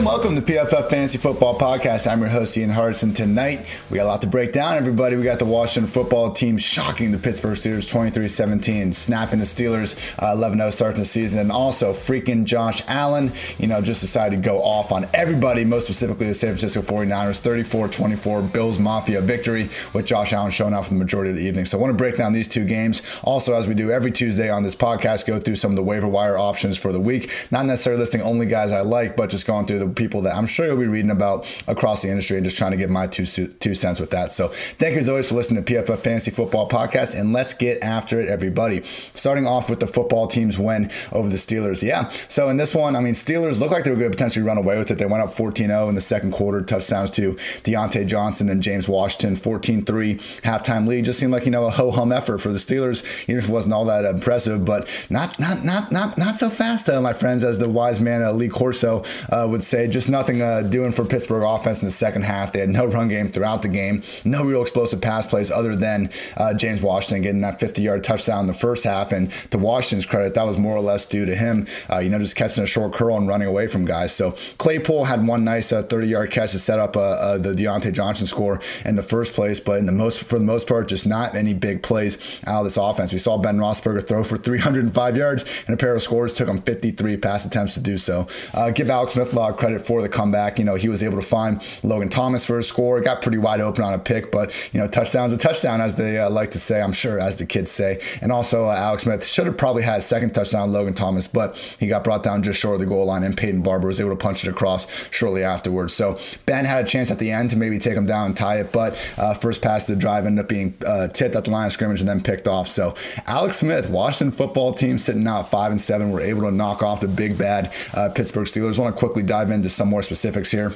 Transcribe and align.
And 0.00 0.06
welcome 0.06 0.34
to 0.34 0.40
PFF 0.40 0.88
Fantasy 0.88 1.18
Football 1.18 1.58
Podcast. 1.58 2.10
I'm 2.10 2.20
your 2.20 2.30
host, 2.30 2.56
Ian 2.56 2.70
Hartitz. 2.70 3.14
Tonight, 3.14 3.66
we 3.90 3.98
got 3.98 4.04
a 4.04 4.08
lot 4.08 4.22
to 4.22 4.26
break 4.26 4.54
down, 4.54 4.78
everybody. 4.78 5.14
We 5.14 5.24
got 5.24 5.38
the 5.38 5.44
Washington 5.44 5.92
football 5.92 6.32
team 6.32 6.56
shocking 6.56 7.12
the 7.12 7.18
Pittsburgh 7.18 7.54
Steelers 7.54 7.86
23 7.90 8.26
17, 8.26 8.94
snapping 8.94 9.40
the 9.40 9.44
Steelers 9.44 10.14
11 10.22 10.58
uh, 10.58 10.64
0 10.64 10.70
starting 10.70 11.00
the 11.00 11.04
season, 11.04 11.38
and 11.38 11.52
also 11.52 11.92
freaking 11.92 12.46
Josh 12.46 12.82
Allen, 12.88 13.30
you 13.58 13.66
know, 13.66 13.82
just 13.82 14.00
decided 14.00 14.36
to 14.36 14.42
go 14.42 14.62
off 14.62 14.90
on 14.90 15.06
everybody, 15.12 15.66
most 15.66 15.84
specifically 15.84 16.28
the 16.28 16.34
San 16.34 16.56
Francisco 16.56 16.80
49ers 16.80 17.40
34 17.40 17.88
24 17.88 18.40
Bills 18.40 18.78
Mafia 18.78 19.20
victory 19.20 19.68
with 19.92 20.06
Josh 20.06 20.32
Allen 20.32 20.50
showing 20.50 20.72
out 20.72 20.84
for 20.84 20.94
the 20.94 20.98
majority 20.98 21.28
of 21.28 21.36
the 21.36 21.42
evening. 21.42 21.66
So 21.66 21.76
I 21.76 21.80
want 21.82 21.90
to 21.90 21.98
break 21.98 22.16
down 22.16 22.32
these 22.32 22.48
two 22.48 22.64
games. 22.64 23.02
Also, 23.22 23.52
as 23.52 23.66
we 23.66 23.74
do 23.74 23.90
every 23.90 24.12
Tuesday 24.12 24.48
on 24.48 24.62
this 24.62 24.74
podcast, 24.74 25.26
go 25.26 25.38
through 25.38 25.56
some 25.56 25.72
of 25.72 25.76
the 25.76 25.84
waiver 25.84 26.08
wire 26.08 26.38
options 26.38 26.78
for 26.78 26.90
the 26.90 27.00
week. 27.00 27.30
Not 27.50 27.66
necessarily 27.66 28.00
listing 28.00 28.22
only 28.22 28.46
guys 28.46 28.72
I 28.72 28.80
like, 28.80 29.14
but 29.14 29.28
just 29.28 29.46
going 29.46 29.66
through 29.66 29.80
the 29.80 29.89
people 29.90 30.22
that 30.22 30.34
I'm 30.34 30.46
sure 30.46 30.66
you'll 30.66 30.76
be 30.76 30.86
reading 30.86 31.10
about 31.10 31.46
across 31.66 32.02
the 32.02 32.08
industry 32.08 32.36
and 32.36 32.44
just 32.44 32.56
trying 32.56 32.72
to 32.72 32.76
get 32.76 32.90
my 32.90 33.06
two, 33.06 33.24
two 33.24 33.74
cents 33.74 34.00
with 34.00 34.10
that. 34.10 34.32
So 34.32 34.48
thank 34.48 34.94
you 34.94 35.00
as 35.00 35.08
always 35.08 35.28
for 35.28 35.34
listening 35.34 35.64
to 35.64 35.74
PFF 35.74 35.98
Fantasy 35.98 36.30
Football 36.30 36.68
Podcast, 36.68 37.18
and 37.18 37.32
let's 37.32 37.54
get 37.54 37.82
after 37.82 38.20
it, 38.20 38.28
everybody. 38.28 38.82
Starting 38.82 39.46
off 39.46 39.70
with 39.70 39.80
the 39.80 39.86
football 39.86 40.26
team's 40.26 40.58
win 40.58 40.90
over 41.12 41.28
the 41.28 41.36
Steelers. 41.36 41.82
Yeah, 41.82 42.08
so 42.28 42.48
in 42.48 42.56
this 42.56 42.74
one, 42.74 42.96
I 42.96 43.00
mean, 43.00 43.14
Steelers 43.14 43.60
look 43.60 43.70
like 43.70 43.84
they 43.84 43.90
were 43.90 43.96
going 43.96 44.10
to 44.10 44.16
potentially 44.16 44.44
run 44.44 44.58
away 44.58 44.78
with 44.78 44.90
it. 44.90 44.98
They 44.98 45.06
went 45.06 45.22
up 45.22 45.30
14-0 45.30 45.88
in 45.88 45.94
the 45.94 46.00
second 46.00 46.32
quarter, 46.32 46.62
touchdowns 46.62 47.10
to 47.12 47.34
Diontae 47.64 48.06
Johnson 48.06 48.48
and 48.48 48.62
James 48.62 48.88
Washington, 48.88 49.36
14-3 49.36 49.84
halftime 50.42 50.86
lead. 50.86 51.04
Just 51.04 51.18
seemed 51.18 51.32
like 51.32 51.44
you 51.44 51.50
know 51.50 51.66
a 51.66 51.70
ho 51.70 51.90
hum 51.90 52.12
effort 52.12 52.38
for 52.38 52.50
the 52.50 52.58
Steelers, 52.58 53.04
even 53.24 53.38
if 53.38 53.48
it 53.48 53.52
wasn't 53.52 53.74
all 53.74 53.84
that 53.86 54.04
impressive, 54.04 54.64
but 54.64 54.88
not 55.08 55.38
not 55.38 55.64
not 55.64 55.92
not 55.92 56.18
not 56.18 56.36
so 56.36 56.50
fast, 56.50 56.86
though, 56.86 57.00
my 57.00 57.12
friends, 57.12 57.44
as 57.44 57.58
the 57.58 57.68
wise 57.68 58.00
man 58.00 58.22
uh, 58.22 58.32
Lee 58.32 58.48
Corso 58.48 59.02
uh, 59.30 59.46
would 59.50 59.62
say. 59.62 59.79
Just 59.86 60.08
nothing 60.08 60.42
uh, 60.42 60.62
doing 60.62 60.92
for 60.92 61.04
Pittsburgh 61.04 61.42
offense 61.42 61.82
in 61.82 61.86
the 61.86 61.92
second 61.92 62.22
half. 62.22 62.52
They 62.52 62.60
had 62.60 62.68
no 62.68 62.86
run 62.86 63.08
game 63.08 63.28
throughout 63.28 63.62
the 63.62 63.68
game, 63.68 64.02
no 64.24 64.44
real 64.44 64.62
explosive 64.62 65.00
pass 65.00 65.26
plays 65.26 65.50
other 65.50 65.76
than 65.76 66.10
uh, 66.36 66.54
James 66.54 66.82
Washington 66.82 67.22
getting 67.22 67.40
that 67.42 67.60
50 67.60 67.82
yard 67.82 68.04
touchdown 68.04 68.40
in 68.40 68.46
the 68.46 68.54
first 68.54 68.84
half. 68.84 69.12
And 69.12 69.30
to 69.50 69.58
Washington's 69.58 70.06
credit, 70.06 70.34
that 70.34 70.44
was 70.44 70.58
more 70.58 70.76
or 70.76 70.80
less 70.80 71.06
due 71.06 71.26
to 71.26 71.34
him, 71.34 71.66
uh, 71.90 71.98
you 71.98 72.10
know, 72.10 72.18
just 72.18 72.36
catching 72.36 72.64
a 72.64 72.66
short 72.66 72.92
curl 72.92 73.16
and 73.16 73.28
running 73.28 73.48
away 73.48 73.66
from 73.66 73.84
guys. 73.84 74.12
So 74.14 74.32
Claypool 74.58 75.04
had 75.04 75.26
one 75.26 75.44
nice 75.44 75.70
30 75.70 75.94
uh, 75.94 76.00
yard 76.00 76.30
catch 76.30 76.52
to 76.52 76.58
set 76.58 76.78
up 76.78 76.96
uh, 76.96 77.00
uh, 77.00 77.38
the 77.38 77.52
Diontae 77.52 77.92
Johnson 77.92 78.26
score 78.26 78.60
in 78.84 78.96
the 78.96 79.02
first 79.02 79.32
place, 79.34 79.60
but 79.60 79.78
in 79.78 79.86
the 79.86 79.92
most 79.92 80.22
for 80.22 80.38
the 80.38 80.44
most 80.44 80.66
part, 80.66 80.88
just 80.88 81.06
not 81.06 81.34
any 81.34 81.54
big 81.54 81.82
plays 81.82 82.40
out 82.46 82.60
of 82.60 82.64
this 82.64 82.76
offense. 82.76 83.12
We 83.12 83.18
saw 83.18 83.38
Ben 83.38 83.58
Roethlisberger 83.58 84.06
throw 84.06 84.24
for 84.24 84.36
305 84.36 85.16
yards 85.16 85.44
and 85.66 85.74
a 85.74 85.76
pair 85.76 85.94
of 85.94 86.02
scores. 86.02 86.34
Took 86.34 86.48
him 86.48 86.60
53 86.60 87.16
pass 87.16 87.46
attempts 87.46 87.74
to 87.74 87.80
do 87.80 87.98
so. 87.98 88.26
give 88.74 88.90
Alex 88.90 89.14
Smith 89.14 89.32
a 89.32 89.36
lot 89.36 89.50
credit 89.60 89.80
for 89.80 90.02
the 90.02 90.08
comeback. 90.08 90.58
You 90.58 90.64
know, 90.64 90.74
he 90.74 90.88
was 90.88 91.02
able 91.02 91.20
to 91.20 91.26
find 91.26 91.62
Logan 91.82 92.08
Thomas 92.08 92.44
for 92.44 92.58
a 92.58 92.64
score. 92.64 92.98
It 92.98 93.04
got 93.04 93.22
pretty 93.22 93.38
wide 93.38 93.60
open 93.60 93.84
on 93.84 93.92
a 93.92 93.98
pick, 93.98 94.32
but 94.32 94.52
you 94.72 94.80
know, 94.80 94.88
touchdown's 94.88 95.32
a 95.32 95.38
touchdown, 95.38 95.80
as 95.80 95.96
they 95.96 96.18
uh, 96.18 96.30
like 96.30 96.50
to 96.52 96.58
say. 96.58 96.80
I'm 96.80 96.92
sure, 96.92 97.20
as 97.20 97.38
the 97.38 97.46
kids 97.46 97.70
say. 97.70 98.02
And 98.22 98.32
also, 98.32 98.66
uh, 98.66 98.74
Alex 98.74 99.04
Smith 99.04 99.26
should 99.26 99.46
have 99.46 99.58
probably 99.58 99.82
had 99.82 99.98
a 99.98 100.02
second 100.02 100.34
touchdown, 100.34 100.72
Logan 100.72 100.94
Thomas, 100.94 101.28
but 101.28 101.56
he 101.78 101.86
got 101.86 102.02
brought 102.02 102.22
down 102.22 102.42
just 102.42 102.58
short 102.58 102.74
of 102.74 102.80
the 102.80 102.86
goal 102.86 103.06
line, 103.06 103.22
and 103.22 103.36
Peyton 103.36 103.62
Barber 103.62 103.86
was 103.86 104.00
able 104.00 104.10
to 104.10 104.16
punch 104.16 104.44
it 104.44 104.48
across 104.48 104.86
shortly 105.10 105.44
afterwards. 105.44 105.92
So 105.92 106.18
Ben 106.46 106.64
had 106.64 106.84
a 106.84 106.88
chance 106.88 107.10
at 107.10 107.18
the 107.18 107.30
end 107.30 107.50
to 107.50 107.56
maybe 107.56 107.78
take 107.78 107.94
him 107.94 108.06
down 108.06 108.26
and 108.26 108.36
tie 108.36 108.58
it, 108.58 108.72
but 108.72 108.96
uh, 109.18 109.34
first 109.34 109.60
pass 109.60 109.86
to 109.86 109.94
the 109.94 110.00
drive 110.00 110.24
ended 110.24 110.44
up 110.44 110.48
being 110.48 110.74
uh, 110.86 111.08
tipped 111.08 111.36
at 111.36 111.44
the 111.44 111.50
line 111.50 111.66
of 111.66 111.72
scrimmage 111.72 112.00
and 112.00 112.08
then 112.08 112.22
picked 112.22 112.48
off. 112.48 112.66
So 112.66 112.94
Alex 113.26 113.58
Smith, 113.58 113.90
Washington 113.90 114.32
football 114.32 114.72
team 114.72 114.96
sitting 114.96 115.26
out 115.26 115.50
five 115.50 115.70
and 115.70 115.80
seven, 115.80 116.10
were 116.10 116.20
able 116.20 116.42
to 116.42 116.50
knock 116.50 116.82
off 116.82 117.00
the 117.00 117.08
big 117.08 117.36
bad 117.36 117.72
uh, 117.92 118.08
Pittsburgh 118.08 118.46
Steelers. 118.46 118.78
Want 118.78 118.94
to 118.94 118.98
quickly 118.98 119.22
dive 119.22 119.49
into 119.52 119.68
some 119.68 119.88
more 119.88 120.02
specifics 120.02 120.50
here 120.50 120.72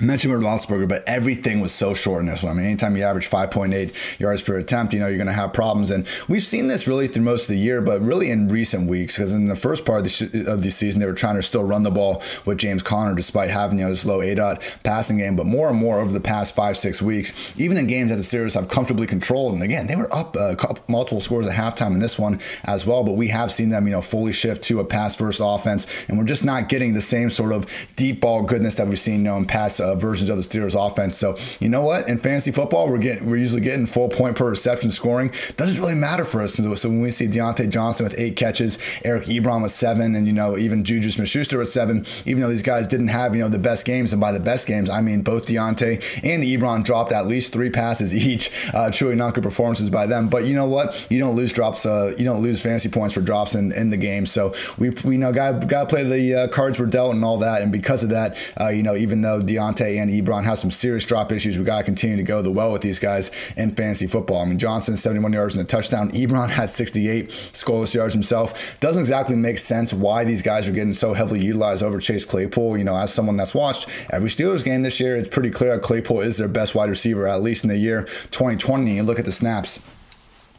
mentioned 0.00 0.32
with 0.32 0.42
Roethlisberger, 0.42 0.88
but 0.88 1.02
everything 1.06 1.60
was 1.60 1.72
so 1.72 1.94
short 1.94 2.20
in 2.20 2.26
this 2.26 2.42
one. 2.42 2.52
I 2.52 2.56
mean, 2.56 2.66
anytime 2.66 2.96
you 2.96 3.02
average 3.02 3.28
5.8 3.28 4.18
yards 4.18 4.42
per 4.42 4.56
attempt, 4.56 4.92
you 4.92 5.00
know, 5.00 5.06
you're 5.06 5.16
going 5.16 5.26
to 5.26 5.32
have 5.32 5.52
problems. 5.52 5.90
And 5.90 6.06
we've 6.28 6.42
seen 6.42 6.68
this 6.68 6.86
really 6.86 7.08
through 7.08 7.24
most 7.24 7.44
of 7.44 7.48
the 7.48 7.58
year, 7.58 7.80
but 7.80 8.00
really 8.00 8.30
in 8.30 8.48
recent 8.48 8.88
weeks, 8.88 9.16
because 9.16 9.32
in 9.32 9.46
the 9.46 9.56
first 9.56 9.84
part 9.84 9.98
of 9.98 10.04
the, 10.04 10.10
sh- 10.10 10.46
of 10.46 10.62
the 10.62 10.70
season, 10.70 11.00
they 11.00 11.06
were 11.06 11.12
trying 11.12 11.36
to 11.36 11.42
still 11.42 11.64
run 11.64 11.82
the 11.82 11.90
ball 11.90 12.22
with 12.44 12.58
James 12.58 12.82
Conner 12.82 13.14
despite 13.14 13.50
having, 13.50 13.78
you 13.78 13.84
know, 13.84 13.90
this 13.90 14.06
low 14.06 14.20
ADOT 14.20 14.82
passing 14.82 15.18
game. 15.18 15.36
But 15.36 15.46
more 15.46 15.68
and 15.68 15.78
more 15.78 15.98
over 15.98 16.12
the 16.12 16.20
past 16.20 16.54
five, 16.54 16.76
six 16.76 17.02
weeks, 17.02 17.32
even 17.58 17.76
in 17.76 17.86
games 17.86 18.10
that 18.10 18.16
the 18.16 18.22
Steelers 18.22 18.54
have 18.54 18.68
comfortably 18.68 19.06
controlled. 19.06 19.54
And 19.54 19.62
again, 19.62 19.86
they 19.86 19.96
were 19.96 20.12
up 20.14 20.36
uh, 20.36 20.54
multiple 20.86 21.20
scores 21.20 21.46
at 21.46 21.54
halftime 21.54 21.92
in 21.92 22.00
this 22.00 22.18
one 22.18 22.40
as 22.64 22.86
well. 22.86 23.04
But 23.04 23.12
we 23.12 23.28
have 23.28 23.50
seen 23.50 23.70
them, 23.70 23.86
you 23.86 23.92
know, 23.92 24.02
fully 24.02 24.32
shift 24.32 24.62
to 24.64 24.80
a 24.80 24.84
pass 24.84 25.16
first 25.16 25.40
offense. 25.42 25.86
And 26.08 26.18
we're 26.18 26.24
just 26.24 26.44
not 26.44 26.68
getting 26.68 26.94
the 26.94 27.00
same 27.00 27.30
sort 27.30 27.52
of 27.52 27.66
deep 27.96 28.20
ball 28.20 28.42
goodness 28.42 28.76
that 28.76 28.86
we've 28.86 28.98
seen, 28.98 29.18
you 29.18 29.24
know, 29.24 29.36
in 29.36 29.44
past 29.44 29.80
uh, 29.80 29.87
versions 29.96 30.30
of 30.30 30.36
the 30.36 30.42
Steelers 30.42 30.74
offense. 30.74 31.16
So 31.16 31.36
you 31.60 31.68
know 31.68 31.82
what? 31.82 32.08
In 32.08 32.18
fantasy 32.18 32.52
football, 32.52 32.88
we're 32.88 32.98
getting 32.98 33.28
we're 33.28 33.36
usually 33.36 33.60
getting 33.60 33.86
full 33.86 34.08
point 34.08 34.36
per 34.36 34.48
reception 34.50 34.90
scoring. 34.90 35.32
Doesn't 35.56 35.80
really 35.80 35.94
matter 35.94 36.24
for 36.24 36.42
us. 36.42 36.54
So 36.54 36.88
when 36.88 37.00
we 37.00 37.10
see 37.10 37.26
Diontae 37.26 37.70
Johnson 37.70 38.04
with 38.04 38.18
eight 38.18 38.36
catches, 38.36 38.78
Eric 39.04 39.24
Ebron 39.24 39.62
with 39.62 39.72
seven, 39.72 40.14
and 40.14 40.26
you 40.26 40.32
know 40.32 40.56
even 40.56 40.84
Juju 40.84 41.10
Smith-Schuster 41.10 41.58
with 41.58 41.68
seven, 41.68 42.06
even 42.26 42.40
though 42.42 42.48
these 42.48 42.62
guys 42.62 42.86
didn't 42.86 43.08
have 43.08 43.34
you 43.34 43.42
know 43.42 43.48
the 43.48 43.58
best 43.58 43.84
games, 43.84 44.12
and 44.12 44.20
by 44.20 44.32
the 44.32 44.40
best 44.40 44.66
games 44.66 44.90
I 44.90 45.00
mean 45.00 45.22
both 45.22 45.46
Diontae 45.46 46.02
and 46.24 46.42
Ebron 46.42 46.84
dropped 46.84 47.12
at 47.12 47.26
least 47.26 47.52
three 47.52 47.70
passes 47.70 48.14
each. 48.14 48.50
Uh, 48.74 48.90
truly 48.90 49.14
not 49.14 49.34
good 49.34 49.44
performances 49.44 49.90
by 49.90 50.06
them. 50.06 50.28
But 50.28 50.44
you 50.44 50.54
know 50.54 50.66
what? 50.66 51.06
You 51.10 51.18
don't 51.18 51.36
lose 51.36 51.52
drops. 51.52 51.86
Uh, 51.86 52.14
you 52.18 52.24
don't 52.24 52.42
lose 52.42 52.62
fantasy 52.62 52.88
points 52.88 53.14
for 53.14 53.20
drops 53.20 53.54
in, 53.54 53.72
in 53.72 53.90
the 53.90 53.96
game. 53.96 54.26
So 54.26 54.54
we 54.78 54.90
we 55.04 55.16
know 55.16 55.32
got 55.32 55.66
got 55.68 55.88
to 55.88 55.94
play 55.94 56.04
the 56.04 56.34
uh, 56.34 56.48
cards 56.48 56.78
were 56.78 56.86
dealt 56.86 57.14
and 57.14 57.24
all 57.24 57.38
that. 57.38 57.62
And 57.62 57.72
because 57.72 58.02
of 58.02 58.10
that, 58.10 58.36
uh, 58.60 58.68
you 58.68 58.82
know 58.82 58.96
even 58.96 59.22
though 59.22 59.40
And 59.80 60.10
Ebron 60.10 60.44
have 60.44 60.58
some 60.58 60.70
serious 60.70 61.04
drop 61.04 61.32
issues. 61.32 61.58
We 61.58 61.64
got 61.64 61.78
to 61.78 61.84
continue 61.84 62.16
to 62.16 62.22
go 62.22 62.42
the 62.42 62.50
well 62.50 62.72
with 62.72 62.82
these 62.82 62.98
guys 62.98 63.30
in 63.56 63.74
fantasy 63.74 64.06
football. 64.06 64.42
I 64.42 64.44
mean, 64.46 64.58
Johnson, 64.58 64.96
71 64.96 65.32
yards 65.32 65.54
and 65.54 65.64
a 65.64 65.66
touchdown. 65.66 66.10
Ebron 66.10 66.48
had 66.48 66.70
68 66.70 67.28
scoreless 67.28 67.94
yards 67.94 68.14
himself. 68.14 68.78
Doesn't 68.80 69.00
exactly 69.00 69.36
make 69.36 69.58
sense 69.58 69.92
why 69.92 70.24
these 70.24 70.42
guys 70.42 70.68
are 70.68 70.72
getting 70.72 70.92
so 70.92 71.14
heavily 71.14 71.40
utilized 71.40 71.82
over 71.82 71.98
Chase 71.98 72.24
Claypool. 72.24 72.78
You 72.78 72.84
know, 72.84 72.96
as 72.96 73.12
someone 73.12 73.36
that's 73.36 73.54
watched 73.54 73.88
every 74.10 74.28
Steelers 74.28 74.64
game 74.64 74.82
this 74.82 75.00
year, 75.00 75.16
it's 75.16 75.28
pretty 75.28 75.50
clear 75.50 75.74
that 75.74 75.82
Claypool 75.82 76.20
is 76.20 76.36
their 76.36 76.48
best 76.48 76.74
wide 76.74 76.88
receiver, 76.88 77.26
at 77.26 77.42
least 77.42 77.64
in 77.64 77.68
the 77.68 77.78
year 77.78 78.04
2020. 78.30 78.96
You 78.96 79.02
look 79.02 79.18
at 79.18 79.24
the 79.24 79.32
snaps 79.32 79.80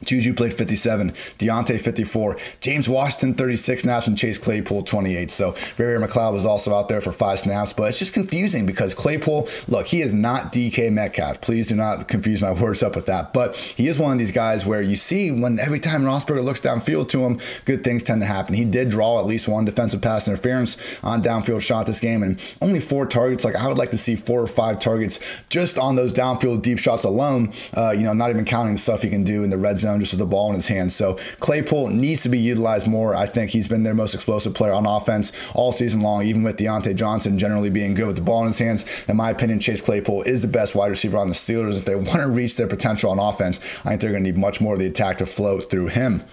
Juju 0.03 0.33
played 0.33 0.53
57, 0.53 1.11
Diontae 1.37 1.79
54, 1.79 2.37
James 2.61 2.87
Washington 2.87 3.33
36 3.33 3.83
snaps, 3.83 4.07
and 4.07 4.17
Chase 4.17 4.37
Claypool 4.37 4.83
28. 4.83 5.31
So 5.31 5.51
Ray 5.77 5.95
McCloud 5.95 6.33
was 6.33 6.45
also 6.45 6.73
out 6.73 6.89
there 6.89 7.01
for 7.01 7.11
five 7.11 7.39
snaps, 7.39 7.73
but 7.73 7.89
it's 7.89 7.99
just 7.99 8.13
confusing 8.13 8.65
because 8.65 8.93
Claypool, 8.93 9.47
look, 9.67 9.87
he 9.87 10.01
is 10.01 10.13
not 10.13 10.53
DK 10.53 10.91
Metcalf. 10.91 11.41
Please 11.41 11.67
do 11.67 11.75
not 11.75 12.07
confuse 12.07 12.41
my 12.41 12.51
words 12.61 12.83
up 12.83 12.95
with 12.95 13.05
that. 13.07 13.33
But 13.33 13.55
he 13.55 13.87
is 13.87 13.99
one 13.99 14.11
of 14.11 14.19
these 14.19 14.31
guys 14.31 14.65
where 14.65 14.81
you 14.81 14.95
see 14.95 15.31
when 15.31 15.59
every 15.59 15.79
time 15.79 16.03
Roethlisberger 16.03 16.43
looks 16.43 16.61
downfield 16.61 17.09
to 17.09 17.25
him, 17.25 17.39
good 17.65 17.83
things 17.83 18.03
tend 18.03 18.21
to 18.21 18.27
happen. 18.27 18.55
He 18.55 18.65
did 18.65 18.89
draw 18.89 19.19
at 19.19 19.25
least 19.25 19.47
one 19.47 19.65
defensive 19.65 20.01
pass 20.01 20.27
interference 20.27 20.77
on 21.03 21.21
downfield 21.21 21.61
shot 21.61 21.85
this 21.85 21.99
game, 21.99 22.23
and 22.23 22.39
only 22.61 22.79
four 22.79 23.05
targets. 23.05 23.43
Like 23.43 23.55
I 23.55 23.67
would 23.67 23.77
like 23.77 23.91
to 23.91 23.97
see 23.97 24.15
four 24.15 24.41
or 24.41 24.47
five 24.47 24.79
targets 24.79 25.19
just 25.49 25.77
on 25.77 25.95
those 25.95 26.13
downfield 26.13 26.61
deep 26.61 26.79
shots 26.79 27.03
alone. 27.03 27.53
Uh, 27.75 27.91
you 27.91 28.03
know, 28.03 28.13
not 28.13 28.29
even 28.29 28.45
counting 28.45 28.73
the 28.73 28.79
stuff 28.79 29.01
he 29.01 29.09
can 29.09 29.23
do 29.23 29.43
in 29.43 29.49
the 29.49 29.57
red 29.57 29.77
zone 29.77 29.88
zone 29.89 29.99
just 29.99 30.13
with 30.13 30.19
the 30.19 30.25
ball 30.25 30.49
in 30.49 30.55
his 30.55 30.67
hands. 30.67 30.95
So 30.95 31.15
Claypool 31.39 31.89
needs 31.89 32.23
to 32.23 32.29
be 32.29 32.39
utilized 32.39 32.87
more. 32.87 33.15
I 33.15 33.25
think 33.25 33.51
he's 33.51 33.67
been 33.67 33.83
their 33.83 33.95
most 33.95 34.13
explosive 34.13 34.53
player 34.53 34.73
on 34.73 34.85
offense 34.85 35.31
all 35.53 35.71
season 35.71 36.01
long, 36.01 36.23
even 36.23 36.43
with 36.43 36.57
Diontae 36.57 36.95
Johnson 36.95 37.37
generally 37.39 37.69
being 37.69 37.93
good 37.93 38.07
with 38.07 38.15
the 38.15 38.21
ball 38.21 38.41
in 38.41 38.47
his 38.47 38.59
hands. 38.59 38.85
In 39.07 39.17
my 39.17 39.29
opinion, 39.29 39.59
Chase 39.59 39.81
Claypool 39.81 40.23
is 40.23 40.41
the 40.41 40.47
best 40.47 40.75
wide 40.75 40.87
receiver 40.87 41.17
on 41.17 41.29
the 41.29 41.35
Steelers. 41.35 41.77
If 41.77 41.85
they 41.85 41.95
want 42.09 42.21
to 42.21 42.29
reach 42.29 42.55
their 42.55 42.67
potential 42.67 43.11
on 43.11 43.19
offense, 43.19 43.59
I 43.83 43.89
think 43.89 44.01
they're 44.01 44.11
going 44.11 44.23
to 44.23 44.31
need 44.31 44.39
much 44.39 44.61
more 44.61 44.73
of 44.73 44.79
the 44.79 44.87
attack 44.87 45.17
to 45.17 45.25
flow 45.25 45.59
through 45.59 45.87
him. 45.87 46.23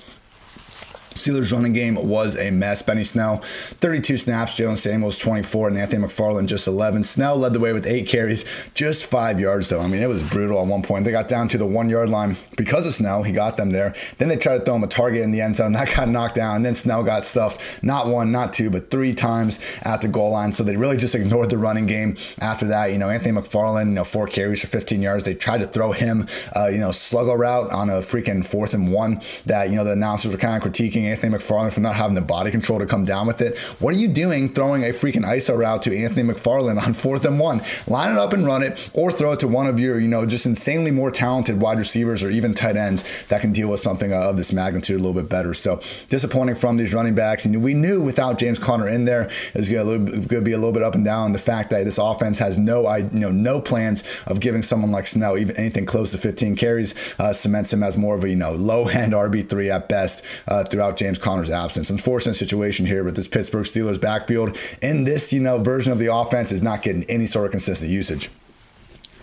Steelers 1.17 1.53
running 1.53 1.73
game 1.73 1.95
was 1.95 2.37
a 2.37 2.51
mess. 2.51 2.83
Benny 2.83 3.05
Snell, 3.05 3.39
32 3.39 4.17
snaps. 4.19 4.59
Jaylen 4.59 4.77
Samuels, 4.77 5.19
24. 5.19 5.69
And 5.69 5.79
Anthony 5.79 6.07
McFarland, 6.07 6.47
just 6.47 6.67
11. 6.67 7.03
Snell 7.03 7.37
led 7.37 7.53
the 7.53 7.61
way 7.61 7.73
with 7.73 7.87
eight 7.87 8.07
carries, 8.07 8.45
just 8.75 9.07
five 9.07 9.41
yards, 9.41 9.69
though. 9.69 9.81
I 9.81 9.89
mean, 9.89 10.03
it 10.03 10.09
was 10.09 10.23
brutal 10.23 10.61
at 10.61 10.67
one 10.67 10.83
point. 10.83 11.05
They 11.05 11.11
got 11.11 11.29
down 11.29 11.49
to 11.49 11.59
the 11.59 11.67
one 11.67 11.89
yard 11.89 12.11
line 12.11 12.37
because 12.57 12.87
of 12.87 12.95
Snell. 12.95 13.23
He 13.23 13.33
got 13.33 13.57
them 13.57 13.71
there. 13.71 13.95
Then 14.19 14.29
they 14.29 14.37
tried 14.37 14.59
to 14.59 14.65
throw 14.65 14.77
him 14.77 14.85
a 14.85 14.89
target 14.89 15.23
in 15.23 15.31
the 15.33 15.41
end 15.41 15.57
zone. 15.57 15.73
That 15.77 15.95
got 15.95 16.09
knocked 16.09 16.37
down. 16.37 16.57
And 16.57 16.65
then 16.65 16.75
Snell 16.75 17.03
got 17.03 17.23
stuffed, 17.23 17.61
not 17.83 18.07
one, 18.07 18.33
not 18.33 18.55
two, 18.55 18.71
but 18.71 18.91
three 18.91 19.15
times 19.15 19.61
at 19.83 20.01
the 20.01 20.09
goal 20.09 20.31
line. 20.31 20.53
So 20.53 20.65
they 20.65 20.77
really 20.77 20.97
just 20.97 21.15
ignored 21.15 21.51
the 21.51 21.59
running 21.59 21.87
game 21.87 22.17
after 22.41 22.67
that. 22.69 22.93
You 22.93 22.99
know, 22.99 23.11
Anthony 23.11 23.39
McFarland, 23.39 23.89
you 23.89 23.93
know, 23.93 24.05
four 24.05 24.27
carries 24.27 24.63
for 24.63 24.69
15 24.69 25.03
yards. 25.03 25.25
They 25.25 25.35
tried 25.35 25.59
to 25.59 25.67
throw 25.67 25.93
him, 25.93 26.27
uh, 26.55 26.69
you 26.69 26.79
know, 26.79 26.89
sluggo 26.91 27.37
route 27.37 27.71
on 27.73 27.91
a 27.91 27.95
freaking 27.95 28.45
fourth 28.45 28.73
and 28.73 28.91
one 28.91 29.21
that, 29.45 29.69
you 29.69 29.77
know, 29.77 29.85
the 29.85 29.93
announcers 29.93 30.33
were 30.33 30.39
kind 30.39 30.57
of 30.57 30.73
critiquing 30.73 31.06
Anthony 31.07 31.37
McFarland 31.37 31.73
for 31.73 31.81
not 31.81 31.97
having 31.97 32.15
the 32.15 32.21
body 32.21 32.51
control 32.51 32.79
to 32.79 32.87
come 32.87 33.05
down 33.05 33.27
with 33.27 33.41
it. 33.41 33.59
What 33.79 33.95
are 33.95 33.99
you 33.99 34.09
doing 34.09 34.49
throwing 34.49 34.85
a 34.85 34.89
freaking 34.89 35.25
ISO 35.25 35.59
route 35.59 35.83
to 35.83 35.97
Anthony 35.97 36.33
McFarland 36.33 36.81
on 36.85 36.95
fourth 36.95 37.25
and 37.25 37.39
one? 37.39 37.63
Line 37.87 38.13
it 38.13 38.19
up 38.19 38.33
and 38.33 38.47
run 38.47 38.63
it, 38.63 38.91
or 38.93 39.13
throw 39.13 39.33
it 39.33 39.41
to 39.41 39.49
one 39.49 39.67
of 39.67 39.79
your, 39.79 39.99
you 39.99 40.09
know, 40.09 40.27
just 40.27 40.47
insanely 40.47 40.91
more 40.91 41.11
talented 41.11 41.61
wide 41.61 41.79
receivers 41.79 42.23
or 42.23 42.31
even 42.31 42.55
tight 42.55 42.77
ends 42.77 43.05
that 43.29 43.41
can 43.41 43.53
deal 43.53 43.69
with 43.69 43.81
something 43.81 44.13
of 44.13 44.37
this 44.37 44.53
magnitude 44.53 44.97
a 44.97 45.03
little 45.03 45.21
bit 45.21 45.29
better. 45.29 45.55
So 45.55 45.81
disappointing 46.09 46.57
from 46.57 46.77
these 46.77 46.95
running 46.95 47.15
backs. 47.15 47.45
And 47.45 47.63
we 47.63 47.75
knew 47.75 48.03
without 48.03 48.39
James 48.39 48.59
Conner 48.59 48.89
in 48.89 49.05
there, 49.05 49.31
it 49.55 49.55
was 49.55 49.71
going 49.71 50.29
to 50.29 50.41
be 50.43 50.53
a 50.53 50.57
little 50.59 50.73
bit 50.73 50.83
up 50.83 50.95
and 50.95 51.05
down. 51.05 51.33
The 51.33 51.39
fact 51.39 51.71
that 51.71 51.85
this 51.85 51.99
offense 51.99 52.39
has 52.39 52.59
no, 52.59 52.95
you 52.97 53.21
know, 53.21 53.31
no 53.31 53.61
plans 53.61 54.03
of 54.27 54.41
giving 54.41 54.63
someone 54.63 54.91
like 54.91 55.07
Snell 55.07 55.39
even 55.39 55.57
anything 55.57 55.87
close 55.87 56.13
to 56.13 56.19
15 56.19 56.57
carries 56.57 56.95
uh, 57.19 57.33
cements 57.33 57.73
him 57.73 57.83
as 57.83 57.97
more 57.97 58.17
of 58.17 58.25
a, 58.25 58.29
you 58.29 58.37
know, 58.37 58.53
low 58.53 58.89
end 58.89 59.13
RB3 59.13 59.71
at 59.71 59.89
best 59.89 60.25
uh, 60.49 60.65
throughout 60.65 60.96
James 60.97 61.19
Conner 61.19 61.37
Conner's 61.37 61.51
absence. 61.51 61.91
Unfortunate 61.91 62.35
situation 62.35 62.87
here 62.87 63.05
with 63.05 63.15
this 63.15 63.29
Pittsburgh 63.29 63.67
Steelers 63.67 64.01
backfield. 64.01 64.57
And 64.81 65.07
this, 65.07 65.35
you 65.35 65.41
know, 65.41 65.59
version 65.59 65.93
of 65.93 65.99
the 65.99 66.13
offense 66.13 66.51
is 66.51 66.63
not 66.63 66.83
getting 66.83 67.05
any 67.11 67.27
sort 67.27 67.45
of 67.45 67.51
consistent 67.51 67.91
usage 67.91 68.31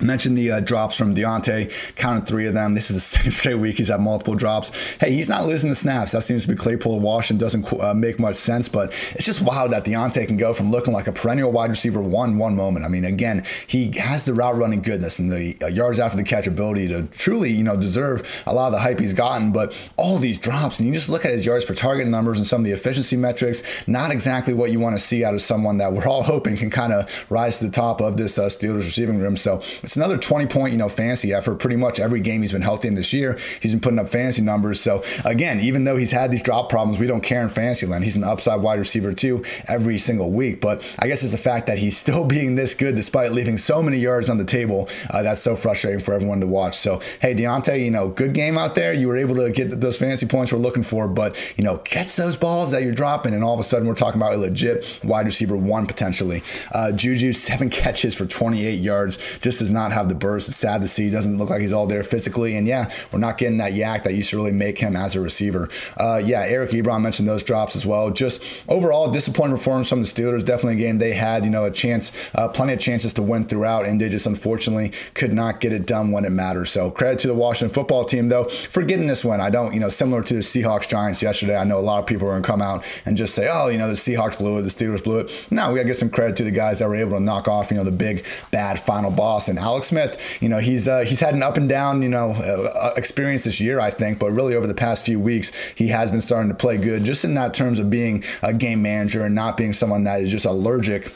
mentioned 0.04 0.38
the 0.38 0.52
uh, 0.52 0.60
drops 0.60 0.96
from 0.96 1.16
Diontae, 1.16 1.72
counted 1.96 2.28
three 2.28 2.48
of 2.48 2.54
them. 2.54 2.76
This 2.76 2.90
is 2.90 2.98
the 2.98 3.02
second 3.18 3.32
straight 3.32 3.56
week 3.56 3.78
he's 3.78 3.90
had 3.90 4.02
multiple 4.02 4.36
drops. 4.36 4.72
Hey, 4.98 5.12
he's 5.12 5.30
not 5.30 5.46
losing 5.46 5.70
the 5.70 5.76
snaps. 5.76 6.12
That 6.12 6.22
seems 6.22 6.44
to 6.44 6.50
be 6.50 6.56
Claypool 6.56 7.00
Washington. 7.00 7.44
Doesn't 7.44 7.72
uh, 7.82 7.94
make 7.94 8.20
much 8.20 8.36
sense, 8.36 8.68
but 8.68 8.92
it's 9.12 9.26
just 9.26 9.42
wild 9.42 9.72
that 9.72 9.86
Diontae 9.86 10.28
can 10.28 10.38
go 10.38 10.54
from 10.54 10.72
looking 10.72 10.94
like 10.94 11.08
a 11.08 11.12
perennial 11.12 11.52
wide 11.52 11.70
receiver 11.70 12.02
one 12.02 12.38
one 12.38 12.56
moment. 12.56 12.86
I 12.86 12.90
mean, 12.90 13.06
again, 13.06 13.46
he 13.68 13.92
has 13.98 14.26
the 14.26 14.34
route 14.34 14.56
running 14.56 14.82
goodness 14.82 15.20
and 15.20 15.32
the 15.32 15.58
uh, 15.62 15.68
yards 15.68 16.00
after 16.00 16.18
the 16.18 16.24
catch 16.24 16.48
ability 16.48 16.88
to 16.90 17.04
truly, 17.04 17.52
you 17.52 17.64
know, 17.64 17.78
deserve 17.78 18.44
a 18.46 18.54
lot 18.54 18.68
of 18.68 18.74
the 18.74 18.80
hype 18.80 19.00
he's 19.00 19.14
gotten. 19.14 19.52
But 19.52 19.74
all 19.98 20.18
these 20.18 20.40
drops, 20.40 20.80
and 20.80 20.88
you 20.88 20.94
just 20.94 21.10
look 21.10 21.26
at 21.26 21.32
his 21.32 21.46
yards 21.46 21.66
per 21.66 21.74
target 21.74 22.08
numbers 22.08 22.38
and 22.38 22.48
some 22.48 22.62
of 22.62 22.66
the 22.66 22.72
efficiency 22.72 23.16
metrics, 23.16 23.64
not 23.88 24.12
exactly 24.12 24.54
what 24.54 24.72
you 24.72 24.80
want 24.80 24.96
to 24.98 25.04
see 25.04 25.24
out 25.24 25.34
of 25.34 25.42
someone 25.42 25.78
that 25.78 25.94
we're 25.94 26.08
all 26.08 26.24
hoping 26.34 26.58
can 26.58 26.70
kind 26.70 26.94
of 26.94 27.26
rise 27.30 27.60
to 27.60 27.66
the 27.66 27.72
top 27.72 28.02
of 28.02 28.18
this 28.18 28.38
uh, 28.38 28.48
Steelers 28.48 28.78
receiving 28.78 29.20
room. 29.20 29.38
So 29.38 29.60
it's 29.94 29.98
another 29.98 30.18
20 30.18 30.48
point, 30.48 30.72
you 30.72 30.80
know, 30.80 30.90
fantasy 30.90 31.32
effort. 31.34 31.60
Pretty 31.60 31.76
much 31.76 32.00
every 32.00 32.20
game 32.20 32.42
he's 32.42 32.52
been 32.52 32.64
healthy 32.64 32.88
in 32.88 32.96
this 32.96 33.14
year, 33.14 33.38
he's 33.60 33.74
been 33.74 33.80
putting 33.80 34.00
up 34.00 34.10
fantasy 34.10 34.42
numbers. 34.42 34.82
So 34.82 35.04
again, 35.24 35.60
even 35.60 35.84
though 35.84 35.98
he's 35.98 36.10
had 36.10 36.32
these 36.32 36.42
drop 36.42 36.68
problems, 36.68 36.98
we 36.98 37.06
don't 37.06 37.22
care 37.22 37.44
in 37.44 37.50
fantasy 37.50 37.86
land. 37.86 38.04
He's 38.04 38.16
an 38.16 38.24
upside 38.24 38.62
wide 38.62 38.80
receiver 38.80 39.14
too 39.14 39.46
every 39.68 40.00
single 40.00 40.32
week. 40.32 40.62
But 40.62 40.84
I 40.98 41.06
guess 41.06 41.22
it's 41.22 41.32
the 41.34 41.38
fact 41.38 41.68
that 41.68 41.78
he's 41.78 41.96
still 42.04 42.26
being 42.26 42.56
this 42.56 42.74
good 42.74 42.96
despite 42.96 43.34
leaving 43.34 43.56
so 43.56 43.84
many 43.84 44.00
yards 44.00 44.32
on 44.32 44.38
the 44.38 44.46
table. 44.46 44.90
Uh, 45.12 45.22
that's 45.22 45.42
so 45.42 45.56
frustrating 45.56 46.00
for 46.00 46.16
everyone 46.16 46.40
to 46.40 46.48
watch. 46.48 46.76
So 46.76 47.00
hey, 47.22 47.36
Diontae, 47.36 47.86
you 47.86 47.92
know, 47.92 48.08
good 48.10 48.34
game 48.34 48.58
out 48.58 48.74
there. 48.74 48.94
You 48.94 49.08
were 49.08 49.18
able 49.18 49.36
to 49.36 49.52
get 49.52 49.80
those 49.80 50.00
fantasy 50.00 50.26
points 50.26 50.52
we're 50.52 50.58
looking 50.58 50.82
for, 50.82 51.08
but 51.08 51.38
you 51.56 51.64
know, 51.64 51.78
catch 51.78 52.16
those 52.16 52.36
balls 52.36 52.72
that 52.72 52.82
you're 52.82 52.94
dropping, 52.94 53.36
and 53.36 53.44
all 53.44 53.54
of 53.54 53.60
a 53.60 53.64
sudden 53.64 53.88
we're 53.88 53.94
talking 53.94 54.20
about 54.20 54.34
a 54.34 54.38
legit 54.38 55.00
wide 55.04 55.28
receiver 55.28 55.56
one 55.56 55.86
potentially. 55.86 56.42
Uh, 56.72 56.92
Juju 56.92 57.32
seven 57.34 57.70
catches 57.84 58.16
for 58.16 58.26
28 58.26 58.80
yards, 58.80 59.20
just 59.40 59.60
does 59.60 59.72
not 59.74 59.92
have 59.92 60.10
the 60.10 60.16
burst. 60.16 60.48
It's 60.48 60.58
sad 60.58 60.82
to 60.82 60.88
see. 60.88 61.06
He 61.06 61.10
doesn't 61.10 61.38
look 61.38 61.50
like 61.50 61.62
he's 61.62 61.74
all 61.74 61.88
there 61.88 62.04
physically. 62.04 62.56
And 62.56 62.68
yeah, 62.68 62.92
we're 63.12 63.20
not 63.20 63.38
getting 63.38 63.58
that 63.58 63.74
yak 63.74 64.04
that 64.04 64.14
used 64.14 64.30
to 64.30 64.38
really 64.38 64.52
make 64.52 64.80
him 64.80 64.96
as 64.96 65.16
a 65.16 65.22
receiver. 65.22 65.70
Uh, 65.98 66.22
yeah, 66.24 66.42
Eric 66.42 66.72
Ebron 66.72 67.02
mentioned 67.02 67.28
those 67.28 67.44
drops 67.44 67.76
as 67.76 67.86
well. 67.86 68.10
Just 68.12 68.42
overall, 68.70 69.12
disappointing 69.12 69.56
performance 69.56 69.90
from 69.90 70.02
the 70.02 70.08
Steelers. 70.08 70.46
Definitely 70.46 70.84
a 70.84 70.88
game 70.88 70.98
they 71.00 71.14
had, 71.14 71.46
you 71.46 71.52
know, 71.52 71.66
a 71.66 71.72
chance, 71.72 72.12
uh, 72.36 72.48
plenty 72.48 72.74
of 72.74 72.80
chances 72.80 73.14
to 73.14 73.22
win 73.22 73.46
throughout, 73.46 73.86
and 73.86 74.00
they 74.00 74.10
just 74.10 74.26
unfortunately 74.26 74.92
could 75.14 75.34
not 75.34 75.60
get 75.60 75.74
it 75.74 75.86
done 75.86 76.12
when 76.12 76.26
it 76.26 76.32
matters. 76.32 76.70
So 76.70 76.90
credit 76.92 77.20
to 77.20 77.28
the 77.28 77.34
Washington 77.34 77.74
football 77.74 78.06
team, 78.06 78.30
though, 78.30 78.46
for 78.46 78.84
getting 78.84 79.08
this 79.08 79.26
win. 79.26 79.42
I 79.42 79.50
don't, 79.50 79.74
you 79.74 79.80
know, 79.80 79.90
similar 79.90 80.24
to 80.24 80.34
the 80.34 80.42
Seahawks 80.42 80.88
Giants 80.88 81.22
yesterday, 81.22 81.58
I 81.58 81.64
know 81.64 81.80
a 81.80 81.82
lot 81.82 82.00
of 82.00 82.06
people 82.06 82.28
are 82.28 82.32
going 82.32 82.44
to 82.44 82.48
come 82.48 82.62
out 82.62 82.86
and 83.06 83.18
just 83.18 83.34
say, 83.34 83.50
oh, 83.52 83.68
you 83.70 83.78
know, 83.78 83.88
the 83.88 83.94
Seahawks 83.94 84.38
blew 84.38 84.58
it, 84.58 84.62
the 84.64 84.70
Steelers 84.70 85.04
blew 85.04 85.20
it. 85.20 85.48
No, 85.50 85.72
we 85.72 85.80
got 85.80 85.84
to 85.84 85.88
give 85.88 85.96
some 85.96 86.10
credit 86.10 86.36
to 86.38 86.44
the 86.44 86.52
guys 86.52 86.80
that 86.80 86.88
were 86.88 86.96
able 86.96 87.18
to 87.18 87.24
knock 87.24 87.48
off, 87.48 87.72
you 87.72 87.78
know, 87.78 87.84
the 87.84 87.92
big, 87.92 88.26
bad 88.52 88.80
final 88.80 89.12
boss. 89.12 89.48
And 89.48 89.58
Alex 89.64 89.88
Smith. 89.88 90.20
You 90.42 90.50
know, 90.50 90.60
he's 90.60 90.88
uh, 90.88 91.00
he's 91.00 91.20
had 91.20 91.34
an 91.34 91.42
up 91.42 91.58
and 91.58 91.70
down, 91.70 92.02
you 92.02 92.10
know, 92.10 92.32
uh, 92.32 92.94
experience 92.98 93.46
this 93.46 93.60
year, 93.60 93.80
I 93.80 93.92
think, 93.92 94.20
but 94.20 94.32
really 94.32 94.56
over 94.56 94.68
the 94.68 94.74
past 94.74 95.06
few 95.06 95.20
weeks, 95.20 95.52
he 95.76 95.88
has 95.88 96.12
been 96.12 96.22
starting 96.22 96.50
to 96.50 96.56
play 96.56 96.78
good, 96.78 97.04
just 97.04 97.24
in 97.24 97.34
that 97.36 97.54
terms 97.54 97.80
of 97.80 97.90
being 97.90 98.24
a 98.42 98.54
game 98.54 98.82
manager 98.82 99.26
and 99.26 99.34
not 99.34 99.58
being 99.58 99.74
someone 99.74 100.04
that 100.04 100.22
is 100.22 100.30
just 100.32 100.46
allergic 100.46 101.12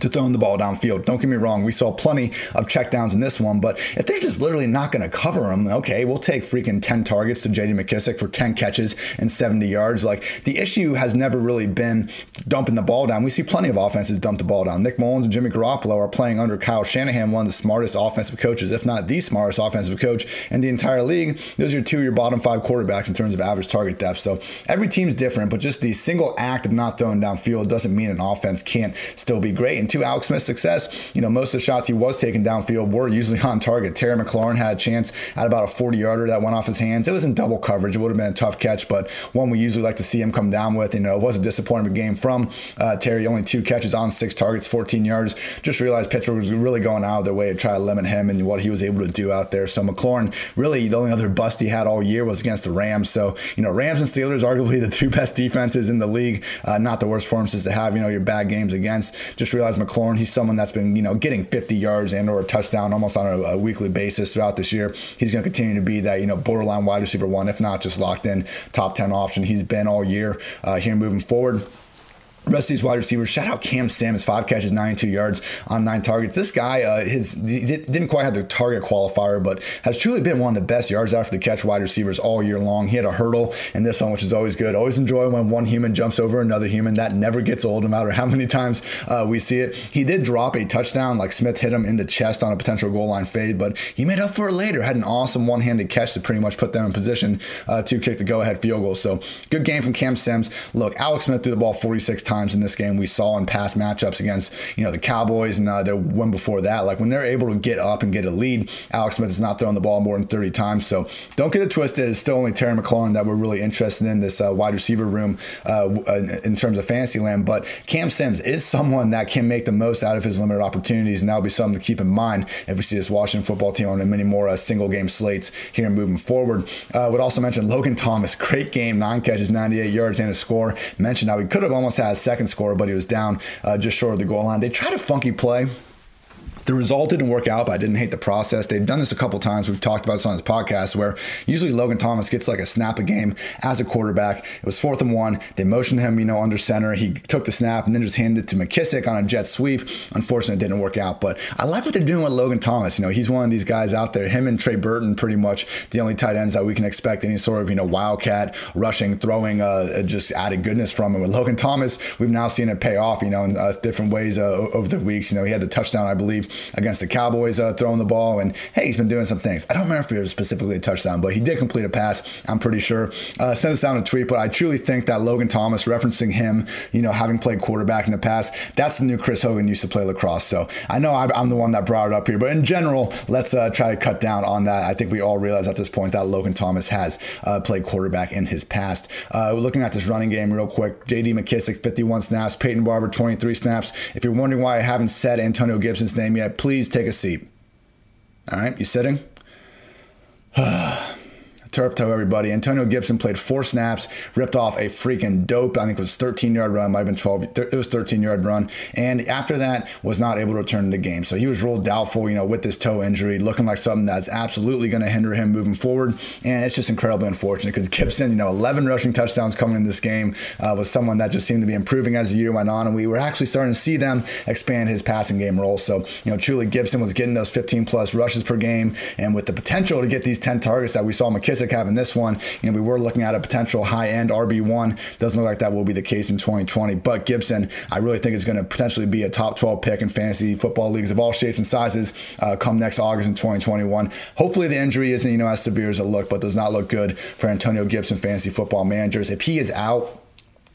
to 0.00 0.08
throwing 0.08 0.32
the 0.32 0.38
ball 0.38 0.58
downfield. 0.58 1.04
Don't 1.04 1.20
get 1.20 1.28
me 1.28 1.36
wrong, 1.36 1.64
we 1.64 1.72
saw 1.72 1.92
plenty 1.92 2.26
of 2.54 2.66
checkdowns 2.66 3.12
in 3.12 3.20
this 3.20 3.38
one, 3.38 3.60
but 3.60 3.78
if 3.96 4.06
they're 4.06 4.18
just 4.18 4.40
literally 4.40 4.66
not 4.66 4.90
going 4.90 5.02
to 5.02 5.08
cover 5.08 5.42
them, 5.42 5.66
okay, 5.68 6.04
we'll 6.04 6.18
take 6.18 6.42
freaking 6.42 6.80
10 6.82 7.04
targets 7.04 7.42
to 7.42 7.48
JD 7.48 7.78
McKissic 7.80 8.18
for 8.18 8.28
10 8.28 8.54
catches 8.54 8.96
and 9.18 9.30
70 9.30 9.66
yards. 9.66 10.04
Like 10.04 10.42
the 10.44 10.58
issue 10.58 10.94
has 10.94 11.14
never 11.14 11.38
really 11.38 11.66
been 11.66 12.10
dumping 12.48 12.74
the 12.74 12.82
ball 12.82 13.06
down. 13.06 13.22
We 13.22 13.30
see 13.30 13.42
plenty 13.42 13.68
of 13.68 13.76
offenses 13.76 14.18
dump 14.18 14.38
the 14.38 14.44
ball 14.44 14.64
down. 14.64 14.82
Nick 14.82 14.98
Mullens 14.98 15.24
and 15.24 15.32
Jimmy 15.32 15.50
Garoppolo 15.50 15.96
are 15.96 16.08
playing 16.08 16.40
under 16.40 16.56
Kyle 16.56 16.84
Shanahan, 16.84 17.30
one 17.30 17.46
of 17.46 17.48
the 17.48 17.52
smartest 17.52 17.96
offensive 17.98 18.38
coaches, 18.38 18.72
if 18.72 18.86
not 18.86 19.08
the 19.08 19.20
smartest 19.20 19.58
offensive 19.58 20.00
coach 20.00 20.26
in 20.50 20.60
the 20.60 20.68
entire 20.68 21.02
league. 21.02 21.36
Those 21.58 21.74
are 21.74 21.82
two 21.82 21.98
of 21.98 22.02
your 22.02 22.12
bottom 22.12 22.40
five 22.40 22.62
quarterbacks 22.62 23.08
in 23.08 23.14
terms 23.14 23.34
of 23.34 23.40
average 23.40 23.68
target 23.68 23.98
depth. 23.98 24.18
So 24.18 24.40
every 24.66 24.88
team's 24.88 25.14
different, 25.14 25.50
but 25.50 25.60
just 25.60 25.80
the 25.80 25.92
single 25.92 26.34
act 26.38 26.66
of 26.66 26.72
not 26.72 26.98
throwing 26.98 27.20
downfield 27.20 27.68
doesn't 27.68 27.94
mean 27.94 28.10
an 28.10 28.20
offense 28.20 28.62
can't 28.62 28.96
still 29.16 29.40
be 29.40 29.52
great. 29.52 29.81
And 29.82 29.90
to 29.90 30.04
Alex 30.04 30.28
Smith's 30.28 30.44
success, 30.44 31.10
you 31.12 31.20
know, 31.20 31.28
most 31.28 31.52
of 31.52 31.58
the 31.58 31.64
shots 31.64 31.88
he 31.88 31.92
was 31.92 32.16
taking 32.16 32.44
downfield 32.44 32.92
were 32.92 33.08
usually 33.08 33.40
on 33.40 33.58
target. 33.58 33.96
Terry 33.96 34.16
McLaurin 34.16 34.54
had 34.54 34.76
a 34.76 34.78
chance 34.78 35.12
at 35.34 35.44
about 35.44 35.64
a 35.64 35.66
40 35.66 35.98
yarder 35.98 36.28
that 36.28 36.40
went 36.40 36.54
off 36.54 36.66
his 36.66 36.78
hands. 36.78 37.08
It 37.08 37.12
was 37.12 37.24
in 37.24 37.34
double 37.34 37.58
coverage. 37.58 37.96
It 37.96 37.98
would 37.98 38.10
have 38.10 38.16
been 38.16 38.30
a 38.30 38.32
tough 38.32 38.60
catch, 38.60 38.86
but 38.86 39.10
one 39.32 39.50
we 39.50 39.58
usually 39.58 39.82
like 39.82 39.96
to 39.96 40.04
see 40.04 40.22
him 40.22 40.30
come 40.30 40.50
down 40.52 40.76
with. 40.76 40.94
You 40.94 41.00
know, 41.00 41.16
it 41.16 41.20
was 41.20 41.36
a 41.36 41.42
disappointing 41.42 41.92
game 41.94 42.14
from 42.14 42.48
uh, 42.78 42.94
Terry. 42.94 43.26
Only 43.26 43.42
two 43.42 43.60
catches 43.60 43.92
on 43.92 44.12
six 44.12 44.36
targets, 44.36 44.68
14 44.68 45.04
yards. 45.04 45.34
Just 45.62 45.80
realized 45.80 46.12
Pittsburgh 46.12 46.36
was 46.36 46.52
really 46.52 46.78
going 46.78 47.02
out 47.02 47.18
of 47.18 47.24
their 47.24 47.34
way 47.34 47.48
to 47.48 47.58
try 47.58 47.72
to 47.72 47.80
limit 47.80 48.06
him 48.06 48.30
and 48.30 48.46
what 48.46 48.60
he 48.60 48.70
was 48.70 48.84
able 48.84 49.04
to 49.04 49.12
do 49.12 49.32
out 49.32 49.50
there. 49.50 49.66
So 49.66 49.82
McLaurin, 49.82 50.32
really, 50.54 50.86
the 50.86 50.96
only 50.96 51.10
other 51.10 51.28
bust 51.28 51.58
he 51.58 51.66
had 51.66 51.88
all 51.88 52.04
year 52.04 52.24
was 52.24 52.40
against 52.40 52.62
the 52.62 52.70
Rams. 52.70 53.10
So, 53.10 53.34
you 53.56 53.64
know, 53.64 53.72
Rams 53.72 54.00
and 54.00 54.08
Steelers, 54.08 54.42
arguably 54.42 54.80
the 54.80 54.88
two 54.92 55.10
best 55.10 55.34
defenses 55.34 55.90
in 55.90 55.98
the 55.98 56.06
league. 56.06 56.44
Uh, 56.64 56.78
not 56.78 57.00
the 57.00 57.08
worst 57.08 57.26
performances 57.26 57.64
to 57.64 57.72
have, 57.72 57.96
you 57.96 58.00
know, 58.00 58.08
your 58.12 58.20
bad 58.20 58.48
games 58.48 58.72
against. 58.72 59.36
Just 59.36 59.52
realized 59.52 59.71
McLaurin 59.76 60.18
He's 60.18 60.32
someone 60.32 60.56
that's 60.56 60.72
been, 60.72 60.96
you 60.96 61.02
know, 61.02 61.14
getting 61.14 61.44
50 61.44 61.74
yards 61.74 62.12
and 62.12 62.28
or 62.28 62.40
a 62.40 62.44
touchdown 62.44 62.92
almost 62.92 63.16
on 63.16 63.26
a, 63.26 63.42
a 63.42 63.58
weekly 63.58 63.88
basis 63.88 64.32
throughout 64.32 64.56
this 64.56 64.72
year. 64.72 64.94
He's 65.18 65.32
going 65.32 65.42
to 65.42 65.50
continue 65.50 65.74
to 65.74 65.82
be 65.82 66.00
that, 66.00 66.20
you 66.20 66.26
know, 66.26 66.36
borderline 66.36 66.84
wide 66.84 67.02
receiver 67.02 67.26
one, 67.26 67.48
if 67.48 67.60
not 67.60 67.80
just 67.80 67.98
locked 67.98 68.26
in 68.26 68.46
top 68.72 68.94
10 68.94 69.12
option. 69.12 69.44
He's 69.44 69.62
been 69.62 69.86
all 69.86 70.04
year 70.04 70.40
uh, 70.62 70.76
here 70.76 70.96
moving 70.96 71.20
forward. 71.20 71.66
Rest 72.46 72.66
of 72.66 72.74
these 72.74 72.82
wide 72.82 72.96
receivers, 72.96 73.28
shout 73.28 73.46
out 73.46 73.62
Cam 73.62 73.88
Sims, 73.88 74.24
five 74.24 74.46
catches, 74.46 74.72
92 74.72 75.06
yards 75.06 75.42
on 75.68 75.84
nine 75.84 76.02
targets. 76.02 76.34
This 76.34 76.50
guy, 76.50 76.82
uh, 76.82 77.04
his 77.04 77.34
didn't 77.34 78.08
quite 78.08 78.24
have 78.24 78.34
the 78.34 78.42
target 78.42 78.82
qualifier, 78.82 79.42
but 79.42 79.62
has 79.82 79.96
truly 79.96 80.20
been 80.20 80.38
one 80.38 80.56
of 80.56 80.62
the 80.62 80.66
best 80.66 80.90
yards 80.90 81.14
after 81.14 81.30
the 81.30 81.38
catch 81.38 81.64
wide 81.64 81.82
receivers 81.82 82.18
all 82.18 82.42
year 82.42 82.58
long. 82.58 82.88
He 82.88 82.96
had 82.96 83.04
a 83.04 83.12
hurdle 83.12 83.54
in 83.74 83.84
this 83.84 84.00
one, 84.00 84.10
which 84.10 84.22
is 84.22 84.32
always 84.32 84.56
good. 84.56 84.74
Always 84.74 84.98
enjoy 84.98 85.28
when 85.30 85.50
one 85.50 85.66
human 85.66 85.94
jumps 85.94 86.18
over 86.18 86.40
another 86.40 86.66
human. 86.66 86.94
That 86.94 87.12
never 87.12 87.40
gets 87.40 87.64
old, 87.64 87.84
no 87.84 87.88
matter 87.88 88.10
how 88.10 88.26
many 88.26 88.46
times 88.46 88.82
uh, 89.06 89.24
we 89.28 89.38
see 89.38 89.60
it. 89.60 89.76
He 89.76 90.04
did 90.04 90.24
drop 90.24 90.56
a 90.56 90.64
touchdown, 90.64 91.18
like 91.18 91.32
Smith 91.32 91.60
hit 91.60 91.72
him 91.72 91.84
in 91.84 91.96
the 91.96 92.04
chest 92.04 92.42
on 92.42 92.52
a 92.52 92.56
potential 92.56 92.90
goal 92.90 93.08
line 93.08 93.24
fade, 93.24 93.58
but 93.58 93.78
he 93.78 94.04
made 94.04 94.18
up 94.18 94.34
for 94.34 94.48
it 94.48 94.52
later. 94.52 94.82
Had 94.82 94.96
an 94.96 95.04
awesome 95.04 95.46
one 95.46 95.60
handed 95.60 95.88
catch 95.90 96.14
to 96.14 96.20
pretty 96.20 96.40
much 96.40 96.56
put 96.56 96.72
them 96.72 96.84
in 96.84 96.92
position 96.92 97.40
uh, 97.68 97.82
to 97.82 97.98
kick 97.98 98.18
the 98.18 98.24
go 98.24 98.40
ahead 98.40 98.58
field 98.60 98.82
goal. 98.82 98.94
So 98.94 99.20
good 99.50 99.64
game 99.64 99.82
from 99.82 99.92
Cam 99.92 100.16
Sims. 100.16 100.50
Look, 100.74 100.96
Alex 100.96 101.26
Smith 101.26 101.42
threw 101.42 101.50
the 101.50 101.56
ball 101.56 101.72
46 101.72 102.22
times 102.22 102.31
in 102.32 102.60
this 102.60 102.74
game. 102.74 102.96
We 102.96 103.06
saw 103.06 103.36
in 103.36 103.44
past 103.44 103.76
matchups 103.76 104.18
against 104.18 104.52
you 104.76 104.84
know 104.84 104.90
the 104.90 104.98
Cowboys 104.98 105.58
and 105.58 105.68
uh, 105.68 105.82
the 105.82 105.96
one 105.96 106.30
before 106.30 106.62
that. 106.62 106.80
Like 106.80 106.98
when 106.98 107.10
they're 107.10 107.24
able 107.24 107.48
to 107.48 107.54
get 107.54 107.78
up 107.78 108.02
and 108.02 108.12
get 108.12 108.24
a 108.24 108.30
lead, 108.30 108.70
Alex 108.90 109.16
Smith 109.16 109.30
is 109.30 109.40
not 109.40 109.58
throwing 109.58 109.74
the 109.74 109.80
ball 109.80 110.00
more 110.00 110.18
than 110.18 110.26
30 110.26 110.50
times. 110.50 110.86
So 110.86 111.06
don't 111.36 111.52
get 111.52 111.62
it 111.62 111.70
twisted. 111.70 112.08
It's 112.08 112.18
still 112.18 112.36
only 112.36 112.52
Terry 112.52 112.76
McLaurin 112.76 113.12
that 113.14 113.26
we're 113.26 113.34
really 113.34 113.60
interested 113.60 114.06
in 114.06 114.20
this 114.20 114.40
uh, 114.40 114.52
wide 114.54 114.72
receiver 114.72 115.04
room 115.04 115.38
uh, 115.66 115.90
in 116.44 116.56
terms 116.56 116.78
of 116.78 116.86
fantasy 116.86 117.18
land. 117.18 117.44
But 117.44 117.66
Cam 117.86 118.08
Sims 118.08 118.40
is 118.40 118.64
someone 118.64 119.10
that 119.10 119.28
can 119.28 119.46
make 119.46 119.66
the 119.66 119.72
most 119.72 120.02
out 120.02 120.16
of 120.16 120.24
his 120.24 120.40
limited 120.40 120.62
opportunities, 120.62 121.20
and 121.20 121.28
that'll 121.28 121.42
be 121.42 121.50
something 121.50 121.78
to 121.78 121.84
keep 121.84 122.00
in 122.00 122.08
mind 122.08 122.48
if 122.66 122.76
we 122.76 122.82
see 122.82 122.96
this 122.96 123.10
Washington 123.10 123.46
football 123.46 123.72
team 123.72 123.88
on 123.88 124.08
many 124.08 124.24
more 124.24 124.48
uh, 124.48 124.56
single 124.56 124.88
game 124.88 125.08
slates 125.08 125.52
here 125.72 125.90
moving 125.90 126.16
forward. 126.16 126.68
Uh, 126.94 127.08
would 127.10 127.20
also 127.20 127.40
mention 127.40 127.68
Logan 127.68 127.96
Thomas, 127.96 128.34
great 128.34 128.72
game, 128.72 128.98
nine 128.98 129.20
catches, 129.20 129.50
98 129.50 129.92
yards, 129.92 130.20
and 130.20 130.30
a 130.30 130.34
score. 130.34 130.76
Mentioned 130.98 131.30
how 131.30 131.38
he 131.38 131.46
could 131.46 131.62
have 131.62 131.72
almost 131.72 131.96
had 131.96 132.16
second 132.22 132.46
score, 132.46 132.74
but 132.74 132.88
he 132.88 132.94
was 132.94 133.06
down 133.06 133.40
uh, 133.64 133.76
just 133.76 133.96
short 133.96 134.14
of 134.14 134.18
the 134.18 134.24
goal 134.24 134.44
line. 134.44 134.60
They 134.60 134.68
tried 134.68 134.94
a 134.94 134.98
funky 134.98 135.32
play 135.32 135.66
the 136.64 136.74
result 136.74 137.10
didn't 137.10 137.28
work 137.28 137.48
out, 137.48 137.66
but 137.66 137.72
I 137.72 137.78
didn't 137.78 137.96
hate 137.96 138.10
the 138.10 138.16
process. 138.16 138.66
They've 138.66 138.84
done 138.84 138.98
this 138.98 139.12
a 139.12 139.16
couple 139.16 139.38
times. 139.40 139.68
We've 139.68 139.80
talked 139.80 140.04
about 140.04 140.14
this 140.14 140.26
on 140.26 140.36
this 140.36 140.42
podcast 140.42 140.94
where 140.94 141.16
usually 141.46 141.72
Logan 141.72 141.98
Thomas 141.98 142.30
gets 142.30 142.48
like 142.48 142.58
a 142.58 142.66
snap 142.66 142.98
a 142.98 143.02
game 143.02 143.34
as 143.62 143.80
a 143.80 143.84
quarterback. 143.84 144.44
It 144.44 144.64
was 144.64 144.80
fourth 144.80 145.00
and 145.00 145.12
one. 145.12 145.40
They 145.56 145.64
motioned 145.64 146.00
him, 146.00 146.18
you 146.18 146.24
know, 146.24 146.40
under 146.40 146.58
center. 146.58 146.94
He 146.94 147.14
took 147.14 147.44
the 147.44 147.52
snap 147.52 147.86
and 147.86 147.94
then 147.94 148.02
just 148.02 148.16
handed 148.16 148.44
it 148.44 148.48
to 148.48 148.56
McKissic 148.56 149.06
on 149.06 149.16
a 149.16 149.26
jet 149.26 149.46
sweep. 149.46 149.82
Unfortunately, 150.12 150.56
it 150.56 150.60
didn't 150.60 150.80
work 150.80 150.96
out. 150.96 151.20
But 151.20 151.38
I 151.56 151.64
like 151.64 151.84
what 151.84 151.94
they're 151.94 152.04
doing 152.04 152.24
with 152.24 152.32
Logan 152.32 152.58
Thomas. 152.58 152.98
You 152.98 153.04
know, 153.04 153.10
he's 153.10 153.30
one 153.30 153.44
of 153.44 153.50
these 153.50 153.64
guys 153.64 153.92
out 153.92 154.12
there. 154.12 154.28
Him 154.28 154.46
and 154.46 154.58
Trey 154.58 154.76
Burton, 154.76 155.14
pretty 155.14 155.36
much 155.36 155.88
the 155.90 156.00
only 156.00 156.14
tight 156.14 156.36
ends 156.36 156.54
that 156.54 156.64
we 156.64 156.74
can 156.74 156.84
expect 156.84 157.24
any 157.24 157.38
sort 157.38 157.62
of, 157.62 157.70
you 157.70 157.76
know, 157.76 157.84
wildcat 157.84 158.54
rushing, 158.74 159.18
throwing, 159.18 159.60
uh, 159.60 160.02
just 160.02 160.32
added 160.32 160.62
goodness 160.62 160.92
from 160.92 161.14
him. 161.14 161.22
With 161.22 161.30
Logan 161.30 161.56
Thomas, 161.56 162.18
we've 162.18 162.30
now 162.30 162.48
seen 162.48 162.68
it 162.68 162.80
pay 162.80 162.96
off, 162.96 163.22
you 163.22 163.30
know, 163.30 163.44
in 163.44 163.56
uh, 163.56 163.72
different 163.82 164.12
ways 164.12 164.38
uh, 164.38 164.68
over 164.72 164.88
the 164.88 164.98
weeks. 164.98 165.32
You 165.32 165.38
know, 165.38 165.44
he 165.44 165.52
had 165.52 165.60
the 165.60 165.66
touchdown, 165.66 166.06
I 166.06 166.14
believe, 166.14 166.51
against 166.74 167.00
the 167.00 167.06
Cowboys 167.06 167.60
uh, 167.60 167.72
throwing 167.74 167.98
the 167.98 168.04
ball. 168.04 168.40
And 168.40 168.56
hey, 168.74 168.86
he's 168.86 168.96
been 168.96 169.08
doing 169.08 169.26
some 169.26 169.40
things. 169.40 169.66
I 169.70 169.74
don't 169.74 169.84
remember 169.84 170.04
if 170.04 170.12
it 170.12 170.18
was 170.18 170.30
specifically 170.30 170.76
a 170.76 170.80
touchdown, 170.80 171.20
but 171.20 171.32
he 171.34 171.40
did 171.40 171.58
complete 171.58 171.84
a 171.84 171.88
pass, 171.88 172.42
I'm 172.48 172.58
pretty 172.58 172.80
sure. 172.80 173.12
Uh, 173.38 173.54
sent 173.54 173.72
us 173.72 173.80
down 173.80 173.96
a 173.96 174.02
tweet, 174.02 174.28
but 174.28 174.38
I 174.38 174.48
truly 174.48 174.78
think 174.78 175.06
that 175.06 175.20
Logan 175.20 175.48
Thomas, 175.48 175.84
referencing 175.84 176.32
him, 176.32 176.66
you 176.92 177.02
know, 177.02 177.12
having 177.12 177.38
played 177.38 177.60
quarterback 177.60 178.06
in 178.06 178.12
the 178.12 178.18
past, 178.18 178.52
that's 178.76 178.98
the 178.98 179.04
new 179.04 179.18
Chris 179.18 179.42
Hogan 179.42 179.68
used 179.68 179.82
to 179.82 179.88
play 179.88 180.04
lacrosse. 180.04 180.44
So 180.44 180.68
I 180.88 180.98
know 180.98 181.14
I'm 181.14 181.48
the 181.48 181.56
one 181.56 181.72
that 181.72 181.86
brought 181.86 182.08
it 182.08 182.12
up 182.12 182.26
here, 182.26 182.38
but 182.38 182.50
in 182.50 182.64
general, 182.64 183.12
let's 183.28 183.54
uh, 183.54 183.70
try 183.70 183.90
to 183.90 183.96
cut 183.96 184.20
down 184.20 184.44
on 184.44 184.64
that. 184.64 184.84
I 184.84 184.94
think 184.94 185.10
we 185.12 185.20
all 185.20 185.38
realize 185.38 185.68
at 185.68 185.76
this 185.76 185.88
point 185.88 186.12
that 186.12 186.26
Logan 186.26 186.54
Thomas 186.54 186.88
has 186.88 187.18
uh, 187.44 187.60
played 187.60 187.84
quarterback 187.84 188.32
in 188.32 188.46
his 188.46 188.64
past. 188.64 189.10
Uh, 189.32 189.52
looking 189.52 189.82
at 189.82 189.92
this 189.92 190.06
running 190.06 190.30
game 190.30 190.52
real 190.52 190.66
quick, 190.66 191.06
JD 191.06 191.34
McKissic, 191.34 191.82
51 191.82 192.22
snaps, 192.22 192.56
Peyton 192.56 192.84
Barber, 192.84 193.08
23 193.08 193.54
snaps. 193.54 193.92
If 194.14 194.24
you're 194.24 194.32
wondering 194.32 194.62
why 194.62 194.78
I 194.78 194.80
haven't 194.80 195.08
said 195.08 195.38
Antonio 195.38 195.78
Gibson's 195.78 196.16
name 196.16 196.36
yet, 196.36 196.41
please 196.48 196.88
take 196.88 197.06
a 197.06 197.12
seat. 197.12 197.48
All 198.50 198.58
right, 198.58 198.78
you 198.78 198.84
sitting? 198.84 199.20
turf 201.72 201.94
toe 201.94 202.12
everybody. 202.12 202.52
Antonio 202.52 202.84
Gibson 202.84 203.18
played 203.18 203.38
four 203.38 203.64
snaps, 203.64 204.06
ripped 204.36 204.54
off 204.54 204.78
a 204.78 204.84
freaking 204.84 205.46
dope. 205.46 205.78
I 205.78 205.86
think 205.86 205.98
it 205.98 206.02
was 206.02 206.14
13 206.14 206.54
yard 206.54 206.72
run, 206.72 206.92
might 206.92 206.98
have 206.98 207.06
been 207.06 207.16
12. 207.16 207.58
It 207.58 207.72
was 207.72 207.88
13 207.88 208.22
yard 208.22 208.44
run, 208.44 208.70
and 208.94 209.22
after 209.22 209.56
that 209.58 209.88
was 210.02 210.20
not 210.20 210.38
able 210.38 210.52
to 210.52 210.58
return 210.58 210.90
the 210.90 210.98
game. 210.98 211.24
So 211.24 211.36
he 211.36 211.46
was 211.46 211.62
ruled 211.62 211.84
doubtful, 211.84 212.28
you 212.28 212.34
know, 212.34 212.44
with 212.44 212.62
this 212.62 212.76
toe 212.76 213.02
injury, 213.02 213.38
looking 213.38 213.64
like 213.64 213.78
something 213.78 214.06
that's 214.06 214.28
absolutely 214.28 214.88
going 214.88 215.02
to 215.02 215.08
hinder 215.08 215.32
him 215.32 215.50
moving 215.50 215.74
forward. 215.74 216.10
And 216.44 216.64
it's 216.64 216.74
just 216.74 216.90
incredibly 216.90 217.28
unfortunate 217.28 217.70
because 217.70 217.88
Gibson, 217.88 218.30
you 218.30 218.36
know, 218.36 218.48
11 218.48 218.86
rushing 218.86 219.12
touchdowns 219.12 219.56
coming 219.56 219.76
in 219.76 219.84
this 219.84 220.00
game 220.00 220.34
uh, 220.60 220.74
was 220.76 220.90
someone 220.90 221.18
that 221.18 221.30
just 221.30 221.46
seemed 221.46 221.62
to 221.62 221.66
be 221.66 221.74
improving 221.74 222.16
as 222.16 222.32
the 222.32 222.36
year 222.36 222.52
went 222.52 222.68
on, 222.68 222.86
and 222.86 222.94
we 222.94 223.06
were 223.06 223.16
actually 223.16 223.46
starting 223.46 223.72
to 223.72 223.78
see 223.78 223.96
them 223.96 224.24
expand 224.46 224.90
his 224.90 225.00
passing 225.00 225.38
game 225.38 225.58
role. 225.58 225.78
So 225.78 226.04
you 226.24 226.30
know, 226.30 226.36
truly 226.36 226.66
Gibson 226.66 227.00
was 227.00 227.14
getting 227.14 227.34
those 227.34 227.50
15 227.50 227.86
plus 227.86 228.14
rushes 228.14 228.42
per 228.42 228.56
game, 228.56 228.94
and 229.16 229.34
with 229.34 229.46
the 229.46 229.52
potential 229.54 230.02
to 230.02 230.06
get 230.06 230.24
these 230.24 230.38
10 230.38 230.60
targets 230.60 230.92
that 230.92 231.04
we 231.04 231.14
saw 231.14 231.30
McKissic 231.30 231.61
Isaac 231.62 231.70
having 231.70 231.94
this 231.94 232.16
one, 232.16 232.40
you 232.60 232.70
know, 232.70 232.74
we 232.74 232.80
were 232.80 232.98
looking 232.98 233.22
at 233.22 233.36
a 233.36 233.40
potential 233.40 233.84
high 233.84 234.08
end 234.08 234.30
RB1. 234.30 235.18
Doesn't 235.20 235.40
look 235.40 235.48
like 235.48 235.60
that 235.60 235.72
will 235.72 235.84
be 235.84 235.92
the 235.92 236.02
case 236.02 236.28
in 236.28 236.36
2020. 236.36 236.96
But 236.96 237.24
Gibson, 237.24 237.70
I 237.92 237.98
really 237.98 238.18
think 238.18 238.34
is 238.34 238.44
going 238.44 238.56
to 238.56 238.64
potentially 238.64 239.06
be 239.06 239.22
a 239.22 239.30
top 239.30 239.56
12 239.58 239.80
pick 239.80 240.02
in 240.02 240.08
fantasy 240.08 240.56
football 240.56 240.90
leagues 240.90 241.12
of 241.12 241.20
all 241.20 241.32
shapes 241.32 241.58
and 241.58 241.66
sizes 241.66 242.36
uh, 242.40 242.56
come 242.56 242.78
next 242.78 242.98
August 242.98 243.28
in 243.28 243.34
2021. 243.34 244.10
Hopefully 244.36 244.66
the 244.66 244.76
injury 244.76 245.12
isn't, 245.12 245.30
you 245.30 245.38
know, 245.38 245.46
as 245.46 245.62
severe 245.62 245.88
as 245.88 246.00
it 246.00 246.04
looked, 246.04 246.30
but 246.30 246.40
does 246.40 246.56
not 246.56 246.72
look 246.72 246.88
good 246.88 247.16
for 247.16 247.46
Antonio 247.46 247.84
Gibson 247.84 248.18
fantasy 248.18 248.50
football 248.50 248.84
managers. 248.84 249.30
If 249.30 249.42
he 249.42 249.60
is 249.60 249.70
out, 249.70 250.21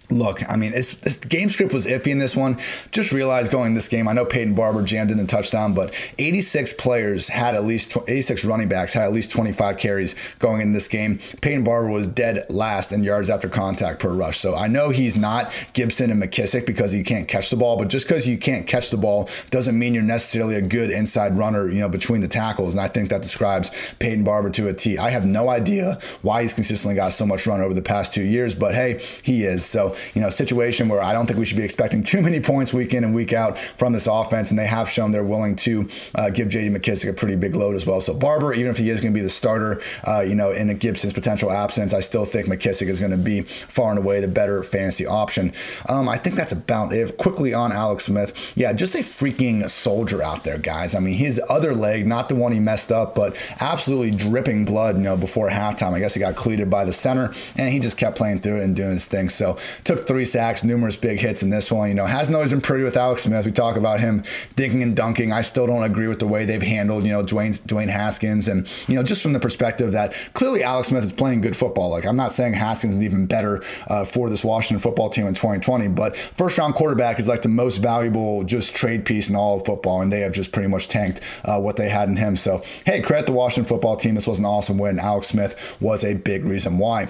Look, 0.09 0.49
I 0.49 0.55
mean, 0.55 0.71
it's, 0.73 0.95
this 0.95 1.17
game 1.17 1.49
script 1.49 1.73
was 1.73 1.85
iffy 1.85 2.07
in 2.07 2.19
this 2.19 2.33
one. 2.33 2.57
Just 2.91 3.11
realized 3.11 3.51
going 3.51 3.73
this 3.73 3.89
game, 3.89 4.07
I 4.07 4.13
know 4.13 4.23
Peyton 4.23 4.55
Barber 4.55 4.81
jammed 4.81 5.11
in 5.11 5.17
the 5.17 5.27
touchdown, 5.27 5.73
but 5.73 5.93
86 6.17 6.73
players 6.73 7.27
had 7.27 7.55
at 7.55 7.65
least 7.65 7.97
86 8.07 8.45
running 8.45 8.69
backs 8.69 8.93
had 8.93 9.03
at 9.03 9.11
least 9.11 9.31
25 9.31 9.77
carries 9.77 10.15
going 10.39 10.61
in 10.61 10.71
this 10.71 10.87
game. 10.87 11.19
Peyton 11.41 11.65
Barber 11.65 11.89
was 11.89 12.07
dead 12.07 12.45
last 12.49 12.93
in 12.93 13.03
yards 13.03 13.29
after 13.29 13.49
contact 13.49 13.99
per 13.99 14.13
rush. 14.13 14.37
So 14.37 14.55
I 14.55 14.67
know 14.67 14.91
he's 14.91 15.17
not 15.17 15.51
Gibson 15.73 16.09
and 16.09 16.23
McKissic 16.23 16.65
because 16.65 16.93
he 16.93 17.03
can't 17.03 17.27
catch 17.27 17.49
the 17.49 17.57
ball, 17.57 17.75
but 17.75 17.89
just 17.89 18.07
because 18.07 18.29
you 18.29 18.37
can't 18.37 18.65
catch 18.65 18.91
the 18.91 18.97
ball 18.97 19.29
doesn't 19.49 19.77
mean 19.77 19.93
you're 19.93 20.03
necessarily 20.03 20.55
a 20.55 20.61
good 20.61 20.89
inside 20.89 21.37
runner, 21.37 21.67
you 21.67 21.81
know, 21.81 21.89
between 21.89 22.21
the 22.21 22.29
tackles. 22.29 22.73
And 22.73 22.79
I 22.79 22.87
think 22.87 23.09
that 23.09 23.23
describes 23.23 23.71
Peyton 23.99 24.23
Barber 24.23 24.51
to 24.51 24.69
a 24.69 24.73
T. 24.73 24.97
I 24.97 25.09
have 25.09 25.25
no 25.25 25.49
idea 25.49 25.99
why 26.21 26.43
he's 26.43 26.53
consistently 26.53 26.95
got 26.95 27.11
so 27.11 27.25
much 27.25 27.45
run 27.45 27.59
over 27.59 27.73
the 27.73 27.81
past 27.81 28.13
two 28.13 28.23
years, 28.23 28.55
but 28.55 28.73
hey, 28.73 29.03
he 29.21 29.43
is. 29.43 29.65
So 29.65 29.96
you 30.13 30.21
know, 30.21 30.29
situation 30.29 30.89
where 30.89 31.01
I 31.01 31.13
don't 31.13 31.27
think 31.27 31.39
we 31.39 31.45
should 31.45 31.57
be 31.57 31.63
expecting 31.63 32.03
too 32.03 32.21
many 32.21 32.39
points 32.39 32.73
week 32.73 32.93
in 32.93 33.03
and 33.03 33.13
week 33.13 33.33
out 33.33 33.57
from 33.57 33.93
this 33.93 34.07
offense. 34.07 34.49
And 34.49 34.59
they 34.59 34.67
have 34.67 34.89
shown 34.89 35.11
they're 35.11 35.23
willing 35.23 35.55
to 35.57 35.89
uh, 36.15 36.29
give 36.29 36.49
J.D. 36.49 36.75
McKissic 36.75 37.09
a 37.09 37.13
pretty 37.13 37.35
big 37.35 37.55
load 37.55 37.75
as 37.75 37.85
well. 37.85 38.01
So 38.01 38.13
Barber, 38.13 38.53
even 38.53 38.71
if 38.71 38.77
he 38.77 38.89
is 38.89 39.01
going 39.01 39.13
to 39.13 39.17
be 39.17 39.23
the 39.23 39.29
starter, 39.29 39.81
uh, 40.05 40.21
you 40.21 40.35
know, 40.35 40.51
in 40.51 40.75
Gibson's 40.77 41.13
potential 41.13 41.51
absence, 41.51 41.93
I 41.93 41.99
still 41.99 42.25
think 42.25 42.47
McKissic 42.47 42.87
is 42.87 42.99
going 42.99 43.11
to 43.11 43.17
be 43.17 43.41
far 43.41 43.91
and 43.91 43.99
away 43.99 44.19
the 44.19 44.27
better 44.27 44.63
fantasy 44.63 45.05
option. 45.05 45.53
Um, 45.89 46.09
I 46.09 46.17
think 46.17 46.35
that's 46.35 46.51
about 46.51 46.93
it. 46.93 47.17
Quickly 47.17 47.53
on 47.53 47.71
Alex 47.71 48.05
Smith, 48.05 48.53
yeah, 48.55 48.73
just 48.73 48.95
a 48.95 48.99
freaking 48.99 49.69
soldier 49.69 50.21
out 50.21 50.43
there, 50.43 50.57
guys. 50.57 50.95
I 50.95 50.99
mean, 50.99 51.15
his 51.15 51.41
other 51.49 51.73
leg, 51.73 52.07
not 52.07 52.29
the 52.29 52.35
one 52.35 52.51
he 52.51 52.59
messed 52.59 52.91
up, 52.91 53.15
but 53.15 53.35
absolutely 53.59 54.11
dripping 54.11 54.65
blood, 54.65 54.97
you 54.97 55.03
know, 55.03 55.17
before 55.17 55.49
halftime. 55.49 55.93
I 55.93 55.99
guess 55.99 56.13
he 56.13 56.19
got 56.19 56.35
cleated 56.35 56.69
by 56.69 56.85
the 56.85 56.93
center, 56.93 57.33
and 57.55 57.71
he 57.71 57.79
just 57.79 57.97
kept 57.97 58.17
playing 58.17 58.39
through 58.39 58.61
it 58.61 58.63
and 58.63 58.75
doing 58.75 58.91
his 58.91 59.05
thing. 59.05 59.29
So 59.29 59.57
took 59.87 60.05
three 60.05 60.25
sacks, 60.25 60.65
numerous 60.65 60.97
big 60.97 61.17
hits 61.17 61.41
in 61.41 61.49
this 61.49 61.71
one. 61.71 61.87
You 61.87 61.95
know, 61.95 62.05
hasn't 62.05 62.35
always 62.35 62.51
been 62.51 62.59
pretty 62.59 62.83
with 62.83 62.97
Alex 62.97 63.23
Smith. 63.23 63.45
We 63.45 63.53
talk 63.53 63.77
about 63.77 64.01
him 64.01 64.21
dinking 64.55 64.83
and 64.83 64.95
dunking. 64.95 65.31
I 65.31 65.41
still 65.41 65.65
don't 65.65 65.83
agree 65.83 66.07
with 66.07 66.19
the 66.19 66.27
way 66.27 66.43
they've 66.43 66.61
handled, 66.61 67.05
you 67.05 67.11
know, 67.11 67.23
Dwayne, 67.23 67.57
Dwayne 67.61 67.87
Haskins. 67.87 68.49
And, 68.49 68.69
you 68.89 68.95
know, 68.95 69.03
just 69.03 69.23
from 69.23 69.31
the 69.31 69.39
perspective 69.39 69.93
that 69.93 70.13
clearly 70.33 70.61
Alex 70.61 70.89
Smith 70.89 71.05
is 71.05 71.13
playing 71.13 71.39
good 71.39 71.55
football. 71.55 71.89
Like, 71.89 72.05
I'm 72.05 72.17
not 72.17 72.33
saying 72.33 72.53
Haskins 72.53 72.95
is 72.95 73.03
even 73.03 73.27
better 73.27 73.63
uh, 73.87 74.03
for 74.03 74.29
this 74.29 74.43
Washington 74.43 74.79
football 74.79 75.09
team 75.09 75.25
in 75.25 75.33
2020, 75.33 75.87
but 75.87 76.17
first 76.17 76.57
round 76.57 76.75
quarterback 76.75 77.17
is 77.17 77.29
like 77.29 77.41
the 77.41 77.49
most 77.49 77.77
valuable 77.77 78.43
just 78.43 78.75
trade 78.75 79.05
piece 79.05 79.29
in 79.29 79.37
all 79.37 79.55
of 79.55 79.65
football. 79.65 80.01
And 80.01 80.11
they 80.11 80.19
have 80.19 80.33
just 80.33 80.51
pretty 80.51 80.67
much 80.67 80.89
tanked 80.89 81.21
uh, 81.45 81.59
what 81.61 81.77
they 81.77 81.87
had 81.87 82.09
in 82.09 82.17
him. 82.17 82.35
So, 82.35 82.61
hey, 82.85 83.01
credit 83.01 83.25
the 83.25 83.31
Washington 83.31 83.69
football 83.69 83.95
team. 83.95 84.15
This 84.15 84.27
was 84.27 84.37
an 84.37 84.45
awesome 84.45 84.77
win. 84.77 84.99
Alex 84.99 85.27
Smith 85.27 85.77
was 85.79 86.03
a 86.03 86.13
big 86.13 86.43
reason 86.43 86.77
why. 86.77 87.09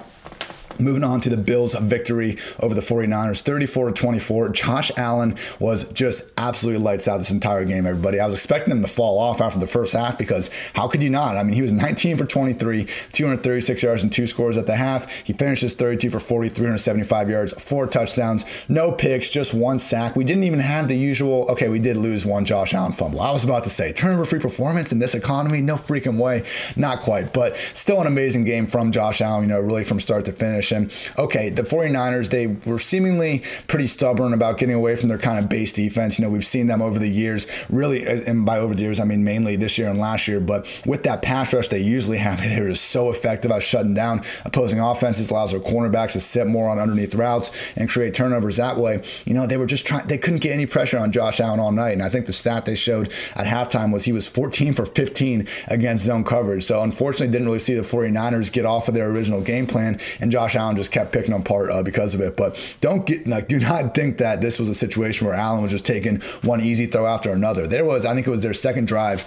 Moving 0.78 1.04
on 1.04 1.20
to 1.22 1.28
the 1.28 1.36
Bills' 1.36 1.74
victory 1.74 2.36
over 2.60 2.74
the 2.74 2.80
49ers, 2.80 3.40
34 3.40 3.92
24. 3.92 4.48
Josh 4.50 4.92
Allen 4.96 5.36
was 5.58 5.90
just 5.92 6.24
absolutely 6.36 6.82
lights 6.82 7.08
out 7.08 7.18
this 7.18 7.30
entire 7.30 7.64
game, 7.64 7.86
everybody. 7.86 8.20
I 8.20 8.26
was 8.26 8.34
expecting 8.34 8.72
him 8.72 8.82
to 8.82 8.88
fall 8.88 9.18
off 9.18 9.40
after 9.40 9.58
the 9.58 9.66
first 9.66 9.92
half 9.92 10.18
because 10.18 10.50
how 10.74 10.88
could 10.88 11.02
you 11.02 11.10
not? 11.10 11.36
I 11.36 11.42
mean, 11.42 11.54
he 11.54 11.62
was 11.62 11.72
19 11.72 12.16
for 12.16 12.24
23, 12.24 12.84
236 13.12 13.82
yards 13.82 14.02
and 14.02 14.12
two 14.12 14.26
scores 14.26 14.56
at 14.56 14.66
the 14.66 14.76
half. 14.76 15.10
He 15.24 15.32
finishes 15.32 15.74
32 15.74 16.10
for 16.10 16.20
40, 16.20 16.48
375 16.50 17.30
yards, 17.30 17.52
four 17.52 17.86
touchdowns, 17.86 18.44
no 18.68 18.92
picks, 18.92 19.30
just 19.30 19.54
one 19.54 19.78
sack. 19.78 20.16
We 20.16 20.24
didn't 20.24 20.44
even 20.44 20.60
have 20.60 20.88
the 20.88 20.96
usual, 20.96 21.48
okay, 21.50 21.68
we 21.68 21.78
did 21.78 21.96
lose 21.96 22.24
one 22.24 22.44
Josh 22.44 22.74
Allen 22.74 22.92
fumble. 22.92 23.20
I 23.20 23.30
was 23.32 23.44
about 23.44 23.64
to 23.64 23.70
say, 23.70 23.92
turnover 23.92 24.24
free 24.24 24.38
performance 24.38 24.92
in 24.92 24.98
this 24.98 25.14
economy? 25.14 25.60
No 25.60 25.76
freaking 25.76 26.18
way. 26.18 26.44
Not 26.76 27.00
quite, 27.00 27.32
but 27.32 27.56
still 27.72 28.00
an 28.00 28.06
amazing 28.06 28.44
game 28.44 28.66
from 28.66 28.92
Josh 28.92 29.20
Allen, 29.20 29.42
you 29.42 29.48
know, 29.48 29.60
really 29.60 29.84
from 29.84 30.00
start 30.00 30.24
to 30.26 30.32
finish. 30.32 30.67
Situation. 30.68 30.90
Okay, 31.18 31.50
the 31.50 31.62
49ers, 31.62 32.30
they 32.30 32.46
were 32.46 32.78
seemingly 32.78 33.42
pretty 33.66 33.86
stubborn 33.86 34.32
about 34.32 34.58
getting 34.58 34.74
away 34.74 34.96
from 34.96 35.08
their 35.08 35.18
kind 35.18 35.38
of 35.38 35.48
base 35.48 35.72
defense. 35.72 36.18
You 36.18 36.24
know, 36.24 36.30
we've 36.30 36.44
seen 36.44 36.66
them 36.66 36.82
over 36.82 36.98
the 36.98 37.08
years, 37.08 37.46
really, 37.68 38.06
uh, 38.06 38.20
and 38.26 38.44
by 38.44 38.58
over 38.58 38.74
the 38.74 38.82
years, 38.82 39.00
I 39.00 39.04
mean 39.04 39.24
mainly 39.24 39.56
this 39.56 39.78
year 39.78 39.88
and 39.88 39.98
last 39.98 40.28
year, 40.28 40.40
but 40.40 40.66
with 40.86 41.02
that 41.04 41.22
pass 41.22 41.52
rush 41.52 41.68
they 41.68 41.80
usually 41.80 42.18
have, 42.18 42.38
they're 42.58 42.74
so 42.74 43.10
effective 43.10 43.50
at 43.50 43.62
shutting 43.62 43.94
down 43.94 44.22
opposing 44.44 44.80
offenses, 44.80 45.30
allows 45.30 45.52
their 45.52 45.60
cornerbacks 45.60 46.12
to 46.12 46.20
sit 46.20 46.46
more 46.46 46.68
on 46.68 46.78
underneath 46.78 47.14
routes 47.14 47.50
and 47.76 47.88
create 47.88 48.14
turnovers 48.14 48.56
that 48.56 48.76
way. 48.76 49.02
You 49.24 49.34
know, 49.34 49.46
they 49.46 49.56
were 49.56 49.66
just 49.66 49.86
trying, 49.86 50.06
they 50.06 50.18
couldn't 50.18 50.40
get 50.40 50.52
any 50.52 50.66
pressure 50.66 50.98
on 50.98 51.12
Josh 51.12 51.40
Allen 51.40 51.60
all 51.60 51.72
night. 51.72 51.92
And 51.92 52.02
I 52.02 52.08
think 52.08 52.26
the 52.26 52.32
stat 52.32 52.64
they 52.64 52.74
showed 52.74 53.12
at 53.34 53.46
halftime 53.46 53.92
was 53.92 54.04
he 54.04 54.12
was 54.12 54.26
14 54.26 54.74
for 54.74 54.86
15 54.86 55.46
against 55.68 56.04
zone 56.04 56.24
coverage. 56.24 56.64
So 56.64 56.82
unfortunately, 56.82 57.28
didn't 57.28 57.46
really 57.46 57.58
see 57.58 57.74
the 57.74 57.82
49ers 57.82 58.52
get 58.52 58.64
off 58.64 58.88
of 58.88 58.94
their 58.94 59.10
original 59.10 59.40
game 59.40 59.66
plan, 59.66 60.00
and 60.20 60.30
Josh 60.30 60.56
Just 60.76 60.92
kept 60.92 61.12
picking 61.12 61.32
them 61.32 61.42
apart 61.42 61.70
uh, 61.70 61.82
because 61.82 62.14
of 62.14 62.20
it. 62.20 62.36
But 62.36 62.76
don't 62.80 63.06
get 63.06 63.26
like, 63.26 63.48
do 63.48 63.58
not 63.58 63.94
think 63.94 64.18
that 64.18 64.40
this 64.40 64.58
was 64.58 64.68
a 64.68 64.74
situation 64.74 65.26
where 65.26 65.36
Allen 65.36 65.62
was 65.62 65.70
just 65.70 65.86
taking 65.86 66.20
one 66.42 66.60
easy 66.60 66.86
throw 66.86 67.06
after 67.06 67.32
another. 67.32 67.66
There 67.66 67.84
was, 67.84 68.04
I 68.04 68.14
think 68.14 68.26
it 68.26 68.30
was 68.30 68.42
their 68.42 68.54
second 68.54 68.86
drive 68.86 69.22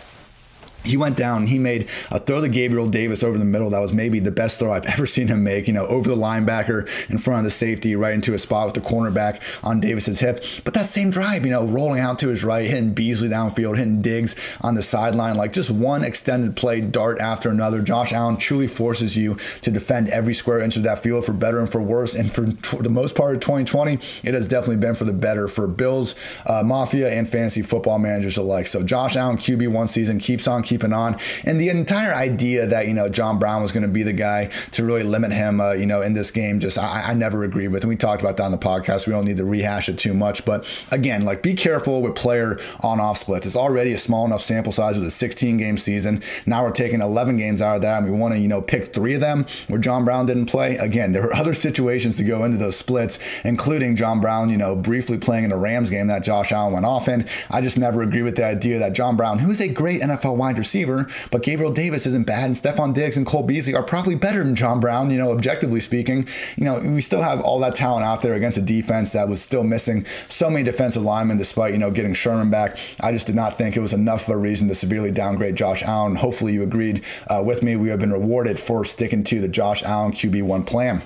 he 0.84 0.98
went 0.98 1.18
down 1.18 1.48
he 1.48 1.60
made 1.60 1.88
a 2.10 2.20
throw 2.20 2.42
to 2.42 2.50
Gabriel 2.50 2.88
Davis 2.88 3.24
over 3.24 3.38
the 3.38 3.46
middle. 3.46 3.70
That 3.70 3.80
was 3.80 3.94
maybe 3.94 4.20
the 4.20 4.32
best 4.32 4.60
throw 4.60 4.74
I've 4.74 4.86
ever 4.94 5.06
seen 5.06 5.28
him 5.28 5.44
make. 5.44 5.68
You 5.68 5.74
know, 5.74 5.86
over 5.86 6.10
the 6.10 6.16
linebacker 6.16 6.88
in 7.10 7.18
front 7.18 7.40
of 7.40 7.44
the 7.46 7.52
safety, 7.52 7.96
right 7.96 8.14
into 8.14 8.34
a 8.34 8.40
spot 8.40 8.66
with 8.66 8.76
the 8.76 8.90
cornerback 8.90 9.42
on 9.64 9.80
Davis's 9.80 10.20
hip. 10.20 10.44
But 10.64 10.74
that 10.74 10.86
same 10.86 11.10
drive, 11.10 11.44
you 11.44 11.52
know, 11.52 11.66
rolling 11.66 12.00
out 12.00 12.20
to 12.20 12.30
his 12.30 12.44
right, 12.44 12.66
hitting 12.66 12.94
Beasley 12.94 13.30
downfield, 13.30 13.78
hitting 13.78 14.02
Diggs 14.02 14.36
on 14.62 14.76
the 14.76 14.82
sideline, 14.82 15.36
like 15.36 15.54
just 15.54 15.70
one 15.70 16.04
extended 16.04 16.56
play 16.56 16.82
dart 16.82 17.20
after 17.20 17.50
another. 17.50 17.82
Josh 17.82 18.14
Allen 18.14 18.38
truly 18.38 18.68
forces 18.68 19.18
you 19.18 19.36
to 19.62 19.72
defend 19.72 20.10
every 20.10 20.34
square 20.34 20.60
inch 20.60 20.78
of 20.78 20.84
that 20.84 21.00
field 21.00 21.26
for 21.26 21.34
better 21.34 21.60
and 21.60 21.70
for 21.70 21.82
worse. 21.82 22.16
And 22.16 22.32
for 22.32 22.46
the 22.82 22.90
most 22.90 23.16
part 23.16 23.36
of 23.36 23.42
2020, 23.42 24.00
it 24.24 24.34
has 24.34 24.48
definitely 24.48 24.78
been 24.78 24.96
for 24.96 25.06
the 25.06 25.14
better 25.14 25.48
for 25.48 25.68
Bills, 25.68 26.16
uh, 26.46 26.64
Mafia, 26.64 27.10
and 27.10 27.28
fantasy 27.28 27.62
football 27.62 28.00
managers 28.00 28.38
alike. 28.38 28.68
So 28.68 28.84
Josh 28.84 29.16
Allen, 29.16 29.38
QB 29.38 29.68
one 29.70 29.88
season, 29.88 30.20
keeps 30.20 30.48
on 30.48 30.64
keeping 30.72 30.94
on. 30.94 31.18
And 31.44 31.60
the 31.60 31.68
entire 31.68 32.16
idea 32.16 32.66
that, 32.66 32.88
you 32.88 32.94
know, 32.94 33.10
John 33.10 33.38
Brown 33.38 33.62
was 33.62 33.74
going 33.74 33.84
to 33.84 33.90
be 33.90 34.04
the 34.04 34.14
guy 34.14 34.46
to 34.72 34.86
really 34.86 35.04
limit 35.04 35.34
him, 35.34 35.60
uh, 35.60 35.74
you 35.74 35.86
know, 35.86 36.02
in 36.02 36.14
this 36.14 36.32
game, 36.32 36.62
just 36.62 36.78
I, 36.78 37.10
I 37.10 37.14
never 37.14 37.44
agreed 37.44 37.68
with. 37.68 37.84
And 37.84 37.90
we 37.90 37.98
talked 37.98 38.22
about 38.22 38.38
that 38.38 38.44
on 38.44 38.52
the 38.52 38.58
podcast. 38.58 39.06
We 39.06 39.12
don't 39.12 39.26
need 39.26 39.36
to 39.36 39.44
rehash 39.44 39.90
it 39.90 39.98
too 39.98 40.14
much. 40.14 40.46
But 40.46 40.66
again, 40.90 41.26
like 41.26 41.44
be 41.44 41.56
careful 41.56 42.02
with 42.02 42.16
player 42.16 42.58
on 42.80 43.02
off 43.02 43.18
splits. 43.18 43.46
It's 43.46 43.56
already 43.56 43.92
a 43.92 43.98
small 43.98 44.26
enough 44.26 44.40
sample 44.40 44.72
size 44.72 44.98
with 44.98 45.06
a 45.06 45.12
16 45.12 45.58
game 45.58 45.78
season. 45.78 46.24
Now 46.46 46.64
we're 46.64 46.72
taking 46.72 47.02
11 47.02 47.36
games 47.36 47.62
out 47.62 47.76
of 47.76 47.82
that 47.82 48.02
and 48.02 48.10
we 48.10 48.18
want 48.18 48.34
to, 48.34 48.40
you 48.40 48.48
know, 48.48 48.62
pick 48.62 48.94
three 48.94 49.14
of 49.14 49.20
them 49.20 49.46
where 49.68 49.80
John 49.80 50.06
Brown 50.06 50.26
didn't 50.26 50.46
play. 50.46 50.78
Again, 50.78 51.12
there 51.12 51.24
were 51.24 51.34
other 51.42 51.54
situations 51.54 52.16
to 52.16 52.24
go 52.24 52.46
into 52.46 52.56
those 52.56 52.78
splits, 52.78 53.20
including 53.44 53.98
John 53.98 54.22
Brown, 54.22 54.48
you 54.48 54.58
know, 54.58 54.74
briefly 54.74 55.18
playing 55.18 55.44
in 55.44 55.52
a 55.52 55.58
Rams 55.58 55.90
game 55.90 56.08
that 56.08 56.24
Josh 56.24 56.54
Allen 56.54 56.72
went 56.72 56.86
off 56.86 57.10
in. 57.10 57.28
I 57.50 57.60
just 57.60 57.78
never 57.78 58.02
agree 58.02 58.22
with 58.22 58.38
the 58.38 58.46
idea 58.46 58.80
that 58.80 58.94
John 58.94 59.18
Brown, 59.18 59.40
who 59.40 59.52
is 59.52 59.60
a 59.60 59.68
great 59.68 60.00
NFL 60.00 60.38
wide 60.38 60.56
receiver, 60.62 61.08
but 61.32 61.44
Gabriel 61.44 61.72
Davis 61.72 62.06
isn't 62.06 62.28
bad, 62.28 62.46
and 62.46 62.56
Stefon 62.56 62.94
Diggs 62.94 63.18
and 63.18 63.26
Cole 63.26 63.44
Beasley 63.44 63.74
are 63.74 63.84
probably 63.84 64.16
better 64.16 64.44
than 64.44 64.56
John 64.56 64.80
Brown, 64.80 65.10
you 65.10 65.18
know, 65.18 65.32
objectively 65.32 65.80
speaking. 65.80 66.28
You 66.56 66.66
know, 66.66 66.80
we 66.80 67.02
still 67.02 67.22
have 67.22 67.42
all 67.42 67.60
that 67.60 67.76
talent 67.76 68.06
out 68.06 68.22
there 68.22 68.36
against 68.36 68.58
a 68.58 68.62
defense 68.62 69.12
that 69.12 69.28
was 69.28 69.42
still 69.42 69.64
missing 69.64 70.06
so 70.28 70.50
many 70.50 70.64
defensive 70.64 71.04
linemen 71.04 71.38
despite, 71.38 71.74
you 71.74 71.80
know, 71.80 71.92
getting 71.92 72.14
Sherman 72.14 72.50
back. 72.52 72.78
I 73.00 73.12
just 73.12 73.28
did 73.28 73.36
not 73.36 73.58
think 73.58 73.76
it 73.76 73.82
was 73.82 73.94
enough 73.94 74.24
of 74.24 74.36
a 74.36 74.38
reason 74.38 74.68
to 74.68 74.76
severely 74.76 75.12
downgrade 75.12 75.56
Josh 75.56 75.84
Allen. 75.84 76.16
Hopefully 76.16 76.54
you 76.54 76.64
agreed 76.64 77.04
uh, 77.28 77.42
with 77.46 77.64
me. 77.64 77.76
We 77.76 77.90
have 77.90 78.00
been 78.00 78.12
rewarded 78.12 78.60
for 78.60 78.86
sticking 78.86 79.24
to 79.26 79.42
the 79.42 79.48
Josh 79.48 79.84
Allen 79.84 80.12
QB1 80.12 80.66
plan. 80.68 81.02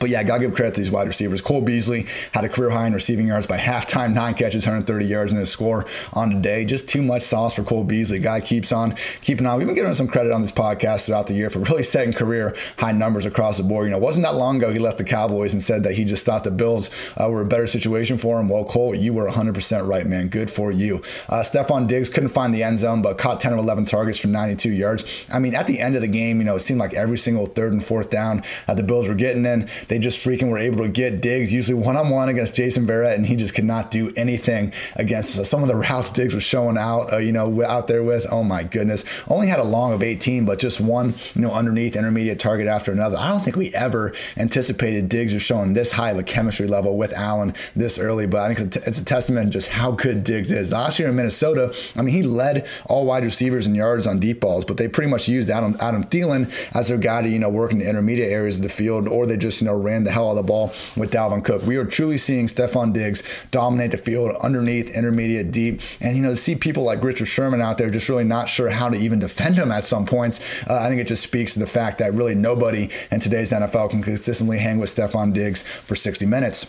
But 0.00 0.10
yeah, 0.10 0.22
gotta 0.22 0.40
give 0.40 0.54
credit 0.54 0.74
to 0.74 0.80
these 0.80 0.90
wide 0.90 1.06
receivers. 1.06 1.40
Cole 1.40 1.60
Beasley 1.60 2.06
had 2.32 2.44
a 2.44 2.48
career 2.48 2.70
high 2.70 2.86
in 2.86 2.92
receiving 2.92 3.28
yards 3.28 3.46
by 3.46 3.58
halftime, 3.58 4.12
nine 4.14 4.34
catches, 4.34 4.66
130 4.66 5.04
yards 5.04 5.32
in 5.32 5.38
his 5.38 5.50
score 5.50 5.86
on 6.12 6.30
the 6.30 6.40
day. 6.40 6.64
Just 6.64 6.88
too 6.88 7.02
much 7.02 7.22
sauce 7.22 7.54
for 7.54 7.62
Cole 7.62 7.84
Beasley. 7.84 8.18
Guy 8.18 8.40
keeps 8.40 8.72
on 8.72 8.94
keeping 9.20 9.46
on. 9.46 9.58
We've 9.58 9.66
been 9.66 9.76
giving 9.76 9.90
him 9.90 9.96
some 9.96 10.08
credit 10.08 10.32
on 10.32 10.40
this 10.40 10.52
podcast 10.52 11.06
throughout 11.06 11.26
the 11.26 11.34
year 11.34 11.50
for 11.50 11.60
really 11.60 11.82
setting 11.96 12.12
career 12.12 12.56
high 12.78 12.92
numbers 12.92 13.26
across 13.26 13.56
the 13.56 13.62
board. 13.62 13.86
You 13.86 13.90
know, 13.90 13.98
wasn't 13.98 14.24
that 14.24 14.34
long 14.34 14.56
ago 14.56 14.72
he 14.72 14.78
left 14.78 14.98
the 14.98 15.04
Cowboys 15.04 15.52
and 15.52 15.62
said 15.62 15.84
that 15.84 15.94
he 15.94 16.04
just 16.04 16.24
thought 16.26 16.44
the 16.44 16.50
Bills 16.50 16.90
uh, 17.16 17.28
were 17.30 17.40
a 17.40 17.46
better 17.46 17.66
situation 17.66 18.18
for 18.18 18.40
him. 18.40 18.48
Well, 18.48 18.64
Cole, 18.64 18.94
you 18.94 19.12
were 19.12 19.28
100% 19.28 19.86
right, 19.86 20.06
man. 20.06 20.28
Good 20.28 20.50
for 20.50 20.70
you. 20.70 20.96
Uh, 21.28 21.42
Stefon 21.42 21.86
Diggs 21.86 22.08
couldn't 22.08 22.30
find 22.30 22.54
the 22.54 22.62
end 22.62 22.78
zone, 22.78 23.02
but 23.02 23.18
caught 23.18 23.40
10 23.40 23.52
of 23.52 23.58
11 23.58 23.86
targets 23.86 24.18
for 24.18 24.28
92 24.28 24.70
yards. 24.70 25.26
I 25.32 25.38
mean, 25.38 25.54
at 25.54 25.66
the 25.66 25.80
end 25.80 25.94
of 25.94 26.02
the 26.02 26.08
game, 26.08 26.38
you 26.38 26.44
know, 26.44 26.56
it 26.56 26.60
seemed 26.60 26.80
like 26.80 26.94
every 26.94 27.18
single 27.18 27.46
third 27.46 27.72
and 27.72 27.82
fourth 27.82 28.10
down 28.10 28.42
that 28.66 28.76
the 28.76 28.82
Bills 28.82 29.08
were 29.08 29.14
getting 29.14 29.46
in, 29.46 29.68
they 29.88 29.98
just 29.98 30.24
freaking 30.24 30.50
were 30.50 30.58
able 30.58 30.78
to 30.78 30.88
get 30.88 31.20
Diggs 31.20 31.52
usually 31.52 31.74
one 31.74 31.96
on 31.96 32.10
one 32.10 32.28
against 32.28 32.54
Jason 32.54 32.86
Verrett, 32.86 33.14
and 33.14 33.26
he 33.26 33.36
just 33.36 33.54
could 33.54 33.64
not 33.64 33.90
do 33.90 34.12
anything 34.16 34.72
against 34.94 35.34
so 35.34 35.44
some 35.44 35.62
of 35.62 35.68
the 35.68 35.74
routes 35.74 36.10
Diggs 36.10 36.34
was 36.34 36.42
showing 36.42 36.78
out, 36.78 37.12
uh, 37.12 37.16
you 37.18 37.32
know, 37.32 37.62
out 37.64 37.88
there 37.88 38.02
with. 38.02 38.26
Oh 38.30 38.42
my 38.42 38.64
goodness, 38.64 39.04
only 39.28 39.48
had 39.48 39.58
a 39.58 39.64
long 39.64 39.92
of 39.92 40.02
18, 40.02 40.44
but 40.44 40.58
just 40.58 40.80
one, 40.80 41.14
you 41.34 41.42
know, 41.42 41.52
underneath 41.52 41.96
intermediate 41.96 42.38
target 42.38 42.66
after 42.66 42.92
another. 42.92 43.16
I 43.18 43.28
don't 43.28 43.42
think 43.42 43.56
we 43.56 43.74
ever 43.74 44.14
anticipated 44.36 45.08
Diggs 45.08 45.32
was 45.32 45.42
showing 45.42 45.74
this 45.74 45.92
high 45.92 46.10
of 46.10 46.18
a 46.18 46.22
chemistry 46.22 46.66
level 46.66 46.96
with 46.96 47.12
Allen 47.12 47.54
this 47.74 47.98
early, 47.98 48.26
but 48.26 48.50
I 48.50 48.54
think 48.54 48.76
it's 48.76 49.00
a 49.00 49.04
testament 49.04 49.52
just 49.52 49.68
how 49.68 49.90
good 49.92 50.24
Diggs 50.24 50.52
is. 50.52 50.72
Last 50.72 50.98
year 50.98 51.08
in 51.08 51.16
Minnesota, 51.16 51.74
I 51.94 52.02
mean, 52.02 52.14
he 52.14 52.22
led 52.22 52.66
all 52.86 53.06
wide 53.06 53.24
receivers 53.24 53.66
in 53.66 53.74
yards 53.74 54.06
on 54.06 54.18
deep 54.18 54.40
balls, 54.40 54.64
but 54.64 54.76
they 54.76 54.88
pretty 54.88 55.10
much 55.10 55.28
used 55.28 55.50
Adam 55.50 55.76
Adam 55.80 56.04
Thielen 56.04 56.50
as 56.74 56.88
their 56.88 56.98
guy 56.98 57.22
to 57.22 57.28
you 57.28 57.38
know 57.38 57.48
work 57.48 57.72
in 57.72 57.78
the 57.78 57.88
intermediate 57.88 58.30
areas 58.30 58.56
of 58.56 58.62
the 58.62 58.68
field, 58.68 59.08
or 59.08 59.26
they 59.26 59.36
just 59.36 59.62
you 59.66 59.72
know 59.72 59.78
ran 59.78 60.04
the 60.04 60.12
hell 60.12 60.28
out 60.28 60.30
of 60.30 60.36
the 60.36 60.42
ball 60.44 60.68
with 60.96 61.10
Dalvin 61.10 61.44
Cook. 61.44 61.62
We 61.62 61.76
are 61.76 61.84
truly 61.84 62.18
seeing 62.18 62.46
Stefon 62.46 62.92
Diggs 62.92 63.22
dominate 63.50 63.90
the 63.90 63.98
field 63.98 64.36
underneath, 64.42 64.94
intermediate, 64.94 65.50
deep. 65.50 65.80
And, 66.00 66.16
you 66.16 66.22
know, 66.22 66.30
to 66.30 66.36
see 66.36 66.54
people 66.54 66.84
like 66.84 67.02
Richard 67.02 67.26
Sherman 67.26 67.60
out 67.60 67.78
there 67.78 67.90
just 67.90 68.08
really 68.08 68.24
not 68.24 68.48
sure 68.48 68.68
how 68.68 68.88
to 68.88 68.96
even 68.96 69.18
defend 69.18 69.56
him 69.56 69.72
at 69.72 69.84
some 69.84 70.06
points, 70.06 70.40
uh, 70.68 70.74
I 70.76 70.88
think 70.88 71.00
it 71.00 71.08
just 71.08 71.22
speaks 71.22 71.54
to 71.54 71.58
the 71.58 71.66
fact 71.66 71.98
that 71.98 72.14
really 72.14 72.34
nobody 72.34 72.90
in 73.10 73.20
today's 73.20 73.50
NFL 73.50 73.90
can 73.90 74.02
consistently 74.02 74.58
hang 74.58 74.78
with 74.78 74.94
Stefon 74.94 75.32
Diggs 75.32 75.62
for 75.62 75.96
60 75.96 76.26
minutes. 76.26 76.66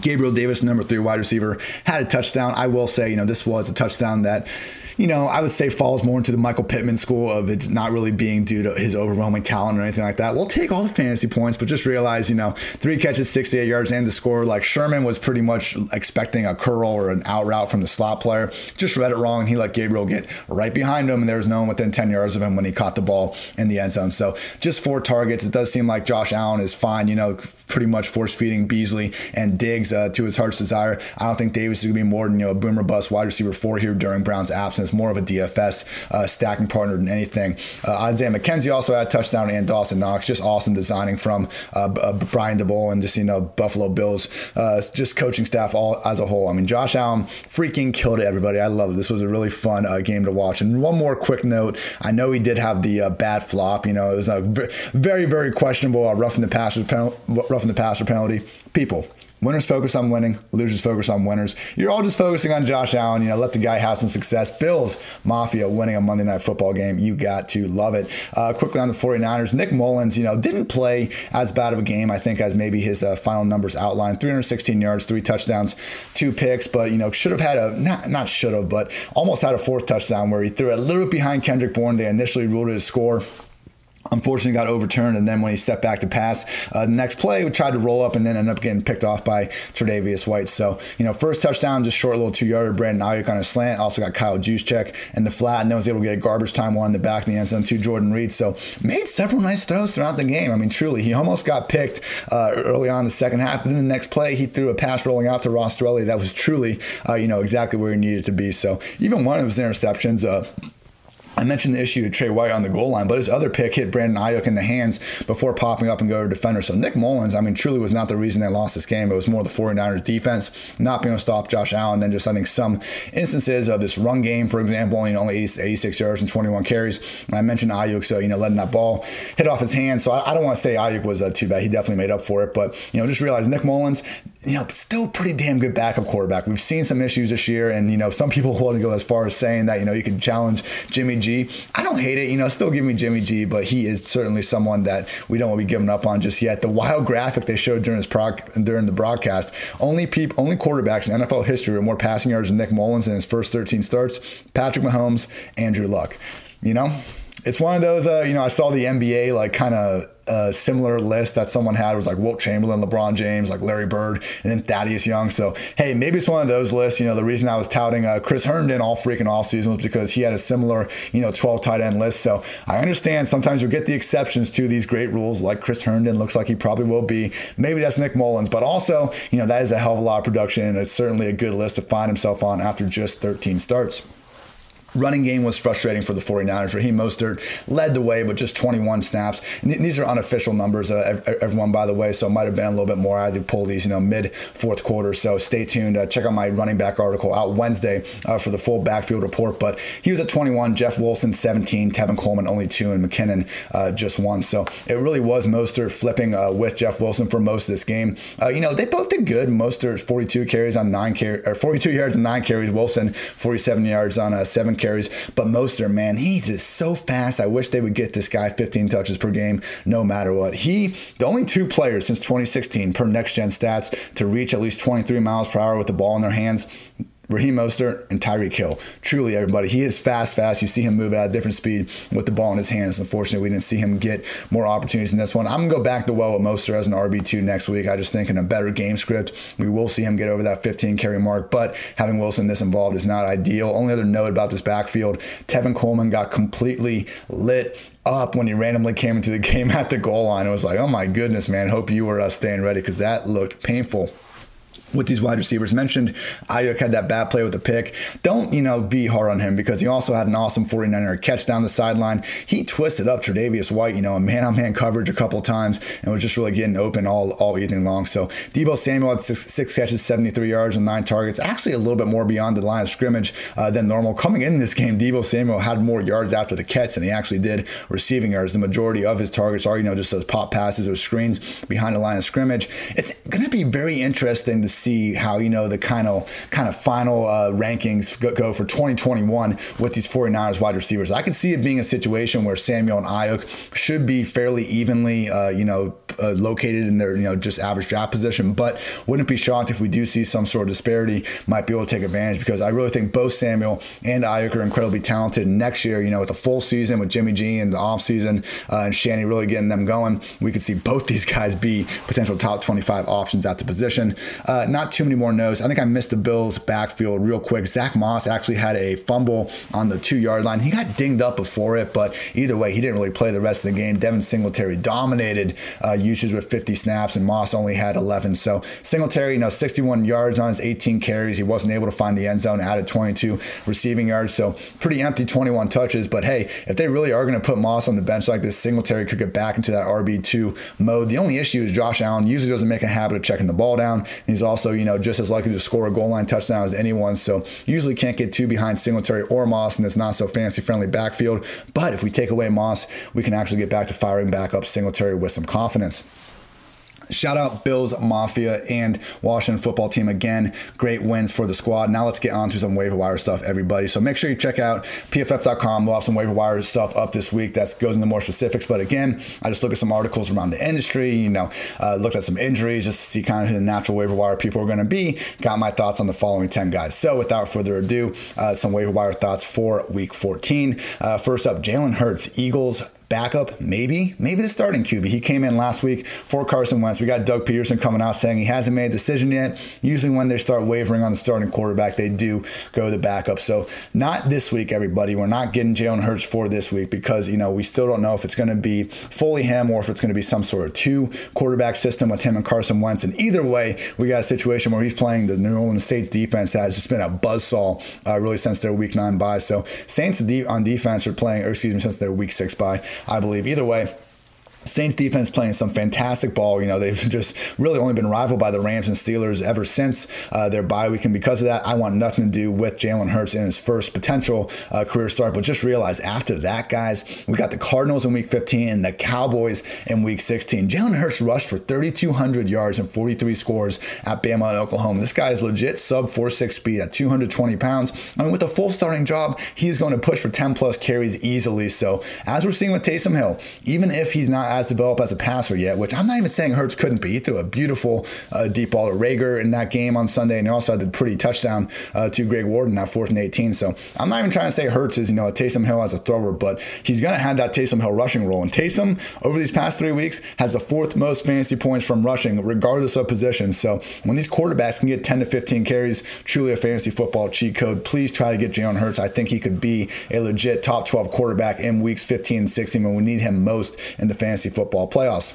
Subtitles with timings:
[0.00, 2.54] Gabriel Davis, number three wide receiver, had a touchdown.
[2.56, 4.46] I will say, you know, this was a touchdown that
[4.96, 7.92] you know, I would say falls more into the Michael Pittman school of it's not
[7.92, 10.34] really being due to his overwhelming talent or anything like that.
[10.34, 13.92] We'll take all the fantasy points, but just realize, you know, three catches, 68 yards,
[13.92, 14.44] and the score.
[14.44, 18.20] Like Sherman was pretty much expecting a curl or an out route from the slot
[18.20, 18.50] player.
[18.76, 21.46] Just read it wrong, and he let Gabriel get right behind him, and there was
[21.46, 23.92] no one within 10 yards of him when he caught the ball in the end
[23.92, 24.10] zone.
[24.10, 25.44] So just four targets.
[25.44, 29.12] It does seem like Josh Allen is fine, you know, pretty much force feeding Beasley
[29.34, 31.00] and Diggs uh, to his heart's desire.
[31.18, 33.10] I don't think Davis is going to be more than, you know, a boomer bust
[33.10, 37.08] wide receiver four here during Brown's absence, more of a DFS uh, stacking partner than
[37.08, 37.56] anything.
[37.86, 40.26] Uh, Isaiah McKenzie also had a touchdown and Dawson Knox.
[40.26, 44.80] Just awesome designing from uh, uh Brian Daboll and just, you know, Buffalo Bills, uh,
[44.94, 46.48] just coaching staff all as a whole.
[46.48, 48.58] I mean, Josh Allen freaking killed it, everybody.
[48.58, 48.94] I love it.
[48.94, 50.62] This was a really fun uh, game to watch.
[50.62, 53.86] And one more quick note I know he did have the bad flop.
[53.86, 58.42] You know, it was a very, very questionable roughing the passer penalty.
[58.72, 59.06] People,
[59.42, 61.56] Winners focus on winning, losers focus on winners.
[61.74, 63.22] You're all just focusing on Josh Allen.
[63.22, 64.56] You know, let the guy have some success.
[64.56, 67.00] Bills, Mafia winning a Monday night football game.
[67.00, 68.08] You got to love it.
[68.34, 71.82] Uh, quickly on the 49ers, Nick Mullens, you know, didn't play as bad of a
[71.82, 75.74] game, I think, as maybe his uh, final numbers outlined 316 yards, three touchdowns,
[76.14, 79.42] two picks, but, you know, should have had a, not, not should have, but almost
[79.42, 81.96] had a fourth touchdown where he threw it a little bit behind Kendrick Bourne.
[81.96, 83.22] They initially ruled it a score
[84.10, 87.48] unfortunately got overturned and then when he stepped back to pass uh, the next play
[87.50, 90.48] tried to roll up and then ended up getting picked off by Tre'Davious White.
[90.48, 93.80] So you know first touchdown just short little two yarder Brandon Aiyuk on a slant.
[93.80, 96.52] Also got Kyle Juszczyk in the flat and then was able to get a garbage
[96.52, 98.32] time one in the back of the end zone to Jordan Reed.
[98.32, 100.50] So made several nice throws throughout the game.
[100.50, 103.76] I mean truly he almost got picked uh, early on in the second half and
[103.76, 106.78] then the next play he threw a pass rolling out to Ross that was truly
[107.08, 108.52] uh, you know exactly where he needed to be.
[108.52, 110.46] So even one of his interceptions uh,
[111.36, 113.74] I mentioned the issue of Tre White on the goal line, but his other pick
[113.74, 116.60] hit Brandon Aiyuk in the hands before popping up and go to defender.
[116.62, 119.10] So Nick Mullens, I mean, truly was not the reason they lost this game.
[119.10, 122.00] It was more the 49ers defense not being able to stop Josh Allen.
[122.00, 122.80] Then just I think some
[123.12, 127.24] instances of this run game, for example, you know, only 86 yards and 21 carries.
[127.28, 129.04] And I mentioned Aiyuk, so, you know, letting that ball
[129.36, 130.04] hit off his hands.
[130.04, 131.62] So I, I don't want to say Aiyuk was uh, too bad.
[131.62, 132.52] He definitely made up for it.
[132.52, 134.02] But, you know, just realize Nick Mullens,
[134.44, 136.48] you know, still pretty damn good backup quarterback.
[136.48, 139.02] We've seen some issues this year, and you know, some people want to go as
[139.02, 141.48] far as saying that you know you can challenge Jimmy G.
[141.74, 144.42] I don't hate it, you know, still give me Jimmy G, but he is certainly
[144.42, 146.60] someone that we don't want to be giving up on just yet.
[146.60, 151.08] The wild graphic they showed during this prog- during the broadcast, only peop- only quarterbacks
[151.08, 154.18] in NFL history with more passing yards than Nick Mullens in his first 13 starts:
[154.54, 156.16] Patrick Mahomes, Andrew Luck.
[156.62, 156.96] You know,
[157.44, 158.06] it's one of those.
[158.06, 161.74] Uh, you know, I saw the NBA like kind of a similar list that someone
[161.74, 165.30] had was like Wilt Chamberlain, LeBron James, like Larry Bird, and then Thaddeus Young.
[165.30, 167.00] So, hey, maybe it's one of those lists.
[167.00, 169.84] You know, the reason I was touting uh, Chris Herndon all freaking off season was
[169.84, 172.20] because he had a similar, you know, 12 tight end list.
[172.20, 176.18] So I understand sometimes you'll get the exceptions to these great rules, like Chris Herndon
[176.18, 177.32] looks like he probably will be.
[177.56, 180.18] Maybe that's Nick Mullens, but also, you know, that is a hell of a lot
[180.18, 183.58] of production, and it's certainly a good list to find himself on after just 13
[183.58, 184.02] starts.
[184.94, 186.74] Running game was frustrating for the 49ers.
[186.74, 189.40] Raheem Mostert led the way, but just 21 snaps.
[189.62, 192.66] And these are unofficial numbers, uh, everyone, by the way, so it might have been
[192.66, 193.18] a little bit more.
[193.18, 195.14] I had to pull these, you know, mid fourth quarter.
[195.14, 195.96] So stay tuned.
[195.96, 199.58] Uh, check out my running back article out Wednesday uh, for the full backfield report.
[199.58, 203.92] But he was at 21, Jeff Wilson 17, Tevin Coleman only two, and McKinnon uh,
[203.92, 204.42] just one.
[204.42, 208.16] So it really was Mostert flipping uh, with Jeff Wilson for most of this game.
[208.40, 209.48] Uh, you know, they both did good.
[209.48, 212.70] Mostert 42 carries on nine carries, or 42 yards and nine carries.
[212.70, 215.08] Wilson 47 yards on seven carries.
[215.34, 217.40] But Mostert, man, he's just so fast.
[217.40, 220.54] I wish they would get this guy 15 touches per game, no matter what.
[220.54, 224.80] He, the only two players since 2016 per next gen stats to reach at least
[224.80, 226.66] 23 miles per hour with the ball in their hands.
[227.32, 228.78] Raheem Mostert and Tyreek Hill.
[229.00, 230.62] Truly, everybody, he is fast, fast.
[230.62, 232.98] You see him move at a different speed with the ball in his hands.
[232.98, 235.46] Unfortunately, we didn't see him get more opportunities in this one.
[235.46, 237.88] I'm going to go back to well with Mostert as an RB2 next week.
[237.88, 240.62] I just think in a better game script, we will see him get over that
[240.62, 243.70] 15 carry mark, but having Wilson this involved is not ideal.
[243.70, 245.18] Only other note about this backfield,
[245.48, 249.98] Tevin Coleman got completely lit up when he randomly came into the game at the
[249.98, 250.46] goal line.
[250.46, 251.68] It was like, oh my goodness, man.
[251.68, 254.10] Hope you were uh, staying ready because that looked painful
[254.94, 255.72] with these wide receivers.
[255.72, 256.14] Mentioned
[256.48, 257.94] Aiyuk had that bad play with the pick.
[258.22, 261.46] Don't, you know, be hard on him because he also had an awesome 49er catch
[261.46, 262.22] down the sideline.
[262.46, 266.22] He twisted up Tre'Davious White, you know, a man-on-man coverage a couple times and was
[266.22, 268.06] just really getting open all, all evening long.
[268.06, 271.38] So Deebo Samuel had six, six catches, 73 yards and nine targets.
[271.38, 274.14] Actually a little bit more beyond the line of scrimmage uh, than normal.
[274.14, 277.38] Coming in this game, Deebo Samuel had more yards after the catch than he actually
[277.38, 278.52] did receiving yards.
[278.52, 281.96] The majority of his targets are, you know, just those pop passes or screens behind
[281.96, 282.68] the line of scrimmage.
[282.90, 286.30] It's going to be very interesting to see see how you know the kind of
[286.50, 291.10] kind of final uh, rankings go, go, for 2021 with these 49ers wide receivers.
[291.10, 295.30] I can see it being a situation where Samuel and Aiyuk should be fairly evenly,
[295.30, 298.52] uh, you know, uh, located in their you know just average draft position.
[298.52, 301.24] But wouldn't be shocked if we do see some sort of disparity.
[301.46, 304.62] Might be able to take advantage because I really think both Samuel and Aiyuk are
[304.62, 305.46] incredibly talented.
[305.46, 308.44] Next year, you know, with a full season with Jimmy G and the off season
[308.70, 312.36] uh, and Shanny really getting them going, we could see both these guys be potential
[312.36, 314.16] top 25 options at the position.
[314.46, 315.60] Uh, not too many more notes.
[315.60, 317.66] I think I missed the Bills backfield real quick.
[317.66, 320.60] Zach Moss actually had a fumble on the two yard line.
[320.60, 323.64] He got dinged up before it, but either way, he didn't really play the rest
[323.64, 323.98] of the game.
[323.98, 328.34] Devin Singletary dominated uh, usage with 50 snaps, and Moss only had 11.
[328.34, 331.36] So Singletary, you know, 61 yards on his 18 carries.
[331.36, 334.34] He wasn't able to find the end zone, added 22 receiving yards.
[334.34, 336.08] So pretty empty 21 touches.
[336.08, 338.56] But hey, if they really are going to put Moss on the bench like this,
[338.56, 341.08] Singletary could get back into that RB2 mode.
[341.08, 343.76] The only issue is Josh Allen usually doesn't make a habit of checking the ball
[343.76, 344.06] down.
[344.26, 347.16] He's also, you know, just as likely to score a goal line touchdown as anyone.
[347.16, 350.86] So usually can't get too behind Singletary or Moss in this not so fancy friendly
[350.86, 351.44] backfield.
[351.74, 354.64] But if we take away Moss, we can actually get back to firing back up
[354.64, 356.04] Singletary with some confidence.
[357.12, 360.54] Shout out Bills Mafia and Washington football team again.
[360.76, 361.90] Great wins for the squad.
[361.90, 363.86] Now let's get on to some waiver wire stuff, everybody.
[363.88, 365.86] So make sure you check out pff.com.
[365.86, 368.66] We'll have some waiver wire stuff up this week that goes into more specifics.
[368.66, 372.16] But again, I just look at some articles around the industry, you know, uh, looked
[372.16, 374.66] at some injuries just to see kind of who the natural waiver wire people are
[374.66, 375.18] going to be.
[375.40, 376.94] Got my thoughts on the following 10 guys.
[376.94, 380.80] So without further ado, uh, some waiver wire thoughts for week 14.
[381.00, 385.04] Uh, first up, Jalen Hurts, Eagles backup, maybe, maybe the starting QB.
[385.04, 386.98] He came in last week for Carson Wentz.
[386.98, 389.78] We got Doug Pederson coming out saying he hasn't made a decision yet.
[389.82, 393.38] Usually, when they start wavering on the starting quarterback, they do go the backup.
[393.38, 395.14] So, not this week, everybody.
[395.14, 398.14] We're not getting Jalen Hurts for this week because, you know, we still don't know
[398.14, 400.68] if it's going to be fully him or if it's going to be some sort
[400.68, 403.04] of two quarterback system with him and Carson Wentz.
[403.04, 406.54] And either way, we got a situation where he's playing the New Orleans Saints defense
[406.54, 409.36] that has just been a buzzsaw uh, really since their week nine bye.
[409.36, 413.20] So, Saints on defense are playing, or excuse me, since their week six bye, I
[413.20, 413.46] believe.
[413.46, 413.94] Either way,
[414.64, 416.60] Saints defense playing some fantastic ball.
[416.60, 420.06] You know, they've just really only been rivaled by the Rams and Steelers ever since
[420.32, 421.04] uh, their bye week.
[421.04, 423.92] And because of that, I want nothing to do with Jalen Hurts in his first
[423.92, 425.34] potential uh, career start.
[425.34, 428.92] But just realize after that, guys, we got the Cardinals in week 15 and the
[428.92, 430.68] Cowboys in week 16.
[430.68, 435.00] Jalen Hurts rushed for 3,200 yards and 43 scores at Bama and Oklahoma.
[435.00, 438.14] This guy is legit sub 4.6 speed at 220 pounds.
[438.18, 441.22] I mean, with a full starting job, he's going to push for 10 plus carries
[441.22, 441.68] easily.
[441.68, 445.16] So, as we're seeing with Taysom Hill, even if he's not as developed as a
[445.16, 447.12] passer yet, which I'm not even saying Hurts couldn't be.
[447.12, 450.46] He threw a beautiful uh, deep ball to Reagor in that game on Sunday, and
[450.46, 453.54] he also had the pretty touchdown uh, to Greg Warden that fourth and 18.
[453.54, 455.92] So I'm not even trying to say Hurts is, you know, a Taysom Hill as
[455.92, 458.42] a thrower, but he's going to have that Taysom Hill rushing role.
[458.42, 462.44] And Taysom, over these past three weeks, has the fourth most fantasy points from rushing,
[462.44, 463.52] regardless of position.
[463.52, 467.54] So when these quarterbacks can get 10 to 15 carries, truly a fantasy football cheat
[467.54, 467.84] code.
[467.84, 468.98] Please try to get Jalen Hurts.
[468.98, 472.82] I think he could be a legit top 12 quarterback in weeks 15 and 16
[472.82, 475.34] when we need him most in the fantasy football playoffs.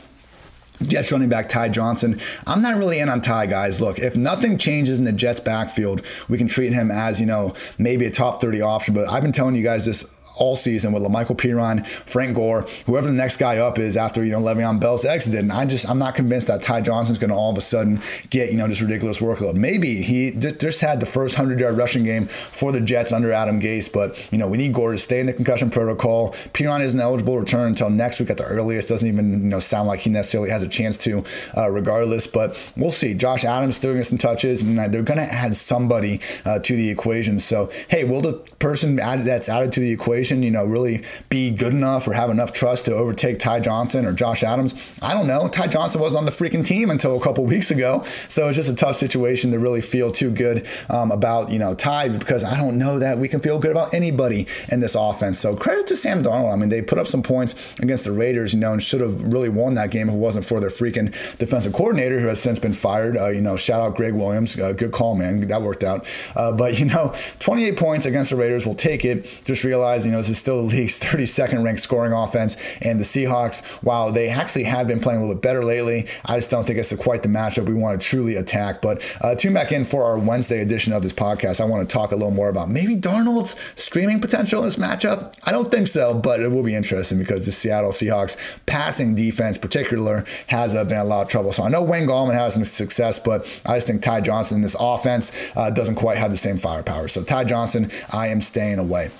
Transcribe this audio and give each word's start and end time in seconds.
Jets 0.81 1.11
running 1.11 1.29
back 1.29 1.49
Ty 1.49 1.69
Johnson. 1.69 2.19
I'm 2.45 2.61
not 2.61 2.77
really 2.77 2.99
in 2.99 3.09
on 3.09 3.21
Ty, 3.21 3.47
guys. 3.47 3.81
Look, 3.81 3.97
if 3.99 4.15
nothing 4.15 4.57
changes 4.57 4.99
in 4.99 5.05
the 5.05 5.11
Jets 5.11 5.39
backfield, 5.39 6.05
we 6.29 6.37
can 6.37 6.47
treat 6.47 6.71
him 6.71 6.91
as, 6.91 7.19
you 7.19 7.25
know, 7.25 7.55
maybe 7.79 8.05
a 8.05 8.11
top 8.11 8.41
30 8.41 8.61
option. 8.61 8.93
But 8.93 9.09
I've 9.09 9.23
been 9.23 9.31
telling 9.31 9.55
you 9.55 9.63
guys 9.63 9.85
this 9.85 10.03
all 10.39 10.55
season 10.55 10.91
with 10.91 11.03
La'Mical 11.03 11.35
Perine, 11.35 11.85
Frank 11.85 12.35
Gore, 12.35 12.65
whoever 12.85 13.07
the 13.07 13.13
next 13.13 13.37
guy 13.37 13.57
up 13.57 13.79
is 13.79 13.97
after, 13.97 14.23
you 14.23 14.31
know, 14.31 14.41
Le'Veon 14.41 14.79
Bell's 14.79 15.05
exited. 15.05 15.39
And 15.39 15.51
I 15.51 15.65
just, 15.65 15.89
I'm 15.89 15.99
not 15.99 16.15
convinced 16.15 16.47
that 16.47 16.63
Ty 16.63 16.81
Johnson's 16.81 17.17
going 17.17 17.29
to 17.29 17.35
all 17.35 17.51
of 17.51 17.57
a 17.57 17.61
sudden 17.61 18.01
get, 18.29 18.51
you 18.51 18.57
know, 18.57 18.67
this 18.67 18.81
ridiculous 18.81 19.19
workload. 19.19 19.55
Maybe 19.55 20.01
he 20.01 20.31
just 20.31 20.81
had 20.81 20.99
the 20.99 21.05
first 21.05 21.37
100 21.37 21.59
yard 21.59 21.77
rushing 21.77 22.03
game 22.03 22.27
for 22.27 22.71
the 22.71 22.79
Jets 22.79 23.11
under 23.11 23.31
Adam 23.31 23.59
Gase, 23.59 23.91
but, 23.91 24.27
you 24.31 24.37
know, 24.37 24.47
we 24.47 24.57
need 24.57 24.73
Gore 24.73 24.91
to 24.91 24.97
stay 24.97 25.19
in 25.19 25.25
the 25.25 25.33
concussion 25.33 25.69
protocol. 25.69 26.31
Perine 26.53 26.81
isn't 26.81 26.99
eligible 26.99 27.33
to 27.33 27.39
return 27.39 27.67
until 27.67 27.89
next 27.89 28.19
week 28.19 28.29
at 28.29 28.37
the 28.37 28.45
earliest. 28.45 28.89
Doesn't 28.89 29.07
even, 29.07 29.41
you 29.41 29.47
know, 29.47 29.59
sound 29.59 29.87
like 29.87 30.01
he 30.01 30.09
necessarily 30.09 30.49
has 30.49 30.63
a 30.63 30.67
chance 30.67 30.97
to, 30.99 31.23
uh, 31.55 31.69
regardless. 31.69 32.27
But 32.27 32.71
we'll 32.75 32.91
see. 32.91 33.13
Josh 33.13 33.43
Adams 33.45 33.77
still 33.77 33.91
getting 33.91 34.03
some 34.03 34.17
touches, 34.17 34.61
and 34.61 34.77
they're 34.77 35.03
going 35.03 35.19
to 35.19 35.33
add 35.33 35.55
somebody 35.55 36.19
uh, 36.45 36.59
to 36.59 36.75
the 36.75 36.89
equation. 36.89 37.39
So, 37.39 37.71
hey, 37.89 38.03
will 38.03 38.21
the 38.21 38.33
person 38.59 38.99
added, 38.99 39.25
that's 39.25 39.49
added 39.49 39.71
to 39.73 39.79
the 39.79 39.91
equation, 39.91 40.26
you 40.31 40.51
know, 40.51 40.65
really 40.65 41.03
be 41.29 41.51
good 41.51 41.73
enough 41.73 42.07
or 42.07 42.13
have 42.13 42.29
enough 42.29 42.53
trust 42.53 42.85
to 42.85 42.93
overtake 42.93 43.39
Ty 43.39 43.61
Johnson 43.61 44.05
or 44.05 44.13
Josh 44.13 44.43
Adams? 44.43 44.73
I 45.01 45.13
don't 45.13 45.27
know. 45.27 45.47
Ty 45.47 45.67
Johnson 45.67 46.01
wasn't 46.01 46.19
on 46.19 46.25
the 46.25 46.31
freaking 46.31 46.65
team 46.65 46.89
until 46.89 47.15
a 47.15 47.21
couple 47.21 47.45
weeks 47.47 47.71
ago, 47.71 48.03
so 48.27 48.47
it's 48.47 48.55
just 48.55 48.69
a 48.69 48.75
tough 48.75 48.95
situation 48.95 49.51
to 49.51 49.59
really 49.59 49.81
feel 49.81 50.11
too 50.11 50.31
good 50.31 50.67
um, 50.89 51.11
about 51.11 51.49
you 51.49 51.59
know 51.59 51.75
Ty 51.75 52.09
because 52.09 52.43
I 52.43 52.57
don't 52.57 52.77
know 52.77 52.99
that 52.99 53.17
we 53.17 53.27
can 53.27 53.39
feel 53.39 53.59
good 53.59 53.71
about 53.71 53.93
anybody 53.93 54.47
in 54.69 54.79
this 54.79 54.95
offense. 54.95 55.39
So 55.39 55.55
credit 55.55 55.87
to 55.87 55.95
Sam 55.95 56.23
Darnold. 56.23 56.53
I 56.53 56.55
mean, 56.55 56.69
they 56.69 56.81
put 56.81 56.97
up 56.97 57.07
some 57.07 57.23
points 57.23 57.73
against 57.79 58.03
the 58.05 58.11
Raiders, 58.11 58.53
you 58.53 58.59
know, 58.59 58.73
and 58.73 58.81
should 58.81 59.01
have 59.01 59.21
really 59.23 59.49
won 59.49 59.75
that 59.75 59.91
game 59.91 60.09
if 60.09 60.15
it 60.15 60.17
wasn't 60.17 60.45
for 60.45 60.59
their 60.59 60.69
freaking 60.69 61.11
defensive 61.37 61.73
coordinator 61.73 62.19
who 62.19 62.27
has 62.27 62.41
since 62.41 62.59
been 62.59 62.73
fired. 62.73 63.17
Uh, 63.17 63.29
you 63.29 63.41
know, 63.41 63.55
shout 63.55 63.81
out 63.81 63.95
Gregg 63.95 64.13
Williams. 64.13 64.57
Uh, 64.57 64.73
good 64.73 64.91
call, 64.91 65.15
man. 65.15 65.47
That 65.47 65.61
worked 65.61 65.83
out. 65.83 66.07
Uh, 66.35 66.51
but 66.51 66.79
you 66.79 66.85
know, 66.85 67.13
28 67.39 67.77
points 67.77 68.05
against 68.05 68.31
the 68.31 68.35
Raiders. 68.35 68.65
We'll 68.65 68.75
take 68.75 69.05
it. 69.05 69.41
Just 69.45 69.63
realize, 69.63 70.05
you 70.05 70.11
know, 70.11 70.16
this 70.17 70.29
is 70.29 70.37
still 70.37 70.67
the 70.67 70.75
league's 70.75 70.99
32nd 70.99 71.63
ranked 71.63 71.81
scoring 71.81 72.13
offense. 72.13 72.57
And 72.81 72.99
the 72.99 73.03
Seahawks, 73.03 73.65
while 73.83 74.11
they 74.11 74.29
actually 74.29 74.65
have 74.65 74.87
been 74.87 74.99
playing 74.99 75.19
a 75.19 75.21
little 75.21 75.35
bit 75.35 75.41
better 75.41 75.63
lately, 75.63 76.07
I 76.25 76.35
just 76.35 76.51
don't 76.51 76.65
think 76.65 76.79
it's 76.79 76.95
quite 76.95 77.23
the 77.23 77.29
matchup 77.29 77.67
we 77.67 77.75
want 77.75 77.99
to 77.99 78.07
truly 78.07 78.35
attack. 78.35 78.81
But 78.81 79.01
uh, 79.21 79.35
tune 79.35 79.53
back 79.53 79.71
in 79.71 79.85
for 79.85 80.03
our 80.03 80.17
Wednesday 80.17 80.61
edition 80.61 80.93
of 80.93 81.03
this 81.03 81.13
podcast. 81.13 81.61
I 81.61 81.65
want 81.65 81.87
to 81.87 81.93
talk 81.93 82.11
a 82.11 82.15
little 82.15 82.31
more 82.31 82.49
about 82.49 82.69
maybe 82.69 82.95
Darnold's 82.95 83.55
streaming 83.75 84.19
potential 84.19 84.59
in 84.59 84.65
this 84.65 84.77
matchup. 84.77 85.35
I 85.43 85.51
don't 85.51 85.71
think 85.71 85.87
so, 85.87 86.13
but 86.13 86.39
it 86.39 86.49
will 86.49 86.63
be 86.63 86.75
interesting 86.75 87.17
because 87.17 87.45
the 87.45 87.51
Seattle 87.51 87.91
Seahawks 87.91 88.37
passing 88.65 89.15
defense, 89.15 89.57
particular, 89.57 90.25
has 90.47 90.75
uh, 90.75 90.83
been 90.83 90.97
a 90.97 91.03
lot 91.03 91.23
of 91.23 91.29
trouble. 91.29 91.51
So 91.51 91.63
I 91.63 91.69
know 91.69 91.81
Wayne 91.83 92.07
Gallman 92.07 92.33
has 92.33 92.53
some 92.53 92.63
success, 92.63 93.19
but 93.19 93.61
I 93.65 93.75
just 93.75 93.87
think 93.87 94.01
Ty 94.01 94.21
Johnson 94.21 94.57
in 94.57 94.61
this 94.61 94.75
offense 94.79 95.31
uh, 95.55 95.69
doesn't 95.69 95.95
quite 95.95 96.17
have 96.17 96.31
the 96.31 96.37
same 96.37 96.57
firepower. 96.57 97.07
So 97.07 97.23
Ty 97.23 97.45
Johnson, 97.45 97.91
I 98.11 98.27
am 98.27 98.41
staying 98.41 98.79
away. 98.79 99.11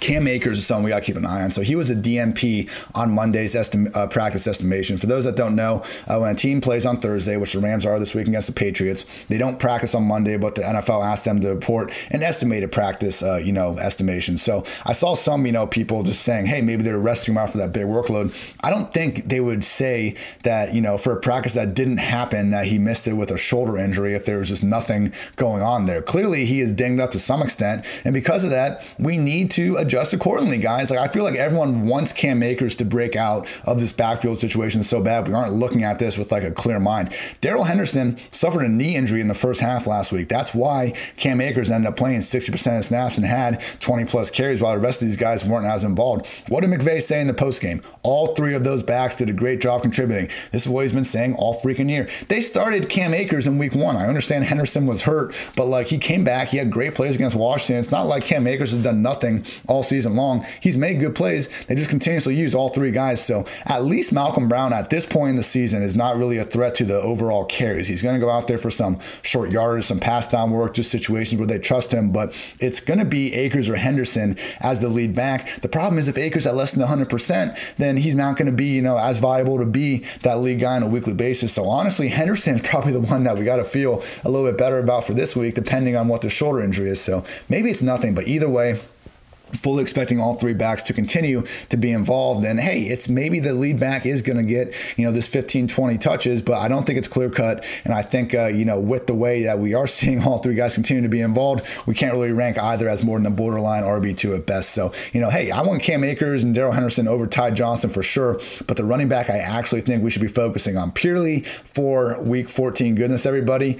Cam 0.00 0.26
Akers 0.26 0.58
is 0.58 0.66
someone 0.66 0.84
we 0.84 0.90
got 0.90 1.00
to 1.00 1.04
keep 1.04 1.16
an 1.16 1.26
eye 1.26 1.42
on. 1.42 1.50
So 1.50 1.62
he 1.62 1.74
was 1.74 1.90
a 1.90 1.94
DNP 1.94 2.68
on 2.94 3.10
Monday's 3.10 3.54
estim- 3.54 3.94
uh, 3.96 4.06
practice 4.06 4.46
estimation. 4.46 4.96
For 4.98 5.06
those 5.06 5.24
that 5.24 5.36
don't 5.36 5.56
know, 5.56 5.84
uh, 6.06 6.18
when 6.18 6.34
a 6.34 6.38
team 6.38 6.60
plays 6.60 6.86
on 6.86 7.00
Thursday, 7.00 7.36
which 7.36 7.52
the 7.52 7.60
Rams 7.60 7.84
are 7.84 7.98
this 7.98 8.14
week 8.14 8.28
against 8.28 8.46
the 8.46 8.52
Patriots, 8.52 9.04
they 9.28 9.38
don't 9.38 9.58
practice 9.58 9.94
on 9.94 10.04
Monday, 10.04 10.36
but 10.36 10.54
the 10.54 10.62
NFL 10.62 11.04
asks 11.04 11.24
them 11.24 11.40
to 11.40 11.48
report 11.48 11.92
an 12.10 12.22
estimated 12.22 12.72
practice, 12.72 13.22
uh, 13.22 13.36
you 13.36 13.52
know, 13.52 13.76
estimation. 13.78 14.36
So 14.36 14.64
I 14.84 14.92
saw 14.92 15.14
some, 15.14 15.46
you 15.46 15.52
know, 15.52 15.66
people 15.66 16.02
just 16.02 16.22
saying, 16.22 16.46
hey, 16.46 16.60
maybe 16.60 16.82
they're 16.82 16.98
resting 16.98 17.34
him 17.34 17.38
out 17.38 17.50
for 17.50 17.58
that 17.58 17.72
big 17.72 17.86
workload. 17.86 18.34
I 18.60 18.70
don't 18.70 18.92
think 18.92 19.28
they 19.28 19.40
would 19.40 19.64
say 19.64 20.16
that, 20.44 20.74
you 20.74 20.80
know, 20.80 20.98
for 20.98 21.12
a 21.12 21.20
practice 21.20 21.54
that 21.54 21.74
didn't 21.74 21.98
happen, 21.98 22.50
that 22.50 22.66
he 22.66 22.78
missed 22.78 23.08
it 23.08 23.14
with 23.14 23.30
a 23.30 23.38
shoulder 23.38 23.76
injury 23.76 24.14
if 24.14 24.24
there 24.24 24.38
was 24.38 24.48
just 24.48 24.62
nothing 24.62 25.12
going 25.36 25.62
on 25.62 25.86
there. 25.86 26.02
Clearly, 26.02 26.44
he 26.44 26.60
is 26.60 26.72
dinged 26.72 27.00
up 27.00 27.10
to 27.12 27.18
some 27.18 27.42
extent, 27.42 27.84
and 28.04 28.14
because 28.14 28.44
of 28.44 28.50
that, 28.50 28.84
we 28.98 29.18
need 29.18 29.50
to 29.52 29.76
adjust 29.88 30.12
accordingly, 30.12 30.58
guys. 30.58 30.90
Like 30.90 30.98
I 30.98 31.08
feel 31.08 31.24
like 31.24 31.36
everyone 31.36 31.86
wants 31.86 32.12
Cam 32.12 32.42
Akers 32.42 32.76
to 32.76 32.84
break 32.84 33.16
out 33.16 33.48
of 33.64 33.80
this 33.80 33.90
backfield 33.90 34.36
situation 34.36 34.82
so 34.82 35.02
bad. 35.02 35.26
We 35.26 35.32
aren't 35.32 35.54
looking 35.54 35.82
at 35.82 35.98
this 35.98 36.18
with 36.18 36.30
like 36.30 36.42
a 36.42 36.50
clear 36.50 36.78
mind. 36.78 37.14
Darrell 37.40 37.64
Henderson 37.64 38.18
suffered 38.30 38.64
a 38.64 38.68
knee 38.68 38.96
injury 38.96 39.22
in 39.22 39.28
the 39.28 39.34
first 39.34 39.62
half 39.62 39.86
last 39.86 40.12
week. 40.12 40.28
That's 40.28 40.54
why 40.54 40.92
Cam 41.16 41.40
Akers 41.40 41.70
ended 41.70 41.88
up 41.88 41.96
playing 41.96 42.20
60% 42.20 42.78
of 42.78 42.84
snaps 42.84 43.16
and 43.16 43.24
had 43.24 43.62
20 43.80 44.04
plus 44.04 44.30
carries 44.30 44.60
while 44.60 44.74
the 44.74 44.80
rest 44.80 45.00
of 45.00 45.08
these 45.08 45.16
guys 45.16 45.42
weren't 45.42 45.66
as 45.66 45.84
involved. 45.84 46.26
What 46.48 46.60
did 46.60 46.70
McVay 46.70 47.00
say 47.00 47.22
in 47.22 47.26
the 47.26 47.32
postgame? 47.32 47.82
All 48.02 48.34
three 48.34 48.52
of 48.52 48.64
those 48.64 48.82
backs 48.82 49.16
did 49.16 49.30
a 49.30 49.32
great 49.32 49.62
job 49.62 49.80
contributing. 49.80 50.28
This 50.52 50.66
is 50.66 50.68
what 50.68 50.82
he's 50.82 50.92
been 50.92 51.02
saying 51.02 51.34
all 51.36 51.58
freaking 51.58 51.88
year. 51.88 52.10
They 52.28 52.42
started 52.42 52.90
Cam 52.90 53.14
Akers 53.14 53.46
in 53.46 53.56
week 53.56 53.74
one. 53.74 53.96
I 53.96 54.06
understand 54.06 54.44
Henderson 54.44 54.84
was 54.84 55.02
hurt, 55.02 55.34
but 55.56 55.66
like 55.66 55.86
he 55.86 55.96
came 55.96 56.24
back, 56.24 56.48
he 56.48 56.58
had 56.58 56.70
great 56.70 56.94
plays 56.94 57.14
against 57.14 57.36
Washington. 57.36 57.76
It's 57.76 57.90
not 57.90 58.06
like 58.06 58.24
Cam 58.26 58.46
Akers 58.46 58.72
has 58.72 58.82
done 58.82 59.00
nothing 59.00 59.46
all 59.66 59.77
season 59.82 60.16
long. 60.16 60.44
He's 60.60 60.76
made 60.76 61.00
good 61.00 61.14
plays. 61.14 61.48
They 61.66 61.74
just 61.74 61.90
continuously 61.90 62.34
use 62.34 62.54
all 62.54 62.68
three 62.68 62.90
guys. 62.90 63.24
So 63.24 63.44
at 63.64 63.84
least 63.84 64.12
Malcolm 64.12 64.48
Brown 64.48 64.72
at 64.72 64.90
this 64.90 65.06
point 65.06 65.30
in 65.30 65.36
the 65.36 65.42
season 65.42 65.82
is 65.82 65.96
not 65.96 66.16
really 66.16 66.38
a 66.38 66.44
threat 66.44 66.74
to 66.76 66.84
the 66.84 67.00
overall 67.00 67.44
carries. 67.44 67.88
He's 67.88 68.02
going 68.02 68.14
to 68.14 68.24
go 68.24 68.30
out 68.30 68.48
there 68.48 68.58
for 68.58 68.70
some 68.70 68.98
short 69.22 69.52
yardage, 69.52 69.84
some 69.84 70.00
pass 70.00 70.28
down 70.28 70.50
work, 70.50 70.74
just 70.74 70.90
situations 70.90 71.38
where 71.38 71.46
they 71.46 71.58
trust 71.58 71.92
him. 71.92 72.12
But 72.12 72.34
it's 72.60 72.80
going 72.80 72.98
to 72.98 73.04
be 73.04 73.34
Akers 73.34 73.68
or 73.68 73.76
Henderson 73.76 74.36
as 74.60 74.80
the 74.80 74.88
lead 74.88 75.14
back. 75.14 75.60
The 75.60 75.68
problem 75.68 75.98
is 75.98 76.08
if 76.08 76.18
Akers 76.18 76.46
at 76.46 76.54
less 76.54 76.72
than 76.72 76.86
100%, 76.86 77.58
then 77.76 77.96
he's 77.96 78.16
not 78.16 78.36
going 78.36 78.46
to 78.46 78.52
be, 78.52 78.66
you 78.66 78.82
know, 78.82 78.98
as 78.98 79.18
viable 79.18 79.58
to 79.58 79.66
be 79.66 80.04
that 80.22 80.40
lead 80.40 80.60
guy 80.60 80.76
on 80.76 80.82
a 80.82 80.88
weekly 80.88 81.14
basis. 81.14 81.52
So 81.52 81.68
honestly, 81.68 82.08
Henderson 82.08 82.56
is 82.56 82.62
probably 82.68 82.92
the 82.92 83.00
one 83.00 83.24
that 83.24 83.36
we 83.36 83.44
got 83.44 83.56
to 83.56 83.64
feel 83.64 84.02
a 84.24 84.30
little 84.30 84.46
bit 84.46 84.58
better 84.58 84.78
about 84.78 85.04
for 85.04 85.14
this 85.14 85.36
week, 85.36 85.54
depending 85.54 85.96
on 85.96 86.08
what 86.08 86.22
the 86.22 86.28
shoulder 86.28 86.60
injury 86.60 86.88
is. 86.90 87.00
So 87.00 87.24
maybe 87.48 87.70
it's 87.70 87.82
nothing, 87.82 88.14
but 88.14 88.26
either 88.26 88.48
way, 88.48 88.80
fully 89.52 89.82
expecting 89.82 90.20
all 90.20 90.34
three 90.34 90.54
backs 90.54 90.82
to 90.84 90.92
continue 90.92 91.42
to 91.68 91.76
be 91.76 91.90
involved. 91.90 92.44
And 92.44 92.60
hey, 92.60 92.82
it's 92.82 93.08
maybe 93.08 93.40
the 93.40 93.52
lead 93.52 93.80
back 93.80 94.06
is 94.06 94.22
going 94.22 94.36
to 94.36 94.42
get, 94.42 94.74
you 94.96 95.04
know, 95.04 95.12
this 95.12 95.28
15, 95.28 95.68
20 95.68 95.98
touches, 95.98 96.42
but 96.42 96.58
I 96.58 96.68
don't 96.68 96.86
think 96.86 96.98
it's 96.98 97.08
clear 97.08 97.30
cut. 97.30 97.64
And 97.84 97.94
I 97.94 98.02
think, 98.02 98.34
uh, 98.34 98.46
you 98.46 98.64
know, 98.64 98.78
with 98.78 99.06
the 99.06 99.14
way 99.14 99.44
that 99.44 99.58
we 99.58 99.74
are 99.74 99.86
seeing 99.98 100.22
all 100.22 100.38
three 100.38 100.54
guys 100.54 100.74
continue 100.74 101.02
to 101.02 101.08
be 101.08 101.20
involved, 101.20 101.66
we 101.86 101.94
can't 101.94 102.12
really 102.12 102.32
rank 102.32 102.58
either 102.58 102.88
as 102.88 103.02
more 103.04 103.18
than 103.18 103.26
a 103.26 103.30
borderline 103.30 103.82
RB2 103.82 104.36
at 104.36 104.46
best. 104.46 104.70
So, 104.70 104.92
you 105.12 105.20
know, 105.20 105.30
hey, 105.30 105.50
I 105.50 105.62
want 105.62 105.82
Cam 105.82 106.04
Akers 106.04 106.44
and 106.44 106.54
Darrell 106.54 106.72
Henderson 106.72 107.08
over 107.08 107.26
Ty 107.26 107.52
Johnson 107.52 107.90
for 107.90 108.02
sure. 108.02 108.40
But 108.66 108.76
the 108.76 108.84
running 108.84 109.08
back, 109.08 109.30
I 109.30 109.38
actually 109.38 109.80
think 109.80 110.02
we 110.02 110.10
should 110.10 110.22
be 110.22 110.28
focusing 110.28 110.76
on 110.76 110.92
purely 110.92 111.40
for 111.42 112.22
week 112.22 112.48
14 112.48 112.94
goodness, 112.94 113.26
everybody. 113.26 113.78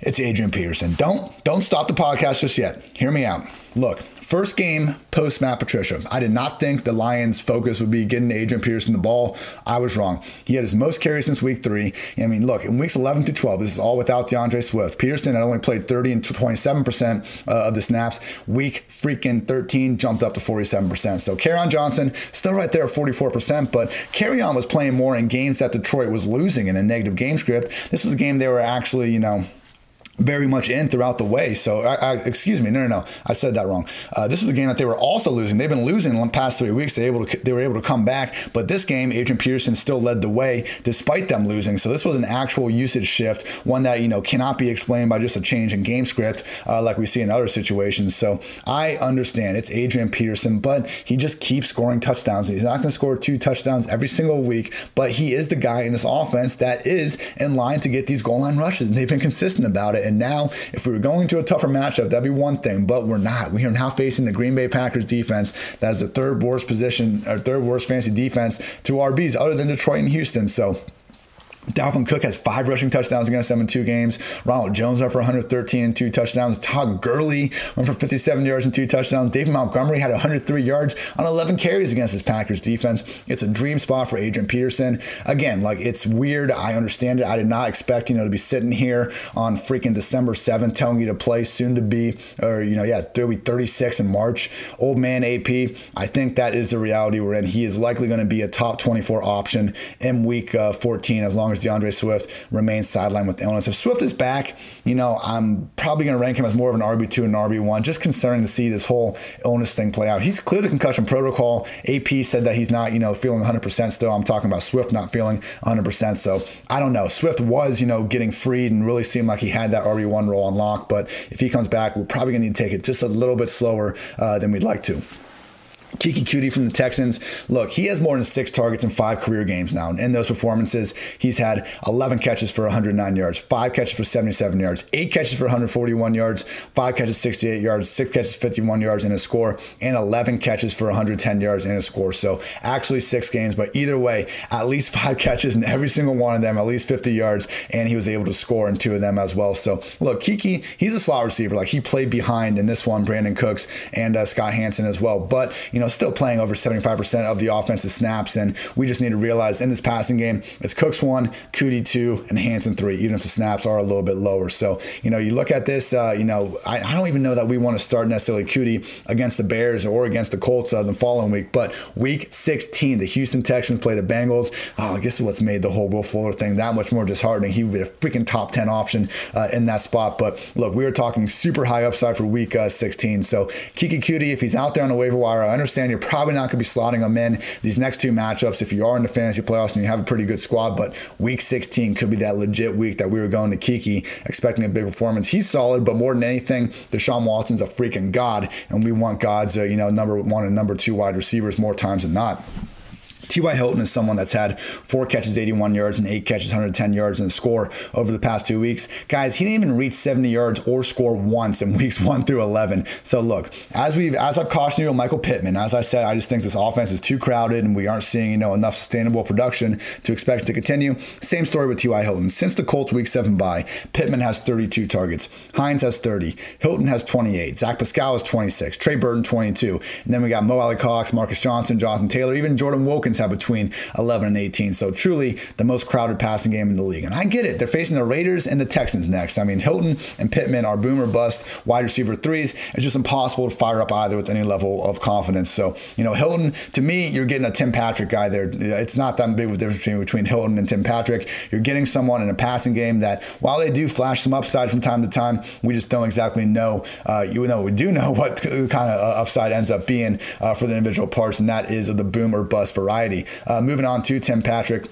It's 0.00 0.20
Adrian 0.20 0.52
Peterson. 0.52 0.94
Don't 0.94 1.32
don't 1.42 1.62
stop 1.62 1.88
the 1.88 1.94
podcast 1.94 2.40
just 2.40 2.56
yet. 2.56 2.82
Hear 2.94 3.10
me 3.10 3.24
out. 3.24 3.44
Look, 3.74 4.00
first 4.28 4.58
game 4.58 4.94
post 5.10 5.40
Matt 5.40 5.58
Patricia. 5.58 6.02
I 6.10 6.20
did 6.20 6.32
not 6.32 6.60
think 6.60 6.84
the 6.84 6.92
Lions' 6.92 7.40
focus 7.40 7.80
would 7.80 7.90
be 7.90 8.04
getting 8.04 8.30
Adrian 8.30 8.60
Peterson 8.60 8.92
the 8.92 8.98
ball. 8.98 9.38
I 9.66 9.78
was 9.78 9.96
wrong. 9.96 10.22
He 10.44 10.56
had 10.56 10.64
his 10.64 10.74
most 10.74 11.00
carries 11.00 11.24
since 11.24 11.40
week 11.40 11.62
three. 11.62 11.94
I 12.18 12.26
mean, 12.26 12.46
look, 12.46 12.62
in 12.62 12.76
weeks 12.76 12.94
11 12.94 13.24
to 13.24 13.32
12, 13.32 13.60
this 13.60 13.72
is 13.72 13.78
all 13.78 13.96
without 13.96 14.28
D'Andre 14.28 14.60
Swift. 14.60 14.98
Peterson 14.98 15.34
had 15.34 15.42
only 15.42 15.58
played 15.58 15.88
30 15.88 16.12
and 16.12 16.22
27% 16.22 17.48
uh, 17.48 17.68
of 17.68 17.74
the 17.74 17.80
snaps. 17.80 18.20
Week 18.46 18.84
freaking 18.90 19.48
13 19.48 19.96
jumped 19.96 20.22
up 20.22 20.34
to 20.34 20.40
47%. 20.40 21.20
So 21.20 21.34
Kerryon 21.34 21.70
Johnson 21.70 22.12
still 22.32 22.52
right 22.52 22.70
there 22.70 22.84
at 22.84 22.90
44%, 22.90 23.72
but 23.72 23.88
Kerryon 24.12 24.54
was 24.54 24.66
playing 24.66 24.92
more 24.92 25.16
in 25.16 25.28
games 25.28 25.58
that 25.60 25.72
Detroit 25.72 26.12
was 26.12 26.26
losing 26.26 26.66
in 26.66 26.76
a 26.76 26.82
negative 26.82 27.16
game 27.16 27.38
script. 27.38 27.72
This 27.90 28.04
was 28.04 28.12
a 28.12 28.16
game 28.16 28.36
they 28.36 28.48
were 28.48 28.60
actually, 28.60 29.10
you 29.10 29.20
know, 29.20 29.46
very 30.18 30.46
much 30.46 30.68
in 30.68 30.88
throughout 30.88 31.18
the 31.18 31.24
way. 31.24 31.54
So, 31.54 31.80
I, 31.80 31.94
I, 31.94 32.12
excuse 32.14 32.60
me, 32.60 32.70
no, 32.70 32.80
no, 32.86 33.00
no, 33.00 33.04
I 33.26 33.32
said 33.32 33.54
that 33.54 33.66
wrong. 33.66 33.86
Uh, 34.14 34.28
this 34.28 34.42
is 34.42 34.48
a 34.48 34.52
game 34.52 34.68
that 34.68 34.78
they 34.78 34.84
were 34.84 34.98
also 34.98 35.30
losing. 35.30 35.58
They've 35.58 35.68
been 35.68 35.84
losing 35.84 36.14
in 36.14 36.20
the 36.20 36.28
past 36.28 36.58
three 36.58 36.70
weeks. 36.70 36.94
They 36.94 37.06
able 37.06 37.26
to, 37.26 37.36
they 37.38 37.52
were 37.52 37.60
able 37.60 37.74
to 37.74 37.82
come 37.82 38.04
back, 38.04 38.34
but 38.52 38.68
this 38.68 38.84
game, 38.84 39.12
Adrian 39.12 39.38
Peterson 39.38 39.74
still 39.74 40.00
led 40.00 40.22
the 40.22 40.28
way 40.28 40.68
despite 40.84 41.28
them 41.28 41.46
losing. 41.46 41.78
So 41.78 41.88
this 41.88 42.04
was 42.04 42.16
an 42.16 42.24
actual 42.24 42.70
usage 42.70 43.06
shift, 43.06 43.46
one 43.66 43.82
that 43.84 44.00
you 44.00 44.08
know 44.08 44.20
cannot 44.20 44.58
be 44.58 44.68
explained 44.68 45.10
by 45.10 45.18
just 45.18 45.36
a 45.36 45.40
change 45.40 45.72
in 45.72 45.82
game 45.82 46.04
script 46.04 46.44
uh, 46.66 46.82
like 46.82 46.98
we 46.98 47.06
see 47.06 47.20
in 47.20 47.30
other 47.30 47.48
situations. 47.48 48.16
So 48.16 48.40
I 48.66 48.96
understand 48.96 49.56
it's 49.56 49.70
Adrian 49.70 50.10
Peterson, 50.10 50.60
but 50.60 50.88
he 50.88 51.16
just 51.16 51.40
keeps 51.40 51.68
scoring 51.68 52.00
touchdowns. 52.00 52.48
He's 52.48 52.64
not 52.64 52.76
going 52.76 52.88
to 52.88 52.92
score 52.92 53.16
two 53.16 53.38
touchdowns 53.38 53.86
every 53.88 54.08
single 54.08 54.42
week, 54.42 54.74
but 54.94 55.12
he 55.12 55.32
is 55.32 55.48
the 55.48 55.56
guy 55.56 55.82
in 55.82 55.92
this 55.92 56.04
offense 56.04 56.56
that 56.56 56.86
is 56.86 57.18
in 57.36 57.54
line 57.54 57.80
to 57.80 57.88
get 57.88 58.06
these 58.06 58.22
goal 58.22 58.40
line 58.40 58.56
rushes, 58.56 58.88
and 58.88 58.98
they've 58.98 59.08
been 59.08 59.20
consistent 59.20 59.66
about 59.66 59.94
it. 59.94 60.06
And 60.08 60.18
now, 60.18 60.46
if 60.72 60.86
we 60.86 60.92
were 60.94 60.98
going 60.98 61.28
to 61.28 61.38
a 61.38 61.42
tougher 61.42 61.68
matchup, 61.68 62.10
that'd 62.10 62.24
be 62.24 62.30
one 62.30 62.58
thing, 62.58 62.86
but 62.86 63.06
we're 63.06 63.18
not. 63.18 63.52
We 63.52 63.64
are 63.64 63.70
now 63.70 63.90
facing 63.90 64.24
the 64.24 64.32
Green 64.32 64.54
Bay 64.54 64.66
Packers 64.66 65.04
defense 65.04 65.52
that 65.76 65.90
is 65.90 66.00
the 66.00 66.08
third 66.08 66.42
worst 66.42 66.66
position 66.66 67.22
or 67.26 67.38
third 67.38 67.62
worst 67.62 67.86
fantasy 67.86 68.10
defense 68.10 68.58
to 68.84 68.94
RBs 68.94 69.36
other 69.36 69.54
than 69.54 69.68
Detroit 69.68 70.00
and 70.00 70.08
Houston. 70.08 70.48
So 70.48 70.80
Dalvin 71.68 72.06
Cook 72.06 72.22
has 72.22 72.40
five 72.40 72.68
rushing 72.68 72.90
touchdowns 72.90 73.28
against 73.28 73.48
them 73.48 73.60
in 73.60 73.66
two 73.66 73.84
games. 73.84 74.18
Ronald 74.44 74.74
Jones 74.74 75.00
went 75.00 75.12
for 75.12 75.18
113 75.18 75.84
and 75.84 75.96
two 75.96 76.10
touchdowns. 76.10 76.58
Todd 76.58 77.00
Gurley 77.02 77.52
went 77.76 77.86
for 77.86 77.94
57 77.94 78.44
yards 78.44 78.64
and 78.64 78.74
two 78.74 78.86
touchdowns. 78.86 79.30
David 79.30 79.52
Montgomery 79.52 79.98
had 79.98 80.10
103 80.10 80.62
yards 80.62 80.96
on 81.16 81.26
11 81.26 81.56
carries 81.56 81.92
against 81.92 82.12
this 82.12 82.22
Packers 82.22 82.60
defense. 82.60 83.22
It's 83.26 83.42
a 83.42 83.48
dream 83.48 83.78
spot 83.78 84.08
for 84.08 84.18
Adrian 84.18 84.46
Peterson. 84.46 85.00
Again, 85.26 85.62
like 85.62 85.78
it's 85.80 86.06
weird. 86.06 86.50
I 86.50 86.74
understand 86.74 87.20
it. 87.20 87.26
I 87.26 87.36
did 87.36 87.46
not 87.46 87.68
expect, 87.68 88.10
you 88.10 88.16
know, 88.16 88.24
to 88.24 88.30
be 88.30 88.38
sitting 88.38 88.72
here 88.72 89.12
on 89.36 89.56
freaking 89.56 89.94
December 89.94 90.32
7th 90.32 90.74
telling 90.74 91.00
you 91.00 91.06
to 91.06 91.14
play 91.14 91.44
soon 91.44 91.74
to 91.74 91.82
be, 91.82 92.16
or, 92.42 92.62
you 92.62 92.76
know, 92.76 92.84
yeah, 92.84 93.02
there'll 93.14 93.30
be 93.30 93.36
36 93.36 94.00
in 94.00 94.06
March. 94.06 94.50
Old 94.78 94.98
man 94.98 95.24
AP. 95.24 95.48
I 95.96 96.06
think 96.06 96.36
that 96.36 96.54
is 96.54 96.70
the 96.70 96.78
reality 96.78 97.20
we're 97.20 97.34
in. 97.34 97.44
He 97.44 97.64
is 97.64 97.78
likely 97.78 98.08
going 98.08 98.20
to 98.20 98.26
be 98.26 98.42
a 98.42 98.48
top 98.48 98.78
24 98.78 99.22
option 99.22 99.74
in 100.00 100.24
week 100.24 100.54
uh, 100.54 100.72
14 100.72 101.22
as 101.24 101.36
long 101.36 101.52
as 101.52 101.57
D'Andre 101.60 101.90
Swift 101.90 102.46
remains 102.50 102.86
sidelined 102.86 103.26
with 103.26 103.40
illness. 103.40 103.68
If 103.68 103.74
Swift 103.74 104.02
is 104.02 104.12
back, 104.12 104.58
you 104.84 104.94
know, 104.94 105.18
I'm 105.22 105.70
probably 105.76 106.04
going 106.04 106.16
to 106.16 106.20
rank 106.20 106.38
him 106.38 106.44
as 106.44 106.54
more 106.54 106.70
of 106.70 106.74
an 106.74 106.80
RB2 106.80 107.24
and 107.24 107.34
RB1, 107.34 107.82
just 107.82 108.00
concerning 108.00 108.42
to 108.42 108.48
see 108.48 108.68
this 108.68 108.86
whole 108.86 109.16
illness 109.44 109.74
thing 109.74 109.92
play 109.92 110.08
out. 110.08 110.22
He's 110.22 110.40
cleared 110.40 110.64
the 110.64 110.68
concussion 110.68 111.06
protocol. 111.06 111.66
AP 111.86 112.08
said 112.24 112.44
that 112.44 112.54
he's 112.54 112.70
not, 112.70 112.92
you 112.92 112.98
know, 112.98 113.14
feeling 113.14 113.42
100% 113.42 113.92
still. 113.92 114.12
I'm 114.12 114.24
talking 114.24 114.50
about 114.50 114.62
Swift 114.62 114.92
not 114.92 115.12
feeling 115.12 115.42
100%. 115.64 116.16
So 116.16 116.42
I 116.70 116.80
don't 116.80 116.92
know. 116.92 117.08
Swift 117.08 117.40
was, 117.40 117.80
you 117.80 117.86
know, 117.86 118.04
getting 118.04 118.30
freed 118.30 118.72
and 118.72 118.84
really 118.84 119.04
seemed 119.04 119.28
like 119.28 119.40
he 119.40 119.48
had 119.50 119.70
that 119.72 119.84
RB1 119.84 120.28
role 120.28 120.48
unlocked. 120.48 120.88
But 120.88 121.08
if 121.30 121.40
he 121.40 121.48
comes 121.48 121.68
back, 121.68 121.96
we're 121.96 122.04
probably 122.04 122.32
going 122.32 122.42
to 122.42 122.48
need 122.48 122.56
to 122.56 122.62
take 122.62 122.72
it 122.72 122.84
just 122.84 123.02
a 123.02 123.08
little 123.08 123.36
bit 123.36 123.48
slower 123.48 123.96
uh, 124.18 124.38
than 124.38 124.52
we'd 124.52 124.62
like 124.62 124.82
to. 124.84 125.02
Keke 125.98 126.24
Coutee 126.24 126.52
from 126.52 126.64
the 126.66 126.72
Texans. 126.72 127.20
Look, 127.48 127.70
he 127.70 127.86
has 127.86 128.00
more 128.00 128.16
than 128.16 128.24
six 128.24 128.50
targets 128.50 128.84
in 128.84 128.90
five 128.90 129.20
career 129.20 129.44
games 129.44 129.72
now. 129.72 129.90
And 129.90 129.98
in 129.98 130.12
those 130.12 130.26
performances, 130.26 130.94
he's 131.18 131.38
had 131.38 131.66
11 131.86 132.18
catches 132.18 132.50
for 132.50 132.62
109 132.62 133.16
yards, 133.16 133.38
five 133.38 133.72
catches 133.72 133.92
for 133.92 134.04
77 134.04 134.58
yards, 134.58 134.84
eight 134.92 135.12
catches 135.12 135.38
for 135.38 135.44
141 135.44 136.14
yards, 136.14 136.42
five 136.74 136.96
catches 136.96 137.18
68 137.18 137.60
yards, 137.60 137.90
six 137.90 138.12
catches 138.12 138.36
51 138.36 138.80
yards 138.80 139.04
in 139.04 139.12
a 139.12 139.18
score, 139.18 139.58
and 139.80 139.96
11 139.96 140.38
catches 140.38 140.72
for 140.72 140.86
110 140.86 141.40
yards 141.40 141.64
in 141.64 141.76
a 141.76 141.82
score. 141.82 142.12
So 142.12 142.40
actually 142.62 143.00
six 143.00 143.30
games, 143.30 143.54
but 143.54 143.74
either 143.74 143.98
way, 143.98 144.30
at 144.50 144.68
least 144.68 144.92
five 144.92 145.18
catches 145.18 145.56
in 145.56 145.64
every 145.64 145.88
single 145.88 146.14
one 146.14 146.36
of 146.36 146.42
them, 146.42 146.58
at 146.58 146.66
least 146.66 146.88
50 146.88 147.12
yards, 147.12 147.48
and 147.70 147.88
he 147.88 147.96
was 147.96 148.08
able 148.08 148.24
to 148.24 148.34
score 148.34 148.68
in 148.68 148.76
two 148.76 148.94
of 148.94 149.00
them 149.00 149.18
as 149.18 149.34
well. 149.34 149.54
So 149.54 149.82
look, 150.00 150.20
Keke, 150.20 150.64
he's 150.76 150.94
a 150.94 151.00
slot 151.00 151.24
receiver. 151.24 151.56
Like 151.56 151.68
he 151.68 151.80
played 151.80 152.10
behind 152.10 152.58
in 152.58 152.66
this 152.66 152.86
one, 152.86 153.04
Brandin 153.04 153.36
Cooks 153.36 153.66
and 153.92 154.16
uh, 154.16 154.24
Scott 154.24 154.54
Hansen 154.54 154.86
as 154.86 155.00
well. 155.00 155.20
But 155.20 155.52
you 155.72 155.80
know, 155.80 155.87
still 155.94 156.12
playing 156.12 156.40
over 156.40 156.54
75% 156.54 157.24
of 157.24 157.38
the 157.38 157.48
offensive 157.48 157.90
snaps. 157.90 158.36
And 158.36 158.56
we 158.76 158.86
just 158.86 159.00
need 159.00 159.10
to 159.10 159.16
realize 159.16 159.60
in 159.60 159.68
this 159.68 159.80
passing 159.80 160.16
game, 160.16 160.42
it's 160.60 160.74
Cooks 160.74 161.02
one, 161.02 161.28
Coutee 161.52 161.84
two, 161.84 162.24
and 162.28 162.38
Hansen 162.38 162.74
three, 162.74 162.96
even 162.96 163.14
if 163.14 163.22
the 163.22 163.28
snaps 163.28 163.66
are 163.66 163.78
a 163.78 163.82
little 163.82 164.02
bit 164.02 164.16
lower. 164.16 164.48
So, 164.48 164.80
you 165.02 165.10
know, 165.10 165.18
you 165.18 165.34
look 165.34 165.50
at 165.50 165.66
this, 165.66 165.92
uh, 165.92 166.14
you 166.16 166.24
know, 166.24 166.58
I, 166.66 166.80
I, 166.80 166.94
don't 166.94 167.08
even 167.08 167.22
know 167.22 167.34
that 167.34 167.48
we 167.48 167.58
want 167.58 167.78
to 167.78 167.84
start 167.84 168.08
necessarily 168.08 168.44
Coutee 168.44 169.04
against 169.06 169.36
the 169.36 169.44
Bears 169.44 169.86
or 169.86 170.04
against 170.04 170.32
the 170.32 170.38
Colts 170.38 170.72
uh, 170.72 170.82
the 170.82 170.94
following 170.94 171.30
week. 171.30 171.52
But 171.52 171.74
week 171.96 172.32
16, 172.32 172.98
the 172.98 173.06
Houston 173.06 173.42
Texans 173.42 173.80
play 173.80 173.94
the 173.94 174.02
Bengals. 174.02 174.52
Oh, 174.78 174.96
I 174.96 175.00
guess 175.00 175.20
what's 175.20 175.40
made 175.40 175.62
the 175.62 175.70
whole 175.70 175.88
Will 175.88 176.02
Fuller 176.02 176.32
thing 176.32 176.56
that 176.56 176.74
much 176.74 176.92
more 176.92 177.04
disheartening. 177.04 177.52
He 177.52 177.64
would 177.64 177.72
be 177.72 177.80
a 177.80 177.86
freaking 177.86 178.26
top 178.26 178.52
10 178.52 178.68
option 178.68 179.08
uh, 179.34 179.48
in 179.52 179.66
that 179.66 179.80
spot. 179.80 180.18
But 180.18 180.52
look, 180.54 180.74
we 180.74 180.84
were 180.84 180.92
talking 180.92 181.28
super 181.28 181.64
high 181.64 181.84
upside 181.84 182.16
for 182.16 182.24
week 182.24 182.54
uh, 182.54 182.68
16. 182.68 183.22
So 183.22 183.46
Keke 183.46 184.00
Coutee, 184.00 184.32
if 184.32 184.40
he's 184.40 184.54
out 184.54 184.74
there 184.74 184.82
on 184.82 184.90
the 184.90 184.94
waiver 184.94 185.16
wire, 185.16 185.42
I 185.42 185.52
understand 185.52 185.77
understand 185.78 185.90
you're 185.90 186.10
probably 186.10 186.34
not 186.34 186.50
going 186.50 186.50
to 186.50 186.56
be 186.56 186.64
slotting 186.64 187.00
them 187.00 187.16
in 187.16 187.40
these 187.62 187.78
next 187.78 188.00
two 188.00 188.12
matchups 188.12 188.62
if 188.62 188.72
you 188.72 188.86
are 188.86 188.96
in 188.96 189.02
the 189.02 189.08
fantasy 189.08 189.42
playoffs 189.42 189.74
and 189.74 189.82
you 189.82 189.88
have 189.88 190.00
a 190.00 190.04
pretty 190.04 190.24
good 190.24 190.38
squad. 190.38 190.76
But 190.76 190.94
week 191.18 191.40
16 191.40 191.94
could 191.94 192.10
be 192.10 192.16
that 192.16 192.36
legit 192.36 192.76
week 192.76 192.98
that 192.98 193.10
we 193.10 193.20
were 193.20 193.28
going 193.28 193.50
to 193.50 193.56
Keke 193.56 194.06
expecting 194.26 194.64
a 194.64 194.68
big 194.68 194.84
performance. 194.84 195.28
He's 195.28 195.48
solid, 195.48 195.84
but 195.84 195.96
more 195.96 196.14
than 196.14 196.24
anything, 196.24 196.68
Deshaun 196.68 197.24
Watson's 197.24 197.60
a 197.60 197.66
freaking 197.66 198.12
god, 198.12 198.50
and 198.68 198.82
we 198.84 198.92
want 198.92 199.20
God's 199.20 199.56
uh, 199.56 199.62
you 199.62 199.76
know 199.76 199.90
number 199.90 200.20
one 200.20 200.44
and 200.44 200.54
number 200.54 200.74
two 200.74 200.94
wide 200.94 201.16
receivers 201.16 201.58
more 201.58 201.74
times 201.74 202.02
than 202.02 202.12
not. 202.12 202.42
T.Y. 203.28 203.54
Hilton 203.54 203.80
is 203.80 203.90
someone 203.90 204.16
that's 204.16 204.32
had 204.32 204.60
four 204.60 205.06
catches, 205.06 205.38
81 205.38 205.74
yards, 205.74 205.98
and 205.98 206.06
eight 206.06 206.24
catches, 206.24 206.48
110 206.48 206.92
yards, 206.92 207.20
and 207.20 207.30
a 207.30 207.32
score 207.32 207.70
over 207.94 208.10
the 208.10 208.18
past 208.18 208.46
two 208.46 208.60
weeks. 208.60 208.88
Guys, 209.08 209.36
he 209.36 209.44
didn't 209.44 209.62
even 209.62 209.76
reach 209.76 209.92
70 209.92 210.28
yards 210.28 210.60
or 210.60 210.82
score 210.82 211.14
once 211.14 211.62
in 211.62 211.72
weeks 211.78 212.00
one 212.00 212.24
through 212.24 212.42
11. 212.42 212.86
So 213.02 213.20
look, 213.20 213.52
as 213.72 213.96
we've 213.96 214.14
as 214.14 214.38
I've 214.38 214.48
cautioned 214.48 214.86
you, 214.86 214.92
Michael 214.92 215.18
Pittman, 215.18 215.56
as 215.56 215.74
I 215.74 215.80
said, 215.80 216.04
I 216.04 216.14
just 216.14 216.28
think 216.28 216.42
this 216.42 216.54
offense 216.54 216.92
is 216.92 217.00
too 217.00 217.18
crowded, 217.18 217.64
and 217.64 217.76
we 217.76 217.86
aren't 217.86 218.02
seeing 218.02 218.30
you 218.30 218.36
know 218.36 218.54
enough 218.54 218.74
sustainable 218.74 219.24
production 219.24 219.80
to 220.04 220.12
expect 220.12 220.46
to 220.46 220.52
continue. 220.52 220.98
Same 221.20 221.44
story 221.44 221.66
with 221.66 221.78
T.Y. 221.78 222.02
Hilton. 222.02 222.30
Since 222.30 222.54
the 222.54 222.64
Colts 222.64 222.92
week 222.92 223.06
seven 223.06 223.36
bye, 223.36 223.64
Pittman 223.92 224.20
has 224.20 224.40
32 224.40 224.86
targets, 224.86 225.28
Hines 225.54 225.82
has 225.82 225.98
30, 225.98 226.36
Hilton 226.58 226.86
has 226.86 227.04
28, 227.04 227.58
Zach 227.58 227.78
Pascal 227.78 228.16
is 228.16 228.22
26, 228.22 228.76
Trey 228.76 228.96
Burton 228.96 229.22
22, 229.22 229.80
and 230.04 230.14
then 230.14 230.22
we 230.22 230.28
got 230.28 230.44
Mo 230.44 230.58
Alie-Cox, 230.58 231.12
Marcus 231.12 231.40
Johnson, 231.40 231.78
Jonathan 231.78 232.08
Taylor, 232.08 232.34
even 232.34 232.56
Jordan 232.56 232.84
Wilkins 232.84 233.17
have 233.18 233.30
between 233.30 233.72
11 233.96 234.28
and 234.28 234.36
18. 234.36 234.74
So 234.74 234.90
truly 234.90 235.38
the 235.56 235.64
most 235.64 235.86
crowded 235.86 236.18
passing 236.18 236.52
game 236.52 236.68
in 236.68 236.76
the 236.76 236.82
league. 236.82 237.04
And 237.04 237.14
I 237.14 237.24
get 237.24 237.44
it. 237.44 237.58
They're 237.58 237.68
facing 237.68 237.96
the 237.96 238.04
Raiders 238.04 238.46
and 238.46 238.60
the 238.60 238.66
Texans 238.66 239.08
next. 239.08 239.38
I 239.38 239.44
mean, 239.44 239.60
Hilton 239.60 239.98
and 240.18 240.30
Pittman 240.30 240.64
are 240.64 240.76
boomer 240.76 241.06
bust 241.06 241.44
wide 241.66 241.84
receiver 241.84 242.14
threes. 242.14 242.54
It's 242.74 242.82
just 242.82 242.96
impossible 242.96 243.48
to 243.50 243.54
fire 243.54 243.82
up 243.82 243.92
either 243.92 244.16
with 244.16 244.28
any 244.28 244.42
level 244.42 244.84
of 244.84 245.00
confidence. 245.00 245.50
So, 245.50 245.76
you 245.96 246.04
know, 246.04 246.14
Hilton, 246.14 246.52
to 246.72 246.80
me, 246.80 247.08
you're 247.08 247.26
getting 247.26 247.46
a 247.46 247.50
Tim 247.50 247.72
Patrick 247.72 248.08
guy 248.08 248.28
there. 248.28 248.50
It's 248.52 248.96
not 248.96 249.16
that 249.16 249.36
big 249.36 249.48
of 249.48 249.54
a 249.54 249.56
difference 249.56 249.84
between, 249.84 250.24
Hilton 250.24 250.58
and 250.58 250.68
Tim 250.68 250.84
Patrick. 250.84 251.28
You're 251.50 251.60
getting 251.60 251.86
someone 251.86 252.22
in 252.22 252.28
a 252.28 252.34
passing 252.34 252.74
game 252.74 253.00
that, 253.00 253.22
while 253.40 253.58
they 253.58 253.70
do 253.70 253.88
flash 253.88 254.22
some 254.22 254.34
upside 254.34 254.70
from 254.70 254.80
time 254.80 255.02
to 255.02 255.08
time, 255.08 255.40
we 255.62 255.74
just 255.74 255.88
don't 255.88 256.04
exactly 256.04 256.44
know. 256.44 256.84
Uh, 257.06 257.24
you 257.30 257.46
know, 257.46 257.62
we 257.62 257.72
do 257.72 257.92
know 257.92 258.10
what 258.18 258.40
kind 258.40 258.90
of 258.90 259.00
uh, 259.00 259.20
upside 259.20 259.52
ends 259.52 259.70
up 259.70 259.86
being 259.86 260.20
uh, 260.40 260.54
for 260.54 260.66
the 260.66 260.76
individual 260.76 261.08
parts, 261.08 261.40
and 261.40 261.48
that 261.48 261.70
is 261.70 261.88
of 261.88 261.96
the 261.96 262.04
boom 262.04 262.34
or 262.34 262.44
bust 262.44 262.74
variety. 262.74 263.07
Uh, 263.46 263.60
moving 263.60 263.84
on 263.84 264.02
to 264.02 264.20
Tim 264.20 264.42
Patrick. 264.42 264.88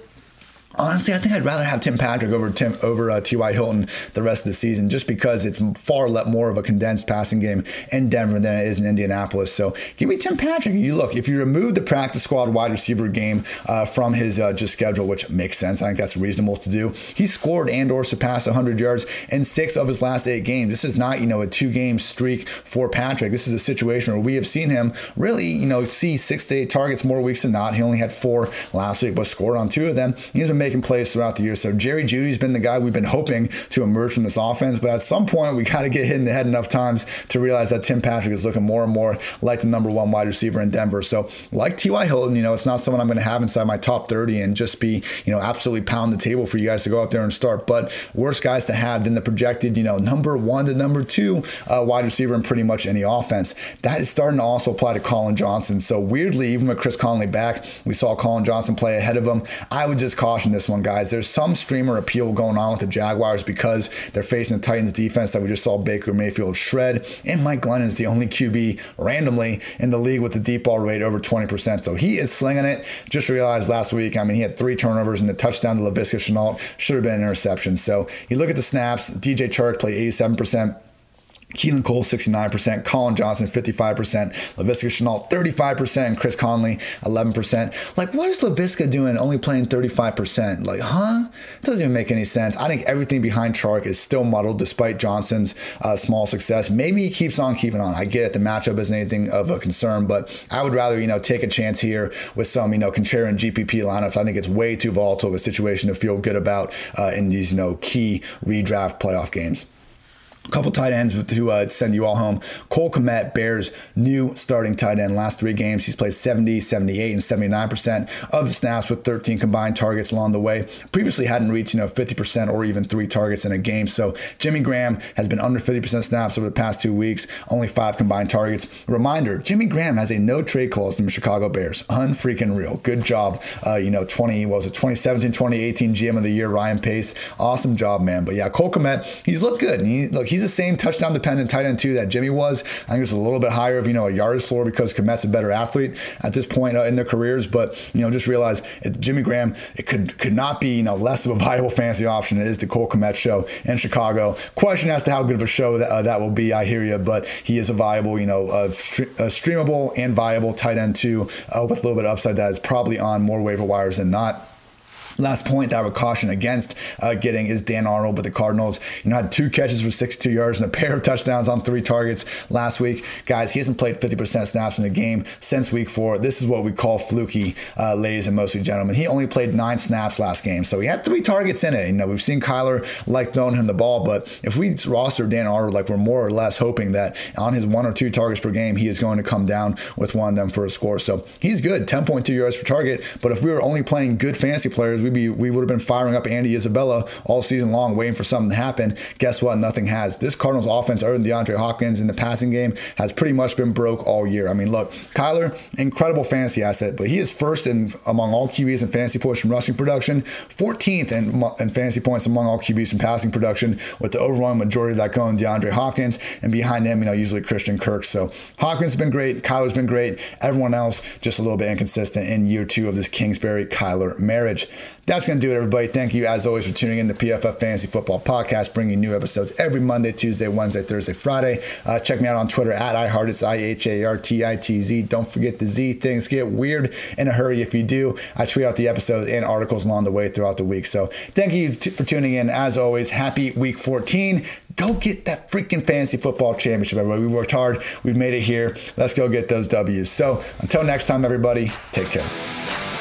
Honestly, 0.79 1.15
I 1.15 1.19
think 1.19 1.35
I'd 1.35 1.45
rather 1.45 1.65
have 1.65 1.81
Tim 1.81 1.97
Patrick 1.97 2.33
over 2.33 2.51
Tim 2.51 2.77
over 2.83 3.11
uh, 3.11 3.21
T.Y. 3.21 3.53
Hilton 3.53 3.89
the 4.13 4.23
rest 4.23 4.45
of 4.45 4.51
the 4.51 4.55
season, 4.55 4.91
just 4.91 5.07
because 5.07 5.47
it's 5.47 5.59
far 5.81 6.07
more 6.27 6.51
of 6.51 6.59
a 6.59 6.63
condensed 6.63 7.07
passing 7.07 7.41
game 7.41 7.65
in 7.93 8.11
Denver 8.11 8.39
than 8.39 8.61
it 8.61 8.67
is 8.67 8.79
in 8.79 8.85
Indianapolis. 8.85 9.53
So 9.53 9.75
give 9.97 10.09
me 10.09 10.19
Tim 10.19 10.37
Patrick. 10.37 10.75
You 10.75 10.95
look 10.95 11.15
if 11.17 11.29
you 11.29 11.39
remove 11.39 11.75
the 11.75 11.81
practice 11.81 12.25
squad 12.25 12.51
wide 12.51 12.71
receiver 12.71 13.09
game 13.09 13.45
uh, 13.67 13.87
from 13.87 14.13
his 14.13 14.39
uh, 14.39 14.53
just 14.53 14.75
schedule, 14.75 15.07
which 15.07 15.31
makes 15.31 15.57
sense. 15.57 15.81
I 15.81 15.87
think 15.87 15.99
that's 15.99 16.17
reasonable 16.17 16.57
to 16.57 16.69
do. 16.69 16.91
He 17.15 17.27
scored 17.27 17.71
and 17.71 17.91
or 17.91 18.05
surpassed 18.05 18.47
100 18.47 18.79
yards 18.79 19.07
in 19.31 19.45
six 19.45 19.77
of 19.77 19.89
his 19.89 20.03
last 20.03 20.27
eight 20.27 20.45
games. 20.45 20.71
This 20.71 20.85
is 20.85 20.97
not 20.97 21.21
you 21.21 21.27
know 21.27 21.41
a 21.41 21.47
two 21.47 21.73
game 21.73 21.99
streak 21.99 22.49
for 22.49 22.91
Patrick. 22.91 23.33
This 23.33 23.49
is 23.49 23.55
a 23.55 23.59
situation 23.59 24.13
where 24.13 24.23
we 24.23 24.35
have 24.35 24.47
seen 24.47 24.69
him 24.69 24.93
really 25.17 25.47
you 25.47 25.67
know 25.67 25.85
see 25.85 26.19
six 26.19 26.47
to 26.49 26.55
eight 26.55 26.71
targets 26.71 27.03
more 27.03 27.23
weeks 27.23 27.43
than 27.43 27.53
not. 27.53 27.75
He 27.75 27.83
only 27.83 27.99
had 27.99 28.13
four 28.13 28.51
last 28.75 29.03
week, 29.03 29.15
but 29.15 29.27
scored 29.27 29.57
on 29.57 29.71
two 29.71 29.89
of 29.89 29.95
them. 29.95 30.15
He's 30.35 30.49
been 30.49 30.59
making 30.67 30.83
plays 30.83 31.13
throughout 31.13 31.37
the 31.37 31.45
year. 31.45 31.55
So 31.55 31.71
Jerry 31.71 32.03
Jeudy's 32.03 32.39
been 32.39 32.53
the 32.53 32.59
guy 32.59 32.81
we've 32.81 32.93
been 32.93 33.05
hoping 33.05 33.47
to 33.71 33.85
emerge 33.85 34.15
from 34.15 34.25
this 34.25 34.37
offense. 34.37 34.81
But 34.81 34.91
at 34.91 35.01
some 35.01 35.25
point, 35.25 35.55
we 35.55 35.63
got 35.63 35.83
to 35.83 35.89
get 35.89 36.07
hit 36.07 36.17
in 36.17 36.25
the 36.25 36.33
head 36.33 36.45
enough 36.45 36.69
times 36.69 37.07
to 37.29 37.39
realize 37.39 37.71
that 37.71 37.85
Tim 37.85 38.03
Patrick 38.03 38.33
is 38.33 38.45
looking 38.45 38.65
more 38.65 38.83
and 38.83 38.93
more 38.93 39.17
like 39.43 39.61
the 39.61 39.69
number 39.69 39.89
one 39.89 40.11
wide 40.11 40.27
receiver 40.27 40.61
in 40.61 40.71
Denver. 40.71 41.03
So 41.03 41.31
like 41.53 41.77
T.Y. 41.77 42.07
Hilton, 42.07 42.35
you 42.35 42.43
know, 42.43 42.53
it's 42.53 42.67
not 42.67 42.81
someone 42.81 43.01
I'm 43.01 43.07
going 43.07 43.17
to 43.17 43.23
have 43.23 43.43
inside 43.43 43.65
my 43.69 43.77
top 43.77 44.09
30 44.09 44.41
and 44.41 44.57
just 44.57 44.81
be, 44.81 45.05
you 45.25 45.31
know, 45.31 45.41
absolutely 45.41 45.87
pound 45.87 46.13
the 46.13 46.17
table 46.17 46.47
for 46.47 46.59
you 46.59 46.67
guys 46.67 46.83
to 46.83 46.91
go 46.91 47.01
out 47.01 47.13
there 47.13 47.23
and 47.23 47.33
start. 47.33 47.65
But 47.69 47.93
worse 48.13 48.41
guys 48.41 48.65
to 48.67 48.73
have 48.73 49.05
than 49.05 49.15
the 49.15 49.21
projected, 49.21 49.77
you 49.77 49.85
know, 49.85 49.99
number 49.99 50.37
one 50.37 50.67
to 50.67 50.75
number 50.75 51.05
two 51.05 51.45
uh, 51.69 51.85
wide 51.87 52.05
receiver 52.05 52.35
in 52.35 52.43
pretty 52.43 52.65
much 52.65 52.87
any 52.87 53.03
offense. 53.03 53.55
That 53.83 54.01
is 54.01 54.11
starting 54.11 54.39
to 54.39 54.43
also 54.43 54.73
apply 54.73 54.95
to 54.95 55.01
Collin 55.01 55.37
Johnson. 55.37 55.81
So 55.81 56.01
weirdly, 56.01 56.53
even 56.53 56.67
with 56.67 56.79
Chris 56.79 56.97
Conley 56.97 57.29
back, 57.29 57.65
we 57.85 57.95
saw 57.95 58.17
Collin 58.17 58.45
Johnson 58.45 58.75
play 58.75 58.97
ahead 58.97 59.17
of 59.17 59.25
him. 59.25 59.45
I 59.71 59.87
would 59.87 60.01
just 60.01 60.17
caution 60.17 60.56
this 60.57 60.69
one, 60.69 60.83
guys. 60.83 61.11
There's 61.11 61.29
some 61.29 61.55
streamer 61.55 61.99
appeal 61.99 62.33
going 62.33 62.57
on 62.57 62.73
with 62.73 62.81
the 62.81 62.87
Jaguars 62.87 63.43
because 63.43 63.91
they're 64.13 64.23
facing 64.23 64.57
the 64.57 64.63
Titans 64.63 64.91
defense 64.91 65.33
that 65.33 65.43
we 65.43 65.49
just 65.49 65.63
saw 65.63 65.77
Baker 65.77 66.15
Mayfield 66.15 66.57
shred. 66.57 67.07
And 67.27 67.45
Mike 67.45 67.61
Glennon 67.61 67.87
is 67.87 67.97
the 67.97 68.07
only 68.07 68.27
QB 68.27 68.81
randomly 68.97 69.61
in 69.79 69.91
the 69.91 69.99
league 69.99 70.23
with 70.23 70.33
the 70.33 70.41
deep 70.41 70.65
ball 70.65 70.79
rate 70.79 71.03
over 71.03 71.21
20%. 71.21 71.83
So 71.83 71.95
he 71.95 72.17
is 72.17 72.33
slinging 72.33 72.65
it. 72.65 72.87
Just 73.11 73.29
realized 73.29 73.69
last 73.69 73.93
week, 73.93 74.17
I 74.17 74.25
mean, 74.25 74.35
he 74.35 74.41
had 74.41 74.57
three 74.57 74.77
turnovers 74.77 75.21
and 75.21 75.29
the 75.29 75.35
touchdown 75.35 75.77
to 75.77 75.83
Laviska 75.83 76.17
Shenault 76.17 76.59
should 76.79 76.95
have 76.95 77.05
been 77.05 77.15
an 77.15 77.21
interception. 77.21 77.77
So 77.77 78.09
you 78.29 78.39
look 78.39 78.49
at 78.49 78.57
the 78.57 78.63
snaps, 78.63 79.11
DJ 79.11 79.49
Chark 79.49 79.79
played 79.79 79.95
87%. 80.13 80.81
Keelan 81.55 81.85
Cole, 81.85 82.03
69%, 82.03 82.85
Collin 82.85 83.15
Johnson, 83.15 83.47
55%, 83.47 84.33
Laviska 84.57 84.89
Shenault, 84.91 85.31
35%, 85.31 86.07
and 86.07 86.19
Chris 86.19 86.35
Conley, 86.35 86.77
11%. 87.03 87.97
Like, 87.97 88.13
what 88.15 88.29
is 88.29 88.41
Laviska 88.41 88.91
doing 88.91 89.17
only 89.17 89.39
playing 89.39 89.67
35%? 89.67 90.67
Like, 90.67 90.81
huh? 90.81 91.29
It 91.61 91.65
doesn't 91.65 91.81
even 91.81 91.95
make 91.95 92.11
any 92.11 92.25
sense. 92.25 92.57
I 92.57 92.69
think 92.69 92.83
everything 92.83 93.23
behind 93.23 93.55
Chark 93.55 93.87
is 93.87 93.99
still 93.99 94.25
muddled 94.25 94.59
despite 94.59 94.99
Johnson's 94.99 95.55
uh, 95.81 95.97
small 95.97 96.27
success. 96.27 96.69
Maybe 96.69 97.03
he 97.03 97.11
keeps 97.11 97.39
on 97.39 97.55
keeping 97.55 97.81
on. 97.81 97.95
I 97.95 98.05
get 98.05 98.25
it. 98.25 98.33
The 98.33 98.39
matchup 98.41 98.79
isn't 98.79 98.95
anything 98.95 99.31
of 99.31 99.49
a 99.49 99.59
concern, 99.59 100.07
but 100.07 100.47
I 100.51 100.63
would 100.63 100.75
rather, 100.75 101.01
you 101.01 101.07
know, 101.07 101.21
take 101.21 101.43
a 101.43 101.49
chance 101.49 101.81
here 101.81 102.13
with 102.35 102.49
some, 102.49 102.73
you 102.73 102.79
know, 102.79 102.91
Contrarian 102.91 103.39
GPP 103.39 103.83
lineups. 103.83 104.17
I 104.17 104.25
think 104.25 104.37
it's 104.37 104.49
way 104.49 104.77
too 104.77 104.91
volatile 104.91 105.31
of 105.31 105.35
a 105.37 105.39
situation 105.39 105.89
to 105.89 105.95
feel 105.95 106.19
good 106.19 106.37
about 106.37 106.75
uh, 106.99 107.13
in 107.15 107.29
these, 107.29 107.53
you 107.53 107.57
know, 107.57 107.77
key 107.77 108.21
redraft 108.45 109.01
playoff 109.01 109.31
games. 109.31 109.65
Couple 110.51 110.71
tight 110.71 110.93
ends 110.93 111.23
to 111.25 111.51
uh, 111.51 111.69
send 111.69 111.95
you 111.95 112.07
all 112.07 112.17
home. 112.17 112.41
Cole 112.69 112.91
Kmet, 112.91 113.35
Bears' 113.35 113.71
new 113.95 114.35
starting 114.37 114.77
tight 114.77 114.99
end. 114.99 115.17
Last 115.17 115.41
three 115.41 115.53
games, 115.53 115.87
he's 115.87 115.97
played 115.97 116.13
70, 116.13 116.61
78, 116.61 117.13
and 117.13 117.21
79% 117.21 118.09
of 118.31 118.49
the 118.49 118.55
snaps 118.55 118.89
with 118.89 119.05
13 119.05 119.39
combined 119.39 119.77
targets 119.77 120.13
along 120.13 120.33
the 120.33 120.41
way. 120.41 120.69
Previously 120.93 121.27
hadn't 121.27 121.51
reached, 121.51 121.75
you 121.75 121.81
know, 121.81 121.89
50% 121.89 122.53
or 122.53 122.65
even 122.65 122.85
three 122.85 123.07
targets 123.07 123.45
in 123.45 123.53
a 123.53 123.59
game. 123.59 123.87
So 123.87 124.15
Jimmy 124.39 124.61
Graham 124.61 124.99
has 125.17 125.29
been 125.29 125.41
under 125.41 125.59
50% 125.59 126.03
snaps 126.05 126.39
over 126.39 126.47
the 126.47 126.55
past 126.55 126.81
two 126.81 126.95
weeks, 126.95 127.27
only 127.49 127.69
five 127.69 127.97
combined 127.97 128.31
targets. 128.31 128.85
Reminder, 128.87 129.39
Jimmy 129.39 129.67
Graham 129.67 129.97
has 129.97 130.11
a 130.11 130.19
no 130.19 130.43
trade 130.43 130.71
clause 130.71 130.99
in 130.99 131.05
the 131.05 131.11
Chicago 131.11 131.49
Bears. 131.49 131.83
Unfreaking 131.91 132.55
real. 132.55 132.77
Good 132.79 133.05
job. 133.05 133.43
Uh, 133.67 133.77
you 133.77 133.91
know, 133.91 134.05
20, 134.05 134.47
what 134.47 134.57
was 134.57 134.67
it 134.67 134.75
2017, 134.75 135.33
2018 135.33 135.95
GM 135.95 136.17
of 136.17 136.23
the 136.23 136.31
year, 136.31 136.49
Ryan 136.49 136.79
Pace. 136.79 137.15
Awesome 137.39 137.77
job, 137.77 138.01
man. 138.01 138.25
But 138.25 138.35
yeah, 138.35 138.49
Cole 138.49 138.71
Kmet, 138.71 139.25
he's 139.25 139.43
looked 139.43 139.61
good. 139.61 139.85
He, 139.85 140.09
look, 140.09 140.27
he's 140.37 140.43
the 140.43 140.49
same 140.49 140.77
touchdown 140.77 141.15
dependent 141.15 141.49
tight 141.51 141.65
end 141.65 141.79
too 141.79 141.95
that 141.95 142.09
Jimmy 142.09 142.29
was. 142.29 142.63
I 142.63 142.93
think 142.93 143.03
it's 143.03 143.13
a 143.13 143.17
little 143.17 143.41
bit 143.41 143.53
higher 143.53 143.79
of 143.79 143.87
you 143.87 143.95
know 143.95 144.07
a 144.07 144.11
yardage 144.11 144.45
floor 144.45 144.67
because 144.67 144.93
Kmet's 144.93 145.25
a 145.25 145.29
better 145.29 145.51
athlete 145.51 145.97
at 146.21 146.35
this 146.35 146.47
point 146.47 146.77
uh, 146.77 146.85
in 146.85 146.97
their 146.97 147.07
careers. 147.07 147.47
But 147.47 147.91
you 147.95 148.03
know, 148.03 148.11
just 148.11 148.27
realize 148.27 148.61
it, 148.83 149.01
Jimmy 149.01 149.23
Graham 149.23 149.55
it 149.77 149.87
could 149.87 150.19
could 150.19 150.35
not 150.35 150.61
be 150.61 150.77
you 150.77 150.83
know 150.83 150.95
less 150.95 151.25
of 151.25 151.33
a 151.33 151.39
viable 151.47 151.71
fantasy 151.71 152.05
option 152.05 152.39
it 152.39 152.47
is 152.47 152.59
the 152.59 152.67
Cole 152.67 152.89
Kmet 152.89 153.15
show 153.15 153.49
in 153.65 153.79
Chicago. 153.79 154.37
Question 154.55 154.91
as 154.91 155.05
to 155.05 155.11
how 155.11 155.23
good 155.23 155.37
of 155.37 155.43
a 155.43 155.47
show 155.47 155.79
that, 155.79 155.89
uh, 155.89 156.03
that 156.03 156.21
will 156.21 156.31
be. 156.31 156.53
I 156.53 156.67
hear 156.67 156.85
you, 156.85 156.99
but 156.99 157.27
he 157.27 157.57
is 157.57 157.71
a 157.71 157.75
viable 157.75 158.21
you 158.21 158.27
know 158.27 158.51
a, 158.51 158.69
streamable 158.69 159.93
and 159.97 160.15
viable 160.15 160.53
tight 160.53 160.77
end 160.77 160.97
too 160.97 161.29
uh, 161.49 161.67
with 161.69 161.79
a 161.79 161.83
little 161.83 161.95
bit 161.95 162.05
of 162.05 162.13
upside 162.13 162.37
that 162.37 162.51
is 162.51 162.59
probably 162.59 162.99
on 162.99 163.23
more 163.23 163.41
waiver 163.41 163.65
wires 163.65 163.97
than 163.97 164.11
not. 164.11 164.47
Last 165.19 165.47
point 165.47 165.71
that 165.71 165.79
I 165.79 165.83
would 165.83 165.95
caution 165.95 166.31
against 166.31 166.75
uh, 167.01 167.15
getting 167.15 167.47
is 167.47 167.63
Dan 167.63 167.87
Arnold, 167.87 168.17
but 168.17 168.25
the 168.25 168.31
Cardinals, 168.31 168.81
you 169.03 169.11
know, 169.11 169.17
had 169.17 169.33
two 169.33 169.51
catches 169.51 169.83
for 169.83 169.91
62 169.91 170.31
yards 170.31 170.61
and 170.61 170.69
a 170.69 170.73
pair 170.77 170.95
of 170.95 171.03
touchdowns 171.03 171.49
on 171.49 171.63
three 171.63 171.83
targets 171.83 172.25
last 172.51 172.81
week. 172.81 173.05
Guys, 173.25 173.53
he 173.53 173.61
hasn't 173.61 173.79
played 173.79 174.01
50% 174.01 174.47
snaps 174.47 174.79
in 174.79 174.85
the 174.85 174.91
game 174.91 175.25
since 175.41 175.73
week 175.73 175.89
four. 175.89 176.19
This 176.19 176.41
is 176.41 176.47
what 176.47 176.65
we 176.65 176.73
call 176.73 176.99
fluky, 176.99 177.55
uh, 177.79 177.95
ladies 177.95 178.27
and 178.27 178.37
mostly 178.37 178.63
gentlemen. 178.63 178.95
He 178.95 179.07
only 179.07 179.27
played 179.27 179.55
nine 179.55 179.79
snaps 179.79 180.19
last 180.19 180.45
game, 180.45 180.65
so 180.65 180.81
he 180.81 180.87
had 180.87 181.05
three 181.05 181.23
targets 181.23 181.65
in 181.65 181.75
it. 181.75 181.87
You 181.87 181.93
know, 181.93 182.07
we've 182.07 182.23
seen 182.23 182.41
Kyler 182.41 182.87
like 183.07 183.33
throwing 183.33 183.55
him 183.55 183.67
the 183.67 183.75
ball, 183.75 184.05
but 184.05 184.41
if 184.43 184.57
we 184.57 184.75
roster 184.87 185.27
Dan 185.27 185.47
Arnold, 185.47 185.75
like 185.75 185.89
we're 185.89 185.97
more 185.97 186.27
or 186.27 186.31
less 186.31 186.59
hoping 186.59 186.93
that 186.93 187.17
on 187.39 187.53
his 187.53 187.67
one 187.67 187.87
or 187.87 187.93
two 187.93 188.11
targets 188.11 188.41
per 188.41 188.51
game, 188.51 188.77
he 188.77 188.89
is 188.89 188.99
going 188.99 189.17
to 189.17 189.23
come 189.23 189.47
down 189.47 189.77
with 189.97 190.15
one 190.15 190.31
of 190.31 190.37
them 190.37 190.51
for 190.51 190.65
a 190.65 190.71
score. 190.71 190.99
So 190.99 191.25
he's 191.41 191.61
good, 191.61 191.87
10.2 191.87 192.29
yards 192.35 192.57
per 192.57 192.63
target. 192.63 193.03
But 193.23 193.33
if 193.33 193.43
we 193.43 193.51
were 193.51 193.63
only 193.63 193.83
playing 193.83 194.19
good 194.19 194.37
fantasy 194.37 194.69
players, 194.69 195.03
we'd 195.07 195.15
be 195.15 195.29
we 195.29 195.51
would 195.51 195.61
have 195.61 195.69
been 195.69 195.79
firing 195.79 196.15
up 196.15 196.27
Andy 196.27 196.55
Isabella 196.55 197.09
all 197.25 197.43
season 197.43 197.71
long, 197.71 197.97
waiting 197.97 198.15
for 198.15 198.25
something 198.25 198.51
to 198.51 198.57
happen. 198.57 198.97
Guess 199.19 199.43
what? 199.43 199.59
Nothing 199.59 199.87
has. 199.87 200.17
This 200.17 200.35
Cardinals 200.35 200.67
offense, 200.67 201.03
other 201.03 201.13
than 201.13 201.25
DeAndre 201.25 201.57
Hopkins 201.57 202.01
in 202.01 202.07
the 202.07 202.15
passing 202.15 202.51
game, 202.51 202.75
has 202.97 203.13
pretty 203.13 203.33
much 203.33 203.57
been 203.57 203.73
broke 203.73 204.07
all 204.07 204.27
year. 204.27 204.49
I 204.49 204.55
mean, 204.55 204.71
look, 204.71 204.93
Kyler, 205.15 205.57
incredible 205.79 206.25
fantasy 206.25 206.63
asset, 206.63 206.97
but 206.97 207.09
he 207.09 207.19
is 207.19 207.33
first 207.33 207.67
in 207.67 207.93
among 208.07 208.33
all 208.33 208.49
QBs 208.49 208.83
in 208.83 208.89
fantasy 208.89 209.19
points 209.19 209.41
from 209.41 209.51
rushing 209.51 209.75
production, 209.75 210.23
14th 210.23 211.13
in, 211.13 211.43
in 211.61 211.71
fantasy 211.71 212.01
points 212.01 212.27
among 212.27 212.47
all 212.47 212.59
QBs 212.59 212.91
from 212.91 212.99
passing 212.99 213.31
production, 213.31 213.79
with 214.01 214.13
the 214.13 214.19
overwhelming 214.19 214.59
majority 214.59 214.93
of 214.93 214.99
that 214.99 215.13
going 215.13 215.39
DeAndre 215.39 215.71
Hopkins, 215.71 216.19
and 216.43 216.51
behind 216.53 216.87
him, 216.87 217.01
you 217.01 217.05
know, 217.05 217.13
usually 217.13 217.41
Christian 217.41 217.79
Kirk. 217.79 218.05
So 218.05 218.31
Hopkins 218.59 218.93
has 218.93 218.97
been 218.97 219.11
great, 219.11 219.43
Kyler's 219.43 219.73
been 219.73 219.87
great. 219.87 220.19
Everyone 220.41 220.75
else 220.75 221.19
just 221.19 221.39
a 221.39 221.43
little 221.43 221.59
bit 221.59 221.71
inconsistent 221.71 222.29
in 222.29 222.47
year 222.47 222.65
two 222.65 222.89
of 222.89 222.97
this 222.97 223.09
Kingsbury 223.09 223.67
Kyler 223.67 224.19
marriage. 224.19 224.69
That's 225.07 225.25
going 225.25 225.39
to 225.39 225.47
do 225.47 225.53
it, 225.53 225.57
everybody. 225.57 225.87
Thank 225.87 226.15
you, 226.15 226.27
as 226.27 226.47
always, 226.47 226.67
for 226.67 226.75
tuning 226.75 226.99
in 226.99 227.07
to 227.07 227.15
PFF 227.15 227.61
Fantasy 227.61 227.87
Football 227.87 228.19
Podcast, 228.19 228.75
bringing 228.75 229.01
new 229.01 229.15
episodes 229.15 229.53
every 229.57 229.81
Monday, 229.81 230.11
Tuesday, 230.11 230.49
Wednesday, 230.49 230.83
Thursday, 230.83 231.13
Friday. 231.13 231.63
Uh, 231.85 232.01
check 232.01 232.21
me 232.21 232.27
out 232.27 232.35
on 232.35 232.49
Twitter 232.49 232.73
at 232.73 232.97
iHeart. 232.97 233.47
I 233.47 233.55
H 233.55 233.87
A 233.87 234.03
R 234.03 234.17
T 234.17 234.45
I 234.45 234.57
T 234.57 234.83
Z. 234.83 235.03
Don't 235.03 235.29
forget 235.29 235.61
the 235.61 235.67
Z. 235.67 235.95
Things 235.95 236.27
get 236.27 236.49
weird 236.49 236.93
in 237.17 237.29
a 237.29 237.33
hurry 237.33 237.63
if 237.63 237.73
you 237.73 237.85
do. 237.85 238.19
I 238.35 238.47
tweet 238.47 238.67
out 238.67 238.75
the 238.75 238.89
episodes 238.89 239.31
and 239.31 239.45
articles 239.45 239.85
along 239.85 240.05
the 240.05 240.13
way 240.13 240.29
throughout 240.29 240.57
the 240.57 240.65
week. 240.65 240.87
So 240.87 241.07
thank 241.07 241.53
you 241.53 241.75
t- 241.77 241.91
for 241.91 242.03
tuning 242.03 242.35
in. 242.35 242.51
As 242.51 242.77
always, 242.77 243.11
happy 243.11 243.53
week 243.53 243.79
14 243.79 244.45
go 244.75 244.93
get 244.93 245.25
that 245.25 245.51
freaking 245.51 245.87
fantasy 245.87 246.19
football 246.19 246.53
championship, 246.53 246.99
everybody. 246.99 247.23
We 247.23 247.29
worked 247.29 247.53
hard. 247.53 247.83
We've 248.03 248.17
made 248.17 248.35
it 248.35 248.43
here. 248.43 248.77
Let's 248.99 249.15
go 249.15 249.27
get 249.27 249.49
those 249.49 249.67
W's. 249.69 250.11
So 250.11 250.43
until 250.59 250.85
next 250.85 251.07
time, 251.07 251.25
everybody, 251.25 251.71
take 251.93 252.09
care. 252.09 252.96